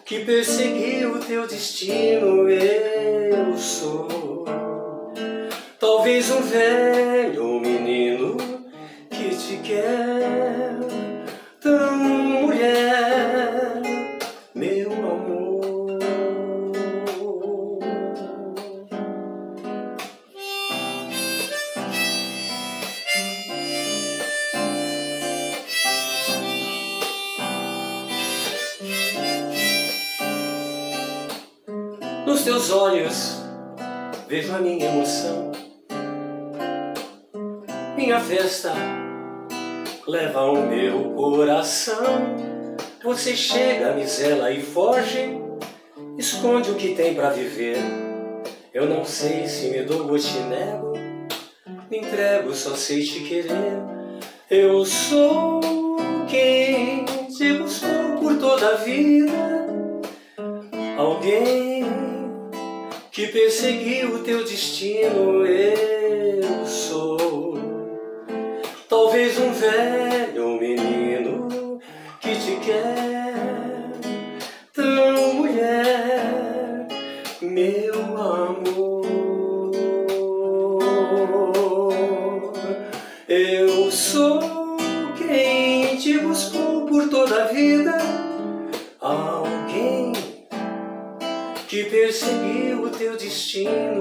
que 0.04 0.24
perseguiu 0.24 1.16
o 1.16 1.18
teu 1.18 1.46
destino. 1.46 2.48
Eu 2.48 3.56
sou 3.56 4.22
Talvez 5.82 6.30
um 6.30 6.42
velho 6.42 7.58
menino 7.58 8.36
que 9.10 9.30
te 9.30 9.56
quer 9.56 10.78
tão 11.60 11.96
mulher, 11.96 13.82
meu 14.54 14.92
amor. 14.92 15.98
Nos 32.24 32.44
teus 32.44 32.70
olhos 32.70 33.42
vejo 34.28 34.54
a 34.54 34.58
minha 34.58 34.86
emoção 34.86 35.51
minha 38.02 38.18
festa 38.18 38.72
leva 40.08 40.42
o 40.46 40.66
meu 40.66 41.12
coração. 41.14 42.34
Você 43.04 43.36
chega, 43.36 43.92
me 43.92 44.04
zela 44.04 44.50
e 44.50 44.60
foge, 44.60 45.38
esconde 46.18 46.72
o 46.72 46.74
que 46.74 46.96
tem 46.96 47.14
para 47.14 47.30
viver. 47.30 47.78
Eu 48.74 48.88
não 48.88 49.04
sei 49.04 49.46
se 49.46 49.68
me 49.68 49.82
dou 49.82 50.10
ou 50.10 50.18
te 50.18 50.36
nego, 50.38 50.92
me 51.88 51.98
entrego, 51.98 52.52
só 52.52 52.74
sei 52.74 53.04
te 53.04 53.20
querer. 53.20 53.80
Eu 54.50 54.84
sou 54.84 55.60
quem 56.28 57.04
te 57.28 57.52
buscou 57.52 58.16
por 58.20 58.36
toda 58.38 58.70
a 58.70 58.74
vida, 58.74 59.32
alguém 60.98 61.84
que 63.12 63.28
perseguiu 63.28 64.16
o 64.16 64.18
teu 64.24 64.42
destino. 64.42 65.46
Eu 65.46 66.66
sou 66.66 67.31
Talvez 69.12 69.38
um 69.38 69.52
velho 69.52 70.58
menino 70.58 71.78
que 72.18 72.34
te 72.34 72.56
quer 72.64 73.34
tão 74.72 75.34
mulher, 75.34 76.88
meu 77.42 77.94
amor. 78.16 79.02
Eu 83.28 83.90
sou 83.90 84.78
quem 85.18 85.94
te 85.98 86.18
buscou 86.20 86.86
por 86.86 87.10
toda 87.10 87.44
a 87.44 87.46
vida, 87.48 87.98
alguém 88.98 90.14
que 91.68 91.84
perseguiu 91.84 92.84
o 92.84 92.88
teu 92.88 93.14
destino. 93.18 93.91